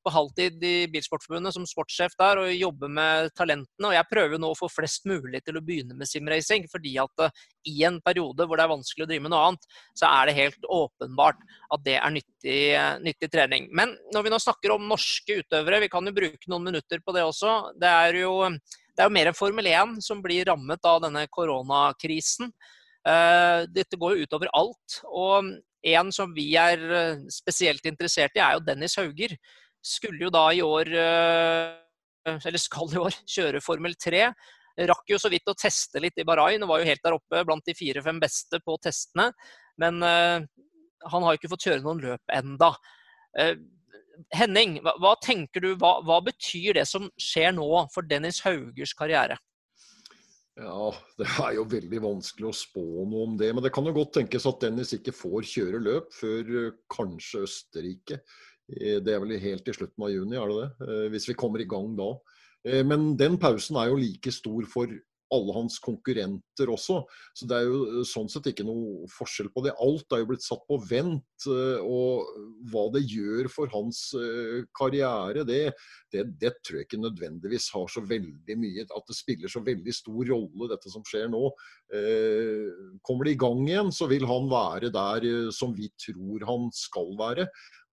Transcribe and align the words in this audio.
på 0.00 0.12
halvtid 0.14 0.62
i 0.64 0.76
Bilsportforbundet 0.88 1.52
som 1.52 1.66
sportssjef 1.68 2.14
der 2.16 2.40
og 2.40 2.52
jobber 2.54 2.88
med 2.88 3.28
talentene. 3.36 3.90
Og 3.90 3.92
jeg 3.92 4.08
prøver 4.08 4.40
nå 4.40 4.54
å 4.54 4.56
få 4.56 4.70
flest 4.72 5.04
mulig 5.08 5.42
til 5.44 5.58
å 5.58 5.64
begynne 5.64 5.98
med 5.98 6.08
simracing. 6.08 6.64
Fordi 6.72 6.94
at 7.02 7.26
uh, 7.26 7.44
i 7.68 7.76
en 7.88 7.98
periode 8.04 8.46
hvor 8.46 8.56
det 8.56 8.64
er 8.64 8.72
vanskelig 8.72 9.04
å 9.04 9.10
drive 9.10 9.26
med 9.26 9.34
noe 9.34 9.50
annet, 9.50 9.68
så 9.98 10.08
er 10.08 10.30
det 10.30 10.38
helt 10.38 10.70
åpenbart 10.78 11.44
at 11.76 11.84
det 11.84 11.98
er 12.00 12.16
nyttig, 12.16 12.56
uh, 12.72 12.96
nyttig 13.04 13.30
trening. 13.36 13.68
Men 13.76 13.92
når 14.16 14.26
vi 14.26 14.32
nå 14.32 14.40
snakker 14.40 14.72
om 14.72 14.88
norske 14.88 15.42
utøvere, 15.42 15.82
vi 15.84 15.92
kan 15.92 16.08
jo 16.08 16.16
bruke 16.16 16.52
noen 16.52 16.70
minutter 16.70 17.04
på 17.04 17.16
det 17.16 17.26
også. 17.26 17.58
Det 17.76 17.92
er 18.06 18.22
jo, 18.22 18.32
det 18.48 19.04
er 19.04 19.10
jo 19.10 19.16
mer 19.18 19.28
enn 19.28 19.36
Formel 19.36 19.68
1 19.74 20.00
som 20.08 20.24
blir 20.24 20.48
rammet 20.48 20.88
av 20.88 21.04
denne 21.04 21.28
koronakrisen. 21.28 22.48
Uh, 23.06 23.68
dette 23.70 24.00
går 24.00 24.16
jo 24.16 24.24
utover 24.24 24.48
alt. 24.56 25.02
Og 25.12 25.52
en 25.94 26.10
som 26.14 26.32
vi 26.34 26.50
er 26.58 26.82
eh, 26.82 27.24
spesielt 27.32 27.84
interessert 27.86 28.36
i, 28.36 28.42
er 28.42 28.56
jo 28.56 28.64
Dennis 28.66 28.96
Hauger. 29.00 29.36
Skulle 29.84 30.26
jo 30.26 30.32
da 30.34 30.48
i 30.52 30.62
år, 30.64 30.90
eh, 30.90 32.36
eller 32.36 32.62
skal 32.62 32.94
i 32.94 33.00
år, 33.02 33.18
kjøre 33.36 33.62
Formel 33.64 33.96
3. 34.02 34.26
Rakk 34.90 35.08
jo 35.08 35.20
så 35.20 35.30
vidt 35.32 35.48
å 35.48 35.56
teste 35.56 36.02
litt 36.04 36.18
i 36.20 36.26
Bahrain 36.28 36.60
og 36.64 36.68
var 36.68 36.82
jo 36.82 36.90
helt 36.90 37.04
der 37.04 37.16
oppe 37.16 37.44
blant 37.48 37.64
de 37.64 37.74
fire-fem 37.76 38.18
beste 38.20 38.60
på 38.60 38.76
testene. 38.84 39.30
Men 39.80 40.02
uh, 40.04 40.44
han 41.08 41.24
har 41.24 41.32
jo 41.32 41.38
ikke 41.40 41.50
fått 41.54 41.64
kjøre 41.64 41.80
noen 41.84 42.02
løp 42.02 42.34
enda. 42.36 42.74
Henning, 44.36 44.76
hva, 44.84 45.14
tenker 45.24 45.64
du, 45.64 45.70
hva, 45.80 45.94
hva 46.04 46.18
betyr 46.24 46.76
det 46.76 46.84
som 46.88 47.08
skjer 47.20 47.56
nå 47.56 47.86
for 47.94 48.04
Dennis 48.04 48.42
Haugers 48.44 48.92
karriere? 48.96 49.38
Ja, 50.56 50.88
Det 51.18 51.26
er 51.28 51.56
jo 51.58 51.66
veldig 51.68 51.98
vanskelig 52.00 52.48
å 52.48 52.56
spå 52.56 52.84
noe 53.04 53.26
om 53.26 53.34
det. 53.40 53.50
Men 53.52 53.64
det 53.64 53.72
kan 53.76 53.84
jo 53.84 53.94
godt 53.96 54.14
tenkes 54.16 54.46
at 54.48 54.62
Dennis 54.64 54.94
ikke 54.96 55.14
får 55.14 55.44
kjøre 55.50 55.82
løp 55.84 56.14
før 56.16 56.52
eh, 56.62 56.78
kanskje 56.92 57.44
Østerrike. 57.44 58.22
Eh, 58.72 58.96
det 59.04 59.12
er 59.12 59.20
vel 59.22 59.36
helt 59.42 59.68
i 59.68 59.76
slutten 59.76 60.06
av 60.06 60.14
juni, 60.14 60.38
er 60.40 60.48
det 60.52 60.62
det? 60.62 60.88
Eh, 60.88 61.04
hvis 61.12 61.28
vi 61.28 61.36
kommer 61.36 61.60
i 61.62 61.68
gang 61.68 61.92
da. 61.98 62.14
Men 62.82 63.12
den 63.14 63.36
pausen 63.38 63.76
er 63.78 63.92
jo 63.92 63.98
like 64.00 64.32
stor 64.34 64.64
for 64.66 64.90
alle 65.34 65.54
hans 65.56 65.78
konkurrenter 65.82 66.70
også. 66.70 67.00
Så 67.34 67.48
det 67.48 67.58
er 67.58 67.66
jo 67.68 67.78
eh, 67.86 68.02
sånn 68.06 68.28
sett 68.30 68.48
ikke 68.50 68.66
noe 68.66 69.06
forskjell 69.10 69.50
på 69.54 69.64
det. 69.66 69.74
Alt 69.82 70.14
er 70.14 70.22
jo 70.22 70.28
blitt 70.30 70.44
satt 70.46 70.62
på 70.68 70.78
vent. 70.86 71.46
Eh, 71.50 71.82
og 71.82 72.28
hva 72.70 72.86
det 72.94 73.04
gjør 73.10 73.50
for 73.52 73.70
hans 73.74 74.02
eh, 74.18 74.62
karriere, 74.76 75.46
det, 75.48 75.62
det, 76.14 76.26
det 76.40 76.52
tror 76.60 76.80
jeg 76.80 76.88
ikke 76.88 77.02
nødvendigvis 77.02 77.70
har 77.74 77.88
så 77.92 78.02
veldig 78.06 78.56
mye 78.60 78.86
At 78.86 79.08
det 79.08 79.16
spiller 79.18 79.52
så 79.52 79.62
veldig 79.66 79.94
stor 79.94 80.22
rolle, 80.30 80.70
dette 80.70 80.92
som 80.92 81.04
skjer 81.06 81.28
nå. 81.32 81.42
Kommer 83.06 83.26
det 83.26 83.34
i 83.36 83.40
gang 83.40 83.60
igjen, 83.66 83.90
så 83.94 84.08
vil 84.10 84.26
han 84.28 84.48
være 84.50 84.90
der 84.94 85.26
som 85.54 85.74
vi 85.76 85.88
tror 86.02 86.46
han 86.48 86.70
skal 86.74 87.12
være. 87.18 87.46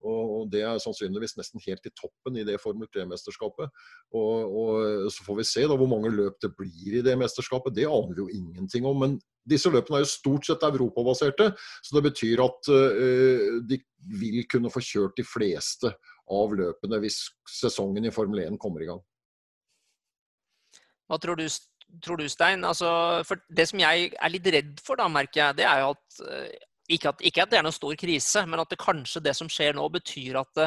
Og 0.03 0.49
Det 0.51 0.61
er 0.65 0.81
sannsynligvis 0.83 1.37
nesten 1.39 1.61
helt 1.63 1.85
i 1.87 1.91
toppen 1.95 2.37
i 2.37 2.45
det 2.47 2.59
Formel 2.61 2.89
3-mesterskapet. 2.91 3.71
Og, 4.11 4.55
og, 4.59 5.11
Så 5.13 5.23
får 5.25 5.39
vi 5.39 5.45
se 5.47 5.63
da 5.67 5.77
hvor 5.79 5.89
mange 5.89 6.11
løp 6.11 6.39
det 6.43 6.51
blir 6.57 6.99
i 6.99 7.03
det 7.05 7.15
mesterskapet. 7.19 7.75
Det 7.75 7.87
aner 7.87 8.13
vi 8.13 8.23
jo 8.23 8.29
ingenting 8.29 8.85
om. 8.89 8.99
Men 8.99 9.17
disse 9.49 9.71
løpene 9.71 9.99
er 9.99 10.05
jo 10.05 10.11
stort 10.11 10.47
sett 10.47 10.63
europabaserte, 10.63 11.49
så 11.83 11.95
det 11.97 12.03
betyr 12.05 12.43
at 12.43 12.69
uh, 12.71 13.59
de 13.67 13.79
vil 14.19 14.43
kunne 14.47 14.71
få 14.71 14.83
kjørt 14.83 15.17
de 15.19 15.25
fleste 15.27 15.91
av 16.31 16.55
løpene 16.55 16.99
hvis 17.03 17.25
sesongen 17.51 18.07
i 18.07 18.13
Formel 18.15 18.45
1 18.45 18.59
kommer 18.61 18.83
i 18.83 18.87
gang. 18.87 19.01
Hva 21.11 21.19
tror 21.19 21.37
du, 21.37 21.47
tror 22.03 22.21
du, 22.21 22.29
Stein? 22.31 22.63
Altså, 22.63 22.89
det 23.51 23.67
som 23.69 23.81
jeg 23.83 24.13
er 24.15 24.31
litt 24.31 24.47
redd 24.55 24.79
for, 24.83 24.99
da, 24.99 25.09
merker 25.11 25.41
jeg, 25.41 25.59
det 25.59 25.67
er 25.67 25.83
jo 25.83 25.91
at 25.97 26.21
ikke, 26.91 27.13
at 27.13 27.23
ikke 27.23 27.43
at 27.43 27.51
det 27.51 27.59
er 27.59 27.65
noen 27.65 27.75
stor 27.75 27.95
krise, 27.99 28.43
men 28.49 28.59
at 28.63 28.73
det 28.73 28.81
kanskje 28.81 29.23
det 29.23 29.35
som 29.37 29.49
skjer 29.51 29.77
nå, 29.77 29.85
betyr 29.93 30.41
at 30.41 30.65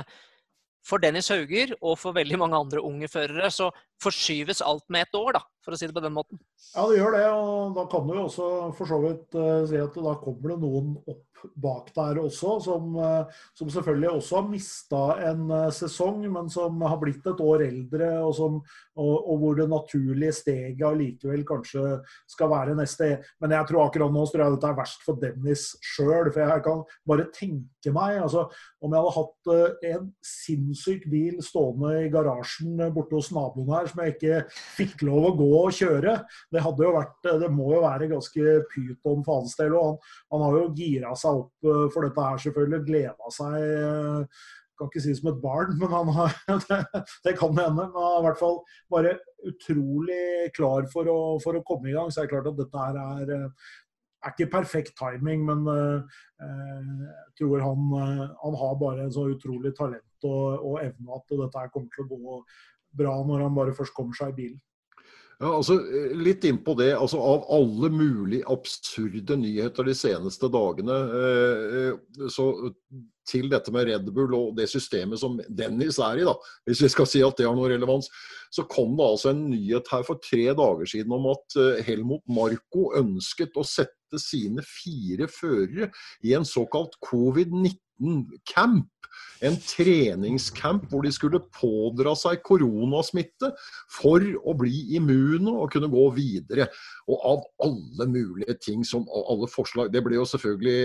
for 0.87 1.03
Dennis 1.03 1.29
Hauger 1.33 1.75
og 1.81 1.99
for 1.99 2.17
veldig 2.17 2.39
mange 2.39 2.59
andre 2.59 2.83
unge 2.85 3.09
førere 3.11 3.51
så 3.51 3.73
forskyves 4.03 4.63
alt 4.65 4.87
med 4.93 5.07
ett 5.07 5.19
år, 5.19 5.39
da, 5.39 5.43
for 5.67 5.75
å 5.75 5.81
si 5.81 5.89
det 5.89 5.97
på 5.97 6.05
den 6.05 6.15
måten. 6.15 6.39
Ja, 6.71 6.87
det 6.87 7.01
gjør 7.01 7.17
det. 7.17 7.27
og 7.35 7.77
Da 7.77 7.87
kan 7.91 8.07
du 8.07 8.15
jo 8.15 8.27
også 8.29 8.51
for 8.79 8.91
så 8.91 9.01
vidt 9.03 9.39
uh, 9.39 9.65
si 9.67 9.81
at 9.83 9.99
da 9.99 10.19
kommer 10.23 10.55
det 10.55 10.61
noen 10.63 10.95
opp 11.03 11.25
bak 11.61 11.91
der 11.95 12.17
også, 12.23 12.55
som, 12.65 12.95
uh, 12.97 13.43
som 13.55 13.69
selvfølgelig 13.71 14.09
også 14.17 14.39
har 14.39 14.47
mista 14.49 15.03
en 15.29 15.43
uh, 15.51 15.69
sesong, 15.75 16.23
men 16.33 16.49
som 16.53 16.81
har 16.87 16.97
blitt 17.03 17.27
et 17.29 17.43
år 17.45 17.67
eldre, 17.67 18.09
og, 18.23 18.33
som, 18.39 18.61
og, 18.97 19.15
og 19.17 19.43
hvor 19.43 19.59
det 19.59 19.69
naturlige 19.71 20.37
steget 20.39 20.87
allikevel 20.87 21.45
kanskje 21.49 21.99
skal 22.31 22.51
være 22.55 22.77
neste. 22.79 23.11
Men 23.43 23.57
jeg 23.59 23.71
tror 23.71 23.85
akkurat 23.85 24.15
nå 24.15 24.25
så 24.25 24.37
tror 24.37 24.47
jeg 24.47 24.57
dette 24.57 24.71
er 24.71 24.79
verst 24.81 25.05
for 25.07 25.21
Dennis 25.23 25.67
sjøl. 25.85 26.31
For 26.31 26.43
jeg 26.43 26.65
kan 26.65 26.83
bare 27.09 27.29
tenke 27.35 27.93
meg 27.95 28.23
altså, 28.23 28.47
om 28.83 28.95
jeg 28.95 29.05
hadde 29.05 29.17
hatt 29.19 29.93
en 29.93 30.09
sinnssyk 30.25 31.07
bil 31.11 31.43
stående 31.45 31.93
i 32.07 32.11
garasjen 32.13 32.81
borte 32.95 33.19
hos 33.19 33.31
naboen 33.35 33.71
her 33.75 33.91
som 33.91 34.03
jeg 34.03 34.17
ikke 34.17 34.41
fikk 34.79 35.05
lov 35.07 35.31
å 35.31 35.35
gå 35.39 35.56
og 35.57 35.75
kjøre. 35.77 36.19
Det, 36.53 36.63
hadde 36.65 36.85
jo 36.87 36.93
vært, 36.97 37.17
det 37.43 37.49
må 37.53 37.71
jo 37.75 37.81
være 37.85 38.11
ganske 38.11 38.59
pyton 38.73 39.25
for 39.27 39.41
hans 39.43 39.57
del. 39.59 39.77
Han, 39.77 39.97
han, 40.35 40.45
har 40.47 40.59
jo 40.61 40.69
gira 40.77 41.15
seg 41.19 41.43
opp 41.43 41.71
eh, 41.71 41.87
for 41.95 42.07
dette 42.07 42.29
her, 42.29 42.45
selvfølgelig. 42.45 42.85
Gleda 42.91 43.33
seg. 43.35 43.57
Eh, 43.63 44.45
kan 44.77 44.91
ikke 44.91 45.01
si 45.07 45.15
som 45.17 45.31
et 45.31 45.41
barn, 45.41 45.73
men 45.81 45.89
han 45.89 46.13
har, 46.13 46.37
det, 46.69 46.83
det 47.25 47.35
kan 47.39 47.57
hende. 47.57 47.87
Men 47.87 47.97
han 47.97 48.13
er 48.13 48.21
i 48.21 48.29
hvert 48.29 48.43
fall 48.43 48.61
bare 48.93 49.17
utrolig 49.49 50.53
klar 50.57 50.89
for 50.93 51.09
å, 51.09 51.19
for 51.43 51.57
å 51.57 51.65
komme 51.67 51.91
i 51.91 51.97
gang. 51.97 52.13
Så 52.13 52.23
er 52.23 52.33
klart 52.33 52.49
at 52.53 52.61
dette 52.61 52.87
her 52.87 53.01
er 53.07 53.35
eh, 53.41 53.75
er 54.27 54.33
ikke 54.33 54.49
perfekt 54.51 54.97
timing, 54.99 55.45
men 55.47 55.61
jeg 55.71 57.35
tror 57.39 57.61
han, 57.63 57.83
han, 58.41 58.57
har 58.59 58.73
bare 58.81 59.05
en 59.05 59.13
så 59.15 59.27
utrolig 59.31 59.71
talent 59.77 60.27
og, 60.27 60.65
og 60.67 60.81
evne 60.83 61.15
at 61.15 61.31
dette 61.31 61.61
her 61.61 61.71
kommer 61.71 61.93
til 61.95 62.03
å 62.03 62.09
gå 62.25 62.39
bra 62.97 63.17
når 63.29 63.45
han 63.47 63.57
bare 63.57 63.75
først 63.77 63.95
kommer 63.97 64.17
seg 64.19 64.33
i 64.33 64.39
bilen. 64.41 64.61
Ja, 65.37 65.51
altså 65.53 65.77
Litt 66.17 66.47
innpå 66.49 66.75
det. 66.79 66.95
altså 66.97 67.21
Av 67.21 67.45
alle 67.53 67.91
mulige 67.93 68.47
absurde 68.49 69.37
nyheter 69.37 69.85
de 69.85 69.95
seneste 69.97 70.49
dagene, 70.53 70.97
eh, 71.19 71.91
eh, 71.91 72.31
så 72.33 72.49
til 73.27 73.51
dette 73.51 73.73
med 73.75 73.89
Red 73.89 74.09
Bull 74.15 74.33
og 74.39 74.55
det 74.57 74.69
systemet 74.71 75.19
som 75.21 75.37
Dennis 75.51 75.99
er 75.99 76.23
i, 76.23 76.27
da, 76.27 76.37
hvis 76.65 76.85
vi 76.85 76.91
skal 76.93 77.09
si 77.11 77.23
at 77.27 77.37
det 77.37 77.49
har 77.49 77.57
noe 77.59 77.69
relevans, 77.73 78.09
så 78.55 78.65
kom 78.71 78.95
det 78.97 79.09
altså 79.11 79.33
en 79.33 79.43
nyhet 79.51 79.91
her 79.91 80.07
for 80.07 80.23
tre 80.23 80.47
dager 80.57 80.89
siden 80.89 81.13
om 81.19 81.29
at 81.35 81.59
eh, 81.61 81.83
Helmut 81.85 82.25
Marco 82.31 82.93
ønsket 82.97 83.59
å 83.59 83.67
sette 83.67 84.23
sine 84.23 84.63
fire 84.65 85.27
førere 85.29 85.91
i 86.25 86.37
en 86.39 86.47
såkalt 86.47 86.95
covid-19-camp 87.99 88.93
en 89.45 89.57
treningscamp 89.61 90.87
hvor 90.89 91.05
de 91.05 91.11
skulle 91.13 91.43
pådra 91.53 92.15
seg 92.17 92.41
koronasmitte 92.45 93.51
for 93.93 94.25
å 94.49 94.55
bli 94.57 94.97
immune 94.97 95.53
og 95.53 95.75
kunne 95.75 95.91
gå 95.93 96.07
videre. 96.17 96.67
Og 97.05 97.27
av 97.31 97.43
alle 97.67 98.07
mulige 98.09 98.57
ting 98.65 98.85
som 98.85 99.05
alle 99.13 99.49
forslag 99.53 99.93
Det 99.93 100.01
ble 100.05 100.17
jo 100.17 100.25
selvfølgelig 100.27 100.79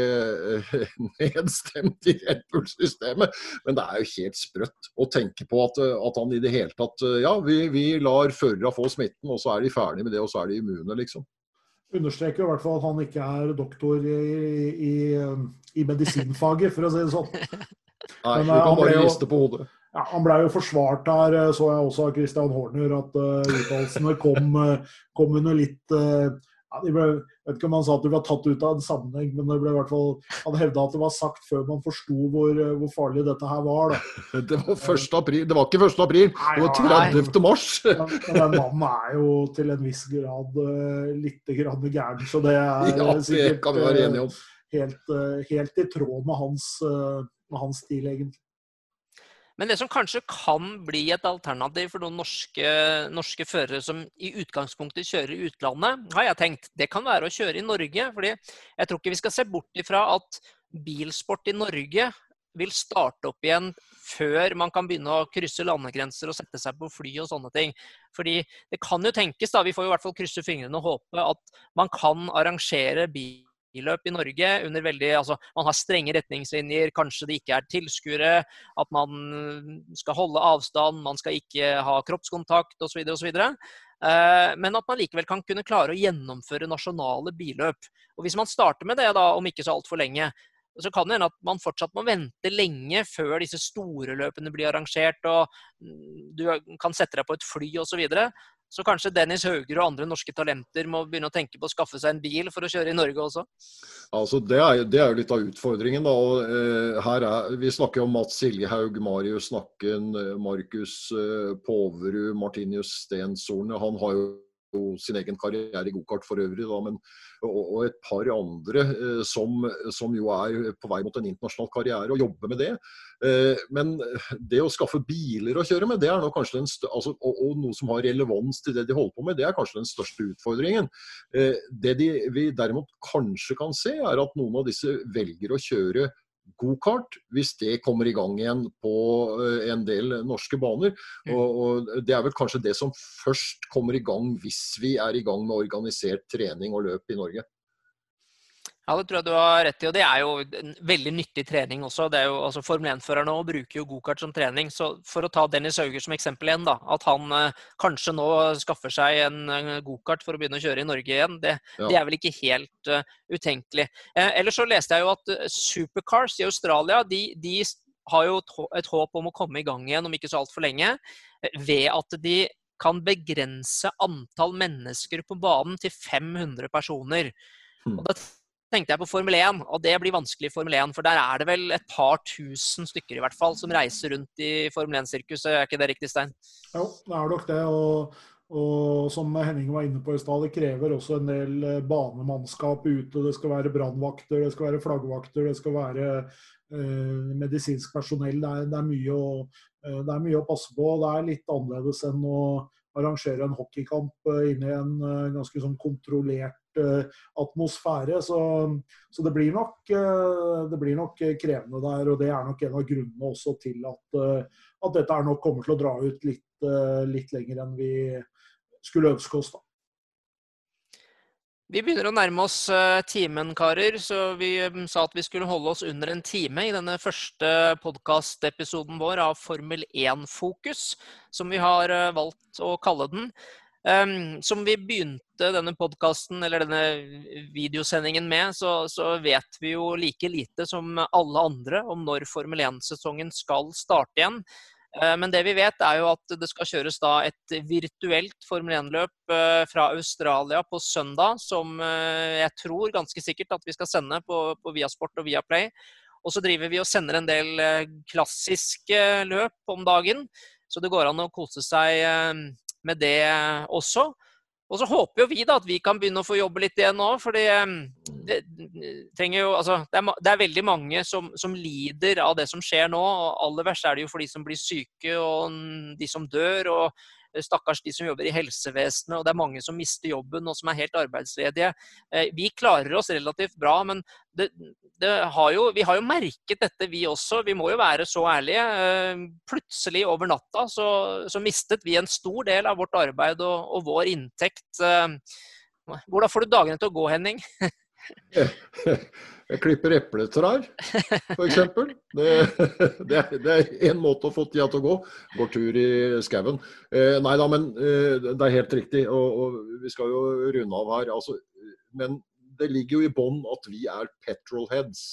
eh, 0.75 0.83
nedstemt 1.21 2.11
i 2.11 2.17
Red 2.25 2.43
Bull-systemet, 2.51 3.39
men 3.65 3.77
det 3.77 3.87
er 3.87 4.01
jo 4.01 4.11
helt 4.17 4.39
sprøtt 4.39 4.91
å 4.99 5.07
tenke 5.11 5.47
på 5.47 5.63
at, 5.65 5.79
at 5.79 6.19
han 6.19 6.35
i 6.35 6.41
det 6.43 6.51
hele 6.53 6.75
tatt 6.77 7.07
Ja, 7.23 7.37
vi, 7.43 7.63
vi 7.71 7.85
lar 8.03 8.35
førerne 8.35 8.75
få 8.75 8.89
smitten, 8.91 9.31
og 9.31 9.39
så 9.41 9.55
er 9.55 9.63
de 9.63 9.73
ferdige 9.73 10.07
med 10.07 10.15
det, 10.15 10.23
og 10.23 10.31
så 10.31 10.43
er 10.43 10.51
de 10.51 10.59
immune, 10.59 10.99
liksom 10.99 11.25
understreker 11.97 12.45
i 12.45 12.49
hvert 12.49 12.63
fall 12.63 12.79
at 12.79 12.87
han 12.87 13.03
ikke 13.03 13.27
er 13.35 13.53
doktor 13.57 14.07
i, 14.07 14.71
i, 14.91 14.95
i 15.75 15.85
medisinfaget, 15.87 16.73
for 16.75 16.87
å 16.87 16.91
si 16.93 17.03
det 17.03 17.13
sånn. 17.13 17.29
Nei, 18.25 18.41
Men, 18.41 18.49
du 18.49 18.53
kan 18.53 18.79
bare 18.79 18.97
riste 19.01 19.29
på 19.29 19.43
hodet. 19.43 19.67
Ja, 19.91 20.05
han 20.07 20.23
ble 20.23 20.37
jo 20.45 20.51
forsvart 20.53 21.09
her, 21.11 21.35
eh, 21.35 21.49
så 21.55 21.67
jeg 21.67 21.87
også 21.89 22.05
av 22.07 22.13
Christian 22.15 22.53
Horner, 22.53 22.93
at 22.95 23.17
uh, 23.19 23.41
uttalelsene 23.43 24.15
kom, 24.21 24.55
kom, 25.17 25.35
under 25.41 25.57
litt 25.57 25.95
uh, 25.95 26.31
ja, 26.71 26.81
de 26.85 26.91
ble, 26.95 27.05
vet 27.47 27.57
ikke 27.57 27.67
om 27.67 27.73
han 27.75 27.83
sa 27.83 27.97
at 27.97 28.05
de 28.05 28.11
var 28.13 28.21
tatt 28.27 28.45
ut 28.47 28.61
av 28.63 28.77
en 28.77 28.83
sammenheng, 28.85 29.31
men 29.35 29.49
det 29.49 29.57
ble 29.59 29.73
i 29.73 29.75
hvert 29.75 29.91
fall, 29.91 30.13
han 30.45 30.57
hevda 30.61 30.85
at 30.85 30.95
det 30.95 31.01
var 31.01 31.13
sagt 31.15 31.47
før 31.49 31.65
man 31.67 31.81
forsto 31.83 32.29
hvor, 32.31 32.61
hvor, 32.79 32.93
farlig 32.95 33.25
dette 33.27 33.49
her 33.49 33.65
var. 33.65 33.95
Da. 33.95 34.41
Det 34.51 34.59
var 34.61 34.79
1. 34.95 35.17
april, 35.19 35.43
det 35.47 35.57
var 35.57 35.67
ikke 35.67 35.81
1. 35.87 35.99
april, 36.05 36.31
nei, 36.31 36.55
det 36.55 36.63
var 36.63 37.27
30. 37.27 37.43
mars. 37.43 37.67
Men, 37.85 38.15
men 38.27 38.39
den 38.39 38.55
mannen 38.55 38.87
er 38.87 39.17
jo 39.17 39.33
til 39.57 39.73
en 39.75 39.83
viss 39.83 40.05
grad 40.11 40.57
uh, 40.61 41.11
litt 41.25 41.53
grann 41.59 41.85
gæren, 41.87 42.25
så 42.31 42.41
det 42.43 42.55
er 42.55 42.91
ja, 42.95 43.09
det 43.11 43.27
sikkert 43.27 43.61
kan 43.67 43.77
vi 43.77 43.85
være 43.85 44.07
enige 44.07 44.25
om. 44.27 44.33
Helt, 44.71 45.11
helt, 45.51 45.79
i 45.83 45.87
tråd 45.91 46.23
med 46.23 46.37
hans 46.39 46.67
med 47.51 47.59
hans 47.59 47.83
stil, 47.83 48.07
egentlig. 48.07 48.39
Men 49.61 49.69
det 49.69 49.75
som 49.77 49.89
kanskje 49.93 50.23
kan 50.25 50.71
bli 50.87 51.03
et 51.13 51.25
alternativ 51.29 51.91
for 51.93 52.01
noen 52.01 52.15
norske, 52.17 52.69
norske, 53.13 53.45
førere 53.45 53.77
som 53.85 53.99
i 54.17 54.31
utgangspunktet 54.41 55.05
kjører 55.05 55.35
i 55.35 55.51
utlandet, 55.51 56.07
har 56.17 56.25
jeg 56.31 56.37
tenkt, 56.39 56.69
det 56.73 56.87
kan 56.89 57.05
være 57.05 57.29
å 57.29 57.35
kjøre 57.35 57.61
i 57.61 57.67
Norge. 57.67 58.07
fordi 58.15 58.31
jeg 58.31 58.89
tror 58.89 58.97
ikke 58.97 59.13
vi 59.13 59.19
skal 59.19 59.35
se 59.35 59.45
bort 59.45 59.83
ifra 59.83 60.01
at 60.15 60.39
bilsport 60.73 61.53
i 61.53 61.53
Norge 61.53 62.07
vil 62.57 62.73
starte 62.73 63.29
opp 63.29 63.45
igjen 63.45 63.69
før 64.01 64.57
man 64.57 64.73
kan 64.73 64.89
begynne 64.89 65.13
å 65.13 65.29
krysse 65.29 65.61
landegrenser 65.61 66.33
og 66.33 66.39
sette 66.39 66.57
seg 66.57 66.81
på 66.81 66.89
fly 66.89 67.13
og 67.21 67.29
sånne 67.29 67.53
ting. 67.53 67.77
Fordi 68.17 68.39
det 68.41 68.81
kan 68.81 69.05
jo 69.05 69.13
tenkes, 69.13 69.53
da, 69.53 69.61
vi 69.61 69.77
får 69.77 69.85
jo 69.85 69.91
i 69.91 69.93
hvert 69.93 70.07
fall 70.09 70.17
krysse 70.17 70.41
fingrene 70.41 70.81
og 70.81 70.89
håpe, 70.89 71.21
at 71.21 71.55
man 71.77 71.93
kan 72.01 72.33
arrangere 72.33 73.05
bil 73.13 73.45
skiløp 73.71 74.05
i 74.05 74.13
Norge 74.13 74.49
under 74.67 74.83
veldig 74.85 75.11
Altså, 75.21 75.37
man 75.55 75.67
har 75.67 75.77
strenge 75.77 76.15
retningslinjer, 76.15 76.91
kanskje 76.95 77.29
det 77.29 77.39
ikke 77.41 77.57
er 77.57 77.69
tilskuere, 77.71 78.33
at 78.83 78.91
man 78.91 79.81
skal 79.97 80.17
holde 80.17 80.43
avstand, 80.51 81.01
man 81.03 81.19
skal 81.19 81.39
ikke 81.39 81.79
ha 81.85 81.97
kroppskontakt 82.07 82.83
osv. 82.83 83.01
osv. 83.07 83.31
Eh, 83.31 84.51
men 84.57 84.77
at 84.77 84.87
man 84.87 84.97
likevel 84.99 85.27
kan 85.29 85.43
kunne 85.45 85.65
klare 85.67 85.93
å 85.93 85.97
gjennomføre 85.97 86.69
nasjonale 86.69 87.33
billøp. 87.37 87.91
Og 88.17 88.25
Hvis 88.25 88.37
man 88.37 88.49
starter 88.49 88.85
med 88.85 88.97
det 88.97 89.11
da, 89.17 89.31
om 89.37 89.45
ikke 89.45 89.65
så 89.65 89.75
altfor 89.77 90.01
lenge, 90.01 90.31
så 90.79 90.91
kan 90.93 91.07
det 91.07 91.17
hende 91.17 91.27
at 91.27 91.35
man 91.43 91.59
fortsatt 91.59 91.91
må 91.97 92.05
vente 92.07 92.51
lenge 92.51 93.03
før 93.09 93.41
disse 93.43 93.59
store 93.59 94.15
løpene 94.15 94.53
blir 94.53 94.69
arrangert, 94.69 95.19
og 95.27 95.51
du 96.37 96.45
kan 96.79 96.95
sette 96.95 97.19
deg 97.19 97.27
på 97.27 97.35
et 97.35 97.45
fly 97.45 97.71
osv. 97.83 98.05
Så 98.71 98.85
kanskje 98.87 99.11
Dennis 99.11 99.43
Hauger 99.43 99.81
og 99.81 99.89
andre 99.89 100.05
norske 100.07 100.31
talenter 100.35 100.87
må 100.87 101.03
begynne 101.03 101.27
å 101.27 101.33
tenke 101.33 101.59
på 101.59 101.67
å 101.67 101.71
skaffe 101.73 101.99
seg 101.99 102.13
en 102.13 102.21
bil 102.23 102.47
for 102.55 102.63
å 102.63 102.69
kjøre 102.71 102.93
i 102.93 102.95
Norge 102.95 103.19
også? 103.19 103.43
Altså, 104.15 104.39
det, 104.39 104.61
er, 104.63 104.83
det 104.87 105.01
er 105.03 105.11
jo 105.11 105.17
litt 105.19 105.33
av 105.35 105.43
utfordringen. 105.43 106.07
da, 106.07 106.13
og 106.15 106.45
eh, 106.45 107.01
her 107.03 107.25
er, 107.27 107.57
Vi 107.59 107.73
snakker 107.75 108.05
om 108.05 108.15
Mats 108.15 108.39
Siljehaug, 108.39 109.01
Marius 109.03 109.49
Snakken, 109.51 110.13
eh, 110.15 110.31
Markus 110.39 110.95
eh, 111.11 111.51
Poverud, 111.67 112.31
Martinius 112.39 112.93
Stensorne. 113.03 113.79
Han 113.81 113.99
har 113.99 114.15
jo 114.15 114.25
sin 115.01 115.17
egen 115.19 115.37
karriere 115.39 115.89
i 115.89 115.93
gokart 115.93 116.25
for 116.27 116.41
øvrig, 116.41 116.65
da, 116.67 116.79
men, 116.85 116.97
og, 117.43 117.59
og, 117.61 117.79
et 117.87 117.97
par 118.05 118.29
andre 118.33 118.85
eh, 118.91 119.21
som, 119.27 119.65
som, 119.93 120.15
jo 120.15 120.31
er 120.35 120.71
på 120.79 120.91
vei 120.91 121.01
mot 121.05 121.17
en 121.19 121.29
internasjonal 121.31 121.71
karriere 121.73 122.15
og 122.15 122.23
jobber 122.23 122.51
med 122.51 122.61
det. 122.61 122.71
Eh, 123.27 123.61
men 123.73 123.93
det 124.39 124.63
å 124.63 124.71
skaffe 124.71 125.01
biler 125.07 125.59
å 125.59 125.65
kjøre 125.67 125.89
med, 125.91 126.01
det 126.01 126.11
er 126.11 126.21
nå 126.21 126.31
kanskje 126.35 126.59
den 126.59 126.69
altså, 126.89 127.15
og, 127.15 127.43
og, 127.45 127.53
noe 127.61 127.77
som 127.77 127.91
har 127.93 128.05
relevans 128.07 128.63
til 128.63 128.77
det 128.77 128.87
de 128.89 128.97
holder 128.97 129.15
på 129.17 129.27
med, 129.27 129.39
det 129.39 129.47
er 129.47 129.57
kanskje 129.57 129.81
den 129.81 129.89
største 129.89 130.31
utfordringen. 130.31 130.89
Eh, 131.35 131.55
det 131.71 131.97
de, 132.01 132.11
vi 132.33 132.49
derimot 132.55 132.91
kanskje 133.11 133.57
kan 133.59 133.75
se, 133.77 133.97
er 133.99 134.21
at 134.23 134.37
noen 134.39 134.61
av 134.61 134.67
disse 134.69 134.99
velger 135.15 135.55
å 135.55 135.61
kjøre 135.61 136.09
gokart, 136.59 137.17
hvis 137.35 137.53
det 137.59 137.79
kommer 137.85 138.09
i 138.09 138.15
gang 138.15 138.37
igjen 138.39 138.65
på 138.83 138.93
eh, 139.37 139.69
en 139.73 139.85
del 139.87 140.17
norske 140.27 140.59
baner. 140.61 140.95
Og, 141.29 141.61
og, 141.63 141.91
Det 142.07 142.15
er 142.15 142.25
vel 142.25 142.35
kanskje 142.37 142.63
det 142.63 142.75
som 142.77 142.93
først 142.95 143.69
kommer 143.73 143.97
i 143.97 144.03
gang 144.05 144.33
hvis 144.41 144.61
vi 144.81 144.95
er 145.01 145.17
i 145.17 145.23
gang 145.25 145.45
med 145.47 145.65
organisert 145.65 146.27
trening 146.31 146.75
og 146.75 146.87
løp 146.89 147.13
i 147.13 147.19
Norge. 147.19 147.45
Ja, 148.89 148.95
det 148.97 149.05
tror 149.07 149.19
jeg 149.19 149.25
du 149.27 149.35
har 149.35 149.63
rett 149.67 149.83
i. 149.83 149.87
Og 149.87 149.93
det 149.93 150.01
er 150.03 150.21
jo 150.23 150.31
en 150.41 150.71
veldig 150.89 151.11
nyttig 151.13 151.43
trening 151.47 151.83
også. 151.85 152.07
Det 152.11 152.17
er 152.23 152.29
jo, 152.31 152.39
altså 152.47 152.63
Formel 152.65 152.89
1-førere 152.95 153.27
nå 153.29 153.35
bruker 153.45 153.77
jo 153.77 153.85
gokart 153.87 154.23
som 154.23 154.33
trening. 154.33 154.71
Så 154.73 154.89
for 155.07 155.23
å 155.23 155.29
ta 155.31 155.45
Dennis 155.47 155.77
Hauger 155.79 156.01
som 156.03 156.15
eksempel 156.15 156.49
igjen, 156.49 156.65
da. 156.67 156.75
At 156.95 157.05
han 157.05 157.29
eh, 157.37 157.61
kanskje 157.81 158.15
nå 158.17 158.25
skaffer 158.59 158.93
seg 158.93 159.21
en 159.27 159.53
uh, 159.53 159.77
gokart 159.85 160.25
for 160.25 160.35
å 160.35 160.41
begynne 160.41 160.57
å 160.57 160.63
kjøre 160.63 160.81
i 160.81 160.89
Norge 160.89 161.13
igjen. 161.13 161.37
Det, 161.43 161.53
ja. 161.77 161.91
det 161.91 161.99
er 161.99 162.09
vel 162.09 162.17
ikke 162.17 162.33
helt 162.41 162.91
uh, 162.91 163.05
utenkelig. 163.31 163.87
Eh, 164.15 164.33
ellers 164.41 164.57
så 164.57 164.67
leste 164.67 164.97
jeg 164.97 165.05
jo 165.05 165.13
at 165.13 165.33
eh, 165.37 165.45
Supercars 165.53 166.39
i 166.41 166.49
Australia 166.49 167.05
de, 167.07 167.21
de 167.39 167.55
har 168.11 168.27
jo 168.27 168.41
et 168.75 168.91
håp 168.91 169.21
om 169.21 169.29
å 169.29 169.35
komme 169.35 169.61
i 169.61 169.67
gang 169.67 169.85
igjen 169.85 170.09
om 170.09 170.17
ikke 170.17 170.31
så 170.31 170.41
altfor 170.41 170.65
lenge. 170.65 170.95
Ved 171.61 171.87
at 171.93 172.19
de 172.25 172.39
kan 172.81 172.97
begrense 173.05 173.91
antall 174.01 174.55
mennesker 174.57 175.21
på 175.27 175.37
banen 175.39 175.77
til 175.79 175.93
500 175.93 176.71
personer. 176.73 177.29
Hmm. 177.85 177.99
Og 177.99 178.07
da 178.09 178.15
tenkte 178.71 178.95
jeg 178.95 179.01
på 179.01 179.09
Formel 179.09 179.35
1, 179.37 179.61
og 179.67 179.81
det 179.83 179.93
blir 180.01 180.15
vanskelig 180.15 180.49
i 180.49 180.53
Formel 180.53 180.75
1. 180.79 180.95
For 180.95 181.05
der 181.05 181.19
er 181.19 181.41
det 181.41 181.47
vel 181.49 181.71
et 181.75 181.87
par 181.91 182.21
tusen 182.27 182.87
stykker 182.89 183.19
i 183.19 183.23
hvert 183.23 183.37
fall 183.37 183.57
som 183.59 183.73
reiser 183.73 184.15
rundt 184.15 184.43
i 184.43 184.69
Formel 184.73 185.01
1-sirkuset, 185.01 185.51
er 185.51 185.67
ikke 185.67 185.79
det 185.81 185.91
riktig, 185.93 186.11
Stein? 186.11 186.31
Jo, 186.73 186.87
det 187.07 187.17
er 187.17 187.33
nok 187.35 187.47
det. 187.49 187.63
og 187.65 188.15
Og 188.51 189.11
som 189.11 189.31
Henning 189.39 189.69
var 189.71 189.85
inne 189.87 190.01
på 190.03 190.11
i 190.15 190.19
stad, 190.19 190.43
det 190.43 190.51
krever 190.55 190.91
også 190.91 191.21
en 191.21 191.29
del 191.29 191.53
eh, 191.63 191.83
banemannskap 191.87 192.83
ute. 192.83 193.23
Det 193.23 193.31
skal 193.37 193.53
være 193.53 193.71
brannvakter, 193.71 194.41
det 194.43 194.51
skal 194.51 194.67
være 194.67 194.81
flaggvakter, 194.83 195.47
det 195.47 195.55
skal 195.55 195.77
være 195.77 196.07
eh, 196.19 197.29
medisinsk 197.39 197.93
personell. 197.95 198.41
Det 198.43 198.49
er, 198.51 198.67
det, 198.73 198.81
er 198.81 199.15
å, 199.15 199.47
eh, 199.85 200.01
det 200.03 200.11
er, 200.15 200.25
mye 200.25 200.41
å, 200.41 200.47
passe 200.49 200.75
på. 200.75 200.89
Det 200.99 201.13
er 201.13 201.29
litt 201.29 201.55
annerledes 201.55 202.03
enn 202.09 202.27
å 202.27 202.41
arrangere 202.99 203.47
en 203.47 203.55
hockeykamp 203.55 204.33
eh, 204.33 204.49
inne 204.51 204.67
i 204.67 204.75
en 204.75 204.97
ganske 205.37 205.63
sånn 205.63 205.79
kontrollert 205.79 206.59
atmosfære. 206.77 208.21
Så, 208.23 208.37
så 209.11 209.25
det, 209.25 209.33
blir 209.35 209.51
nok, 209.55 209.79
det, 209.87 210.79
blir 210.79 210.95
nok, 210.99 211.19
krevende 211.41 211.81
der. 211.83 212.11
Og 212.13 212.19
det 212.21 212.29
er 212.29 212.45
nok 212.47 212.63
en 212.67 212.77
av 212.79 212.85
grunnene 212.91 213.31
også 213.33 213.55
til 213.63 213.89
at, 213.89 214.21
at 214.87 214.95
dette 214.99 215.19
nok 215.27 215.41
kommer 215.43 215.65
til 215.67 215.75
å 215.75 215.81
dra 215.81 215.97
ut 216.01 216.29
litt, 216.29 216.47
litt 217.11 217.35
lenger 217.35 217.65
enn 217.65 217.75
vi 217.79 217.91
skulle 218.85 219.13
ønske 219.15 219.41
oss. 219.41 219.51
da. 219.53 219.61
Vi 221.71 221.79
begynner 221.79 222.09
å 222.09 222.11
nærme 222.11 222.43
oss 222.43 222.65
eh, 222.67 222.99
timen, 223.07 223.53
karer. 223.55 223.95
Så 224.03 224.33
vi 224.35 224.57
mm, 224.59 224.89
sa 224.91 225.05
at 225.07 225.13
vi 225.15 225.23
skulle 225.23 225.47
holde 225.47 225.71
oss 225.71 225.83
under 225.87 226.11
en 226.11 226.23
time 226.25 226.65
i 226.67 226.73
denne 226.75 226.97
første 226.99 227.51
podkastepisoden 227.79 228.99
vår 228.99 229.21
av 229.23 229.37
Formel 229.39 229.85
1-fokus, 229.95 230.97
som 231.31 231.47
vi 231.53 231.61
har 231.63 231.93
eh, 231.95 232.09
valgt 232.17 232.59
å 232.59 232.73
kalle 232.83 233.07
den. 233.13 233.31
Um, 233.81 234.41
som 234.45 234.59
vi 234.61 234.75
begynte 234.77 235.47
denne 235.55 235.71
podkasten 235.73 236.43
eller 236.45 236.61
denne 236.61 236.81
videosendingen 237.55 238.27
med, 238.29 238.53
så, 238.53 238.85
så, 238.91 239.15
vet 239.23 239.57
vi 239.57 239.71
jo 239.73 239.95
like 239.97 240.29
lite 240.29 240.67
som 240.69 240.99
alle 241.01 241.45
andre 241.49 241.81
om 241.89 242.03
når 242.05 242.27
Formel 242.29 242.61
1-sesongen 242.67 243.33
skal 243.33 243.73
starte 243.73 244.21
igjen. 244.21 244.37
Eh, 244.99 245.15
men 245.17 245.31
det 245.31 245.43
vi 245.47 245.53
vet, 245.55 245.79
er 245.85 246.01
jo 246.01 246.09
at 246.11 246.35
det 246.39 246.49
skal 246.51 246.67
kjøres 246.67 246.99
da 246.99 247.13
et 247.23 247.55
virtuelt 247.67 248.47
Formel 248.47 248.75
1-løp 248.81 249.33
eh, 249.33 249.63
fra 249.71 249.87
Australia 249.95 250.61
på 250.67 250.81
søndag, 250.83 251.39
som 251.39 251.79
eh, 251.79 252.41
jeg 252.41 252.55
tror 252.65 252.95
ganske 252.95 253.23
sikkert 253.23 253.55
at 253.55 253.67
vi 253.67 253.75
skal 253.77 253.89
sende 253.89 254.19
på, 254.27 254.43
på 254.59 254.75
Viasport 254.75 255.23
og 255.23 255.29
Viaplay. 255.29 255.69
Og 256.21 256.35
så 256.35 256.43
driver 256.43 256.69
vi 256.69 256.77
og 256.77 256.85
sender 256.85 257.17
en 257.17 257.25
del 257.25 257.55
klassiske 258.11 258.99
løp 259.25 259.71
om 259.73 259.81
dagen, 259.87 260.27
så 260.69 260.83
det 260.83 260.91
går 260.93 261.09
an 261.09 261.23
å 261.23 261.31
kose 261.33 261.63
seg 261.65 262.03
med 262.87 262.99
det 263.01 263.21
også. 263.69 264.09
Og 264.71 264.79
så 264.79 264.87
håper 264.87 265.25
jo 265.25 265.27
vi 265.27 265.43
da 265.43 265.57
at 265.59 265.65
vi 265.67 265.81
kan 265.83 265.97
begynne 265.99 266.21
å 266.23 266.25
få 266.25 266.37
jobbe 266.39 266.61
litt 266.63 266.79
igjen 266.79 266.95
nå. 266.95 267.09
For 267.19 267.35
det, 267.35 267.43
det, 268.23 268.37
altså, 269.43 269.81
det, 269.83 269.99
er, 269.99 270.11
det, 270.15 270.29
er, 270.31 270.39
veldig 270.39 270.63
mange 270.63 271.01
som, 271.07 271.27
som, 271.35 271.55
lider 271.57 272.21
av 272.23 272.37
det 272.39 272.47
som 272.47 272.63
skjer 272.63 272.87
nå. 272.93 273.01
og 273.01 273.41
Aller 273.49 273.67
verst 273.67 273.89
er 273.89 273.99
det 273.99 274.05
jo 274.05 274.11
for 274.13 274.23
de 274.23 274.29
som 274.31 274.45
blir 274.47 274.59
syke 274.59 275.17
og 275.19 275.51
de 275.99 276.07
som 276.07 276.27
dør. 276.31 276.71
og 276.71 277.03
Stakkars 277.39 277.81
de 277.85 277.93
som 277.95 278.07
jobber 278.07 278.27
i 278.27 278.33
helsevesenet, 278.35 279.17
og 279.17 279.25
det 279.25 279.31
er 279.31 279.39
mange 279.39 279.61
som 279.63 279.77
mister 279.77 280.11
jobben 280.11 280.47
og 280.49 280.57
som 280.57 280.71
er 280.71 280.79
helt 280.81 280.97
arbeidsledige. 280.99 281.71
Eh, 282.13 282.31
vi 282.35 282.49
klarer 282.55 282.93
oss 282.99 283.11
relativt 283.13 283.55
bra, 283.61 283.77
men 283.87 284.03
det, 284.37 284.49
det 285.01 285.13
har 285.35 285.51
jo, 285.55 285.67
vi 285.75 285.85
har 285.87 285.99
jo 285.99 286.05
merket 286.05 286.61
dette, 286.61 286.89
vi 286.91 287.05
også. 287.09 287.41
Vi 287.47 287.55
må 287.57 287.71
jo 287.71 287.79
være 287.81 288.07
så 288.09 288.25
ærlige. 288.33 288.65
Eh, 288.85 289.25
plutselig 289.49 290.05
over 290.07 290.29
natta 290.31 290.67
så, 290.71 290.89
så 291.31 291.43
mistet 291.43 291.87
vi 291.87 291.97
en 291.99 292.09
stor 292.09 292.47
del 292.51 292.69
av 292.69 292.79
vårt 292.81 292.95
arbeid 292.99 293.41
og, 293.45 293.77
og 293.77 293.87
vår 293.87 294.11
inntekt. 294.13 294.67
Eh, 294.83 295.07
hvordan 296.07 296.31
får 296.31 296.45
du 296.45 296.51
dagene 296.51 296.79
til 296.79 296.91
å 296.91 296.97
gå, 296.99 297.07
Henning? 297.11 297.41
Jeg 299.51 299.59
klipper 299.59 299.97
epletrær, 299.97 300.61
f.eks. 301.35 301.57
Det, 302.15 302.29
det, 303.09 303.51
er 303.51 303.71
én 303.89 303.99
måte 303.99 304.29
å 304.29 304.31
få 304.31 304.45
tida 304.47 304.69
til 304.71 304.79
å 304.79 304.85
gå. 304.85 304.93
Går 305.35 305.49
tur 305.51 305.79
i 305.81 305.87
skauen. 306.23 306.59
Eh, 306.87 307.17
nei 307.23 307.33
da, 307.39 307.47
men 307.51 307.65
eh, 307.75 308.15
det 308.29 308.47
er 308.47 308.55
helt 308.55 308.75
riktig. 308.79 309.01
Og, 309.11 309.41
og, 309.43 309.57
vi 309.83 309.91
skal 309.91 310.13
jo 310.13 310.21
runde 310.55 310.79
av 310.79 310.93
her. 310.95 311.11
Altså, 311.17 311.35
men 311.99 312.21
det 312.61 312.69
ligger 312.71 313.01
jo 313.01 313.09
i 313.09 313.13
bånn 313.17 313.41
at 313.51 313.67
vi 313.73 313.83
er 313.91 314.07
petrolheads. 314.23 315.03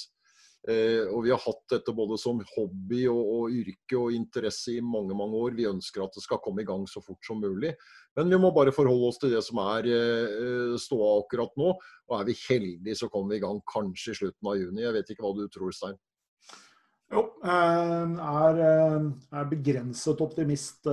Eh, 0.66 1.06
og 1.14 1.22
vi 1.22 1.30
har 1.30 1.38
hatt 1.40 1.62
dette 1.70 1.92
både 1.94 2.18
som 2.20 2.40
hobby 2.56 3.04
og, 3.08 3.20
og, 3.22 3.54
yrke 3.54 3.96
og 3.96 4.16
interesse 4.16 4.74
i 4.74 4.82
mange 4.82 5.14
mange 5.16 5.38
år. 5.38 5.54
Vi 5.56 5.68
ønsker 5.70 6.02
at 6.04 6.16
det 6.16 6.24
skal 6.24 6.42
komme 6.44 6.64
i 6.64 6.68
gang 6.68 6.84
så 6.90 7.02
fort 7.04 7.22
som 7.24 7.40
mulig. 7.40 7.72
Men 8.18 8.32
vi 8.32 8.40
må 8.42 8.50
bare 8.54 8.74
forholde 8.74 9.08
oss 9.12 9.20
til 9.22 9.32
det 9.36 9.44
som 9.46 9.62
er 9.62 9.88
eh, 9.92 10.74
ståa 10.82 11.14
akkurat 11.22 11.54
nå. 11.60 11.72
Og 12.10 12.18
er 12.18 12.28
vi 12.28 12.36
heldige 12.48 12.98
så 12.98 13.10
kommer 13.12 13.36
vi 13.36 13.40
i 13.40 13.46
gang 13.46 13.62
kanskje 13.70 14.16
i 14.16 14.20
slutten 14.24 14.50
av 14.50 14.58
juni. 14.58 14.84
Jeg 14.84 14.96
vet 14.98 15.14
ikke 15.14 15.26
hva 15.28 15.34
du 15.38 15.46
tror, 15.54 15.74
Stein? 15.76 15.98
Jo, 17.08 17.22
jeg 17.40 18.16
er, 18.28 18.62
eh, 18.68 19.04
er 19.40 19.52
begrenset 19.54 20.24
optimist. 20.26 20.90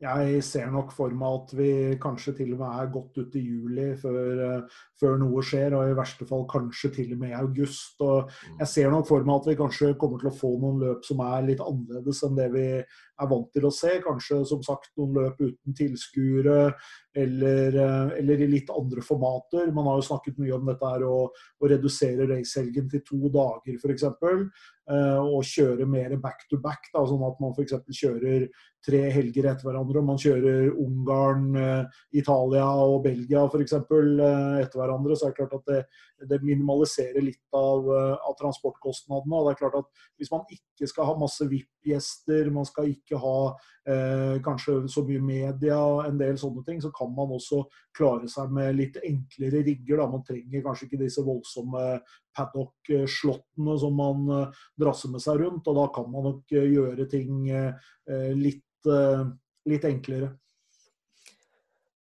Eh, 0.00 0.20
jeg 0.32 0.44
ser 0.46 0.70
nok 0.72 0.94
for 0.96 1.12
meg 1.12 1.34
at 1.42 1.50
vi 1.58 1.70
kanskje 2.00 2.32
til 2.38 2.54
og 2.54 2.62
med 2.62 2.70
er 2.70 2.92
godt 2.94 3.18
ut 3.20 3.34
i 3.36 3.42
juli 3.44 3.90
før, 4.00 4.62
før, 5.00 5.18
noe 5.20 5.42
skjer, 5.44 5.76
og 5.76 5.90
i 5.90 5.98
verste 5.98 6.24
fall 6.28 6.46
kanskje 6.48 6.92
til 6.94 7.12
og 7.12 7.20
med 7.20 7.34
i 7.34 7.36
august. 7.36 8.00
Og 8.06 8.32
jeg 8.62 8.70
ser 8.72 8.88
nok 8.94 9.08
for 9.10 9.26
meg 9.28 9.42
at 9.42 9.50
vi 9.50 9.58
kanskje 9.60 9.92
kommer 10.00 10.22
til 10.22 10.30
å 10.32 10.38
få 10.38 10.54
noen 10.62 10.80
løp 10.86 11.04
som 11.04 11.20
er 11.26 11.44
litt 11.50 11.60
annerledes 11.64 12.24
enn 12.24 12.40
det 12.40 12.48
vi 12.54 12.66
er 12.80 13.30
vant 13.34 13.52
til 13.52 13.68
å 13.68 13.74
se. 13.74 13.98
Kanskje 14.06 14.40
som 14.48 14.64
sagt 14.64 14.90
noen 14.96 15.20
løp 15.20 15.44
uten 15.44 15.76
tilskuere, 15.76 16.72
eller, 17.20 17.76
eller, 18.16 18.40
i 18.40 18.50
litt 18.56 18.72
andre 18.72 19.04
formater. 19.04 19.68
Man 19.74 19.88
har 19.90 20.00
jo 20.00 20.08
snakket 20.08 20.40
mye 20.40 20.56
om 20.56 20.68
dette 20.72 20.94
her 20.94 21.04
å, 21.04 21.22
å 21.28 21.70
redusere 21.74 22.28
racehelgen 22.30 22.88
til 22.88 23.04
to 23.04 23.32
dager 23.34 23.76
f.eks. 23.76 24.08
Eh, 24.90 25.20
og 25.20 25.44
kjøre 25.46 25.86
mer 25.86 26.16
back 26.22 26.46
to 26.50 26.58
back, 26.62 26.88
da, 26.94 27.04
sånn 27.06 27.22
at 27.26 27.36
man 27.42 27.52
f.eks. 27.54 27.76
kjører 28.00 28.48
tre 28.84 29.00
helger 29.12 29.48
etter 29.50 29.66
hverandre. 29.68 30.00
og 30.00 30.08
Man 30.08 30.20
kjører 30.20 30.70
Ungarn, 30.80 31.48
eh, 31.56 32.00
Italia 32.16 32.66
og 32.66 33.02
Belgia 33.04 33.44
f.eks. 33.46 33.76
Eh, 33.76 34.60
etter 34.62 34.80
hverandre. 34.80 35.16
Så 35.16 35.28
er 35.28 35.34
det 35.34 35.40
klart 35.40 35.56
at 35.58 35.66
det, 35.68 35.80
det 36.30 36.40
minimaliserer 36.44 37.24
litt 37.24 37.56
av, 37.56 37.88
av, 37.90 38.34
transportkostnadene. 38.40 39.36
og 39.36 39.48
det 39.48 39.54
er 39.54 39.60
klart 39.60 39.80
at 39.82 40.06
Hvis 40.16 40.32
man 40.32 40.46
ikke 40.52 40.88
skal 40.88 41.10
ha 41.10 41.18
masse 41.18 41.44
VIP-gjester, 41.48 42.50
man 42.52 42.68
skal 42.68 42.90
ikke 42.92 43.20
ha 43.20 43.36
eh, 43.88 44.40
kanskje 44.44 44.88
så 44.88 45.04
mye 45.04 45.20
media, 45.20 45.80
en 46.06 46.18
del 46.20 46.38
sånne 46.40 46.64
ting, 46.64 46.80
så 46.80 46.90
kan 46.92 47.12
man 47.16 47.32
også 47.36 47.64
klare 47.96 48.28
seg 48.28 48.52
med 48.52 48.76
litt 48.78 48.96
enklere 49.04 49.64
rigger. 49.66 50.00
Da. 50.00 50.08
Man 50.08 50.24
trenger 50.24 50.64
kanskje 50.64 50.88
ikke 50.88 51.04
disse 51.04 51.24
voldsomme 51.26 52.00
paddock-slottene 52.36 53.74
som 53.82 53.96
man 53.98 54.28
drasser 54.78 55.10
med 55.12 55.24
seg 55.24 55.40
rundt. 55.42 55.68
Og 55.68 55.76
da 55.76 55.86
kan 55.94 56.06
man 56.12 56.28
nok 56.28 56.52
gjøre 56.54 57.08
ting 57.10 57.48
uh, 57.50 57.72
litt, 58.84 59.34
litt 59.70 59.88
enklere. 59.88 60.30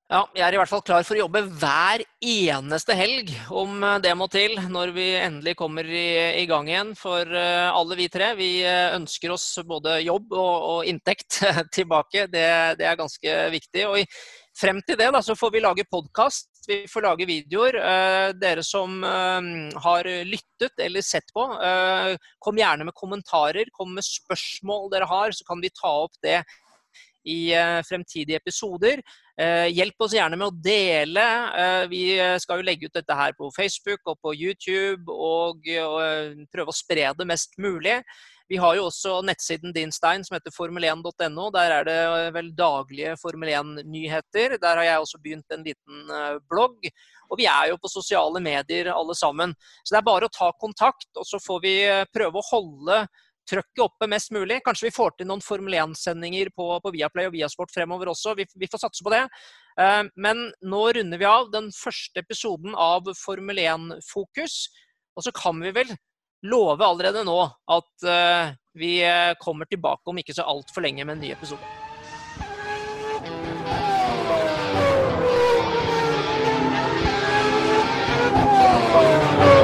Ja, 0.09 0.23
jeg 0.34 0.41
er 0.41 0.55
i 0.55 0.57
hvert 0.57 0.71
fall 0.71 0.82
klar 0.82 1.03
for 1.05 1.13
å 1.13 1.19
jobbe 1.19 1.43
hver 1.61 2.01
eneste 2.25 2.95
helg, 2.97 3.30
om 3.53 3.84
det 4.01 4.15
må 4.17 4.25
til, 4.34 4.55
når 4.73 4.89
vi 4.95 5.05
endelig 5.19 5.53
kommer 5.59 5.86
i, 5.86 6.07
i 6.41 6.47
gang 6.49 6.65
igjen. 6.65 6.95
For 6.97 7.30
alle 7.30 7.97
vi 7.99 8.07
tre, 8.09 8.32
vi 8.39 8.49
ønsker 8.65 9.36
oss 9.36 9.45
både 9.69 9.99
jobb 10.01 10.34
og, 10.34 10.55
og 10.71 10.89
inntekt 10.89 11.43
tilbake. 11.77 12.25
Det, 12.25 12.47
det, 12.82 12.89
er 12.89 12.97
ganske 12.97 13.36
viktig. 13.53 13.86
Og 13.86 13.99
i, 14.01 14.07
frem 14.57 14.82
til 14.82 14.97
det 14.97 15.11
da, 15.13 15.21
så 15.21 15.38
får 15.38 15.53
vi 15.53 15.61
lage 15.61 15.86
podkast, 15.93 16.49
vi 16.69 16.84
får 16.89 17.05
lage 17.05 17.27
videoer. 17.30 17.77
Eh, 17.80 18.30
dere 18.38 18.63
som 18.65 19.03
eh, 19.05 19.51
har 19.86 20.09
lyttet 20.27 20.84
eller 20.86 21.05
sett 21.05 21.32
på, 21.36 21.45
eh, 21.65 22.15
kom 22.43 22.59
gjerne 22.59 22.88
med 22.88 22.97
kommentarer. 22.97 23.71
Kom 23.75 23.95
med 23.95 24.05
spørsmål 24.05 24.89
dere 24.93 25.09
har, 25.09 25.36
så 25.36 25.47
kan 25.47 25.61
vi 25.63 25.73
ta 25.73 25.93
opp 26.05 26.17
det 26.25 26.41
i 27.30 27.51
eh, 27.53 27.80
fremtidige 27.88 28.39
episoder. 28.39 29.01
Eh, 29.39 29.67
hjelp 29.71 30.05
oss 30.05 30.15
gjerne 30.17 30.39
med 30.39 30.49
å 30.49 30.57
dele. 30.63 31.27
Eh, 31.61 31.84
vi 31.91 32.03
skal 32.41 32.59
jo 32.59 32.67
legge 32.67 32.89
ut 32.89 32.97
dette 32.97 33.15
her 33.15 33.36
på 33.38 33.51
Facebook 33.55 34.01
og 34.09 34.19
på 34.23 34.36
YouTube 34.38 35.13
og, 35.13 35.63
prøve 36.49 36.73
å 36.73 36.75
spre 36.75 37.11
det 37.17 37.27
mest 37.27 37.55
mulig. 37.61 37.99
Vi 38.49 38.57
har 38.57 38.73
jo 38.80 38.88
også 38.88 39.19
nettsiden 39.21 39.73
din, 39.75 39.91
Stein, 39.93 40.23
som 40.25 40.34
heter 40.34 40.53
formel1.no. 40.55 41.49
Der 41.53 41.73
er 41.75 41.86
det 41.86 41.99
vel 42.34 42.49
daglige 42.57 43.13
Formel 43.21 43.51
1-nyheter. 43.53 44.57
Der 44.57 44.82
har 44.82 44.88
jeg 44.88 45.03
også 45.03 45.19
begynt 45.21 45.53
en 45.53 45.65
liten 45.67 46.09
blogg. 46.49 46.89
Og 47.30 47.38
vi 47.38 47.45
er 47.45 47.69
jo 47.69 47.77
på 47.77 47.91
sosiale 47.93 48.41
medier 48.41 48.89
alle 48.89 49.13
sammen. 49.13 49.53
Så 49.84 49.93
det 49.93 50.01
er 50.01 50.09
bare 50.09 50.25
å 50.25 50.34
ta 50.34 50.49
kontakt, 50.57 51.11
og 51.13 51.30
så 51.30 51.38
får 51.43 51.61
vi 51.61 51.75
prøve 52.09 52.41
å 52.41 52.47
holde 52.49 53.03
trøkket 53.49 53.83
oppe 53.83 54.09
mest 54.11 54.33
mulig. 54.35 54.59
Kanskje 54.65 54.89
vi 54.89 54.95
får 54.95 55.17
til 55.17 55.29
noen 55.29 55.43
Formel 55.43 55.77
1-sendinger 55.81 56.51
på, 56.55 56.67
på, 56.83 56.93
Viaplay 56.95 57.29
og 57.29 57.35
Viasport 57.35 57.73
fremover 57.73 58.11
også. 58.13 58.35
Vi, 58.39 58.47
vi 58.59 58.69
får 58.71 58.83
satse 58.85 59.05
på 59.05 59.13
det. 59.13 59.25
Uh, 59.79 60.05
men 60.19 60.47
nå 60.61 60.83
runder 60.99 61.21
vi 61.21 61.29
av 61.29 61.49
den 61.53 61.71
første 61.75 62.23
episoden 62.23 62.77
av 62.77 63.09
Formel 63.19 63.61
1-fokus. 63.65 64.61
Og 65.17 65.25
så 65.25 65.35
kan 65.35 65.59
vi 65.63 65.73
vel 65.75 65.91
love 66.47 66.85
allerede 66.85 67.25
nå 67.27 67.39
at 67.75 68.07
uh, 68.07 68.55
vi 68.79 69.01
eh, 69.03 69.33
kommer 69.41 69.65
tilbake 69.65 70.07
om 70.07 70.21
ikke 70.21 70.35
så 70.37 70.45
altfor 70.47 70.85
lenge 70.85 71.03
med 71.03 71.17
en 71.17 71.23
ny 71.25 71.33
episode. 71.35 71.59
Thank 78.89 79.59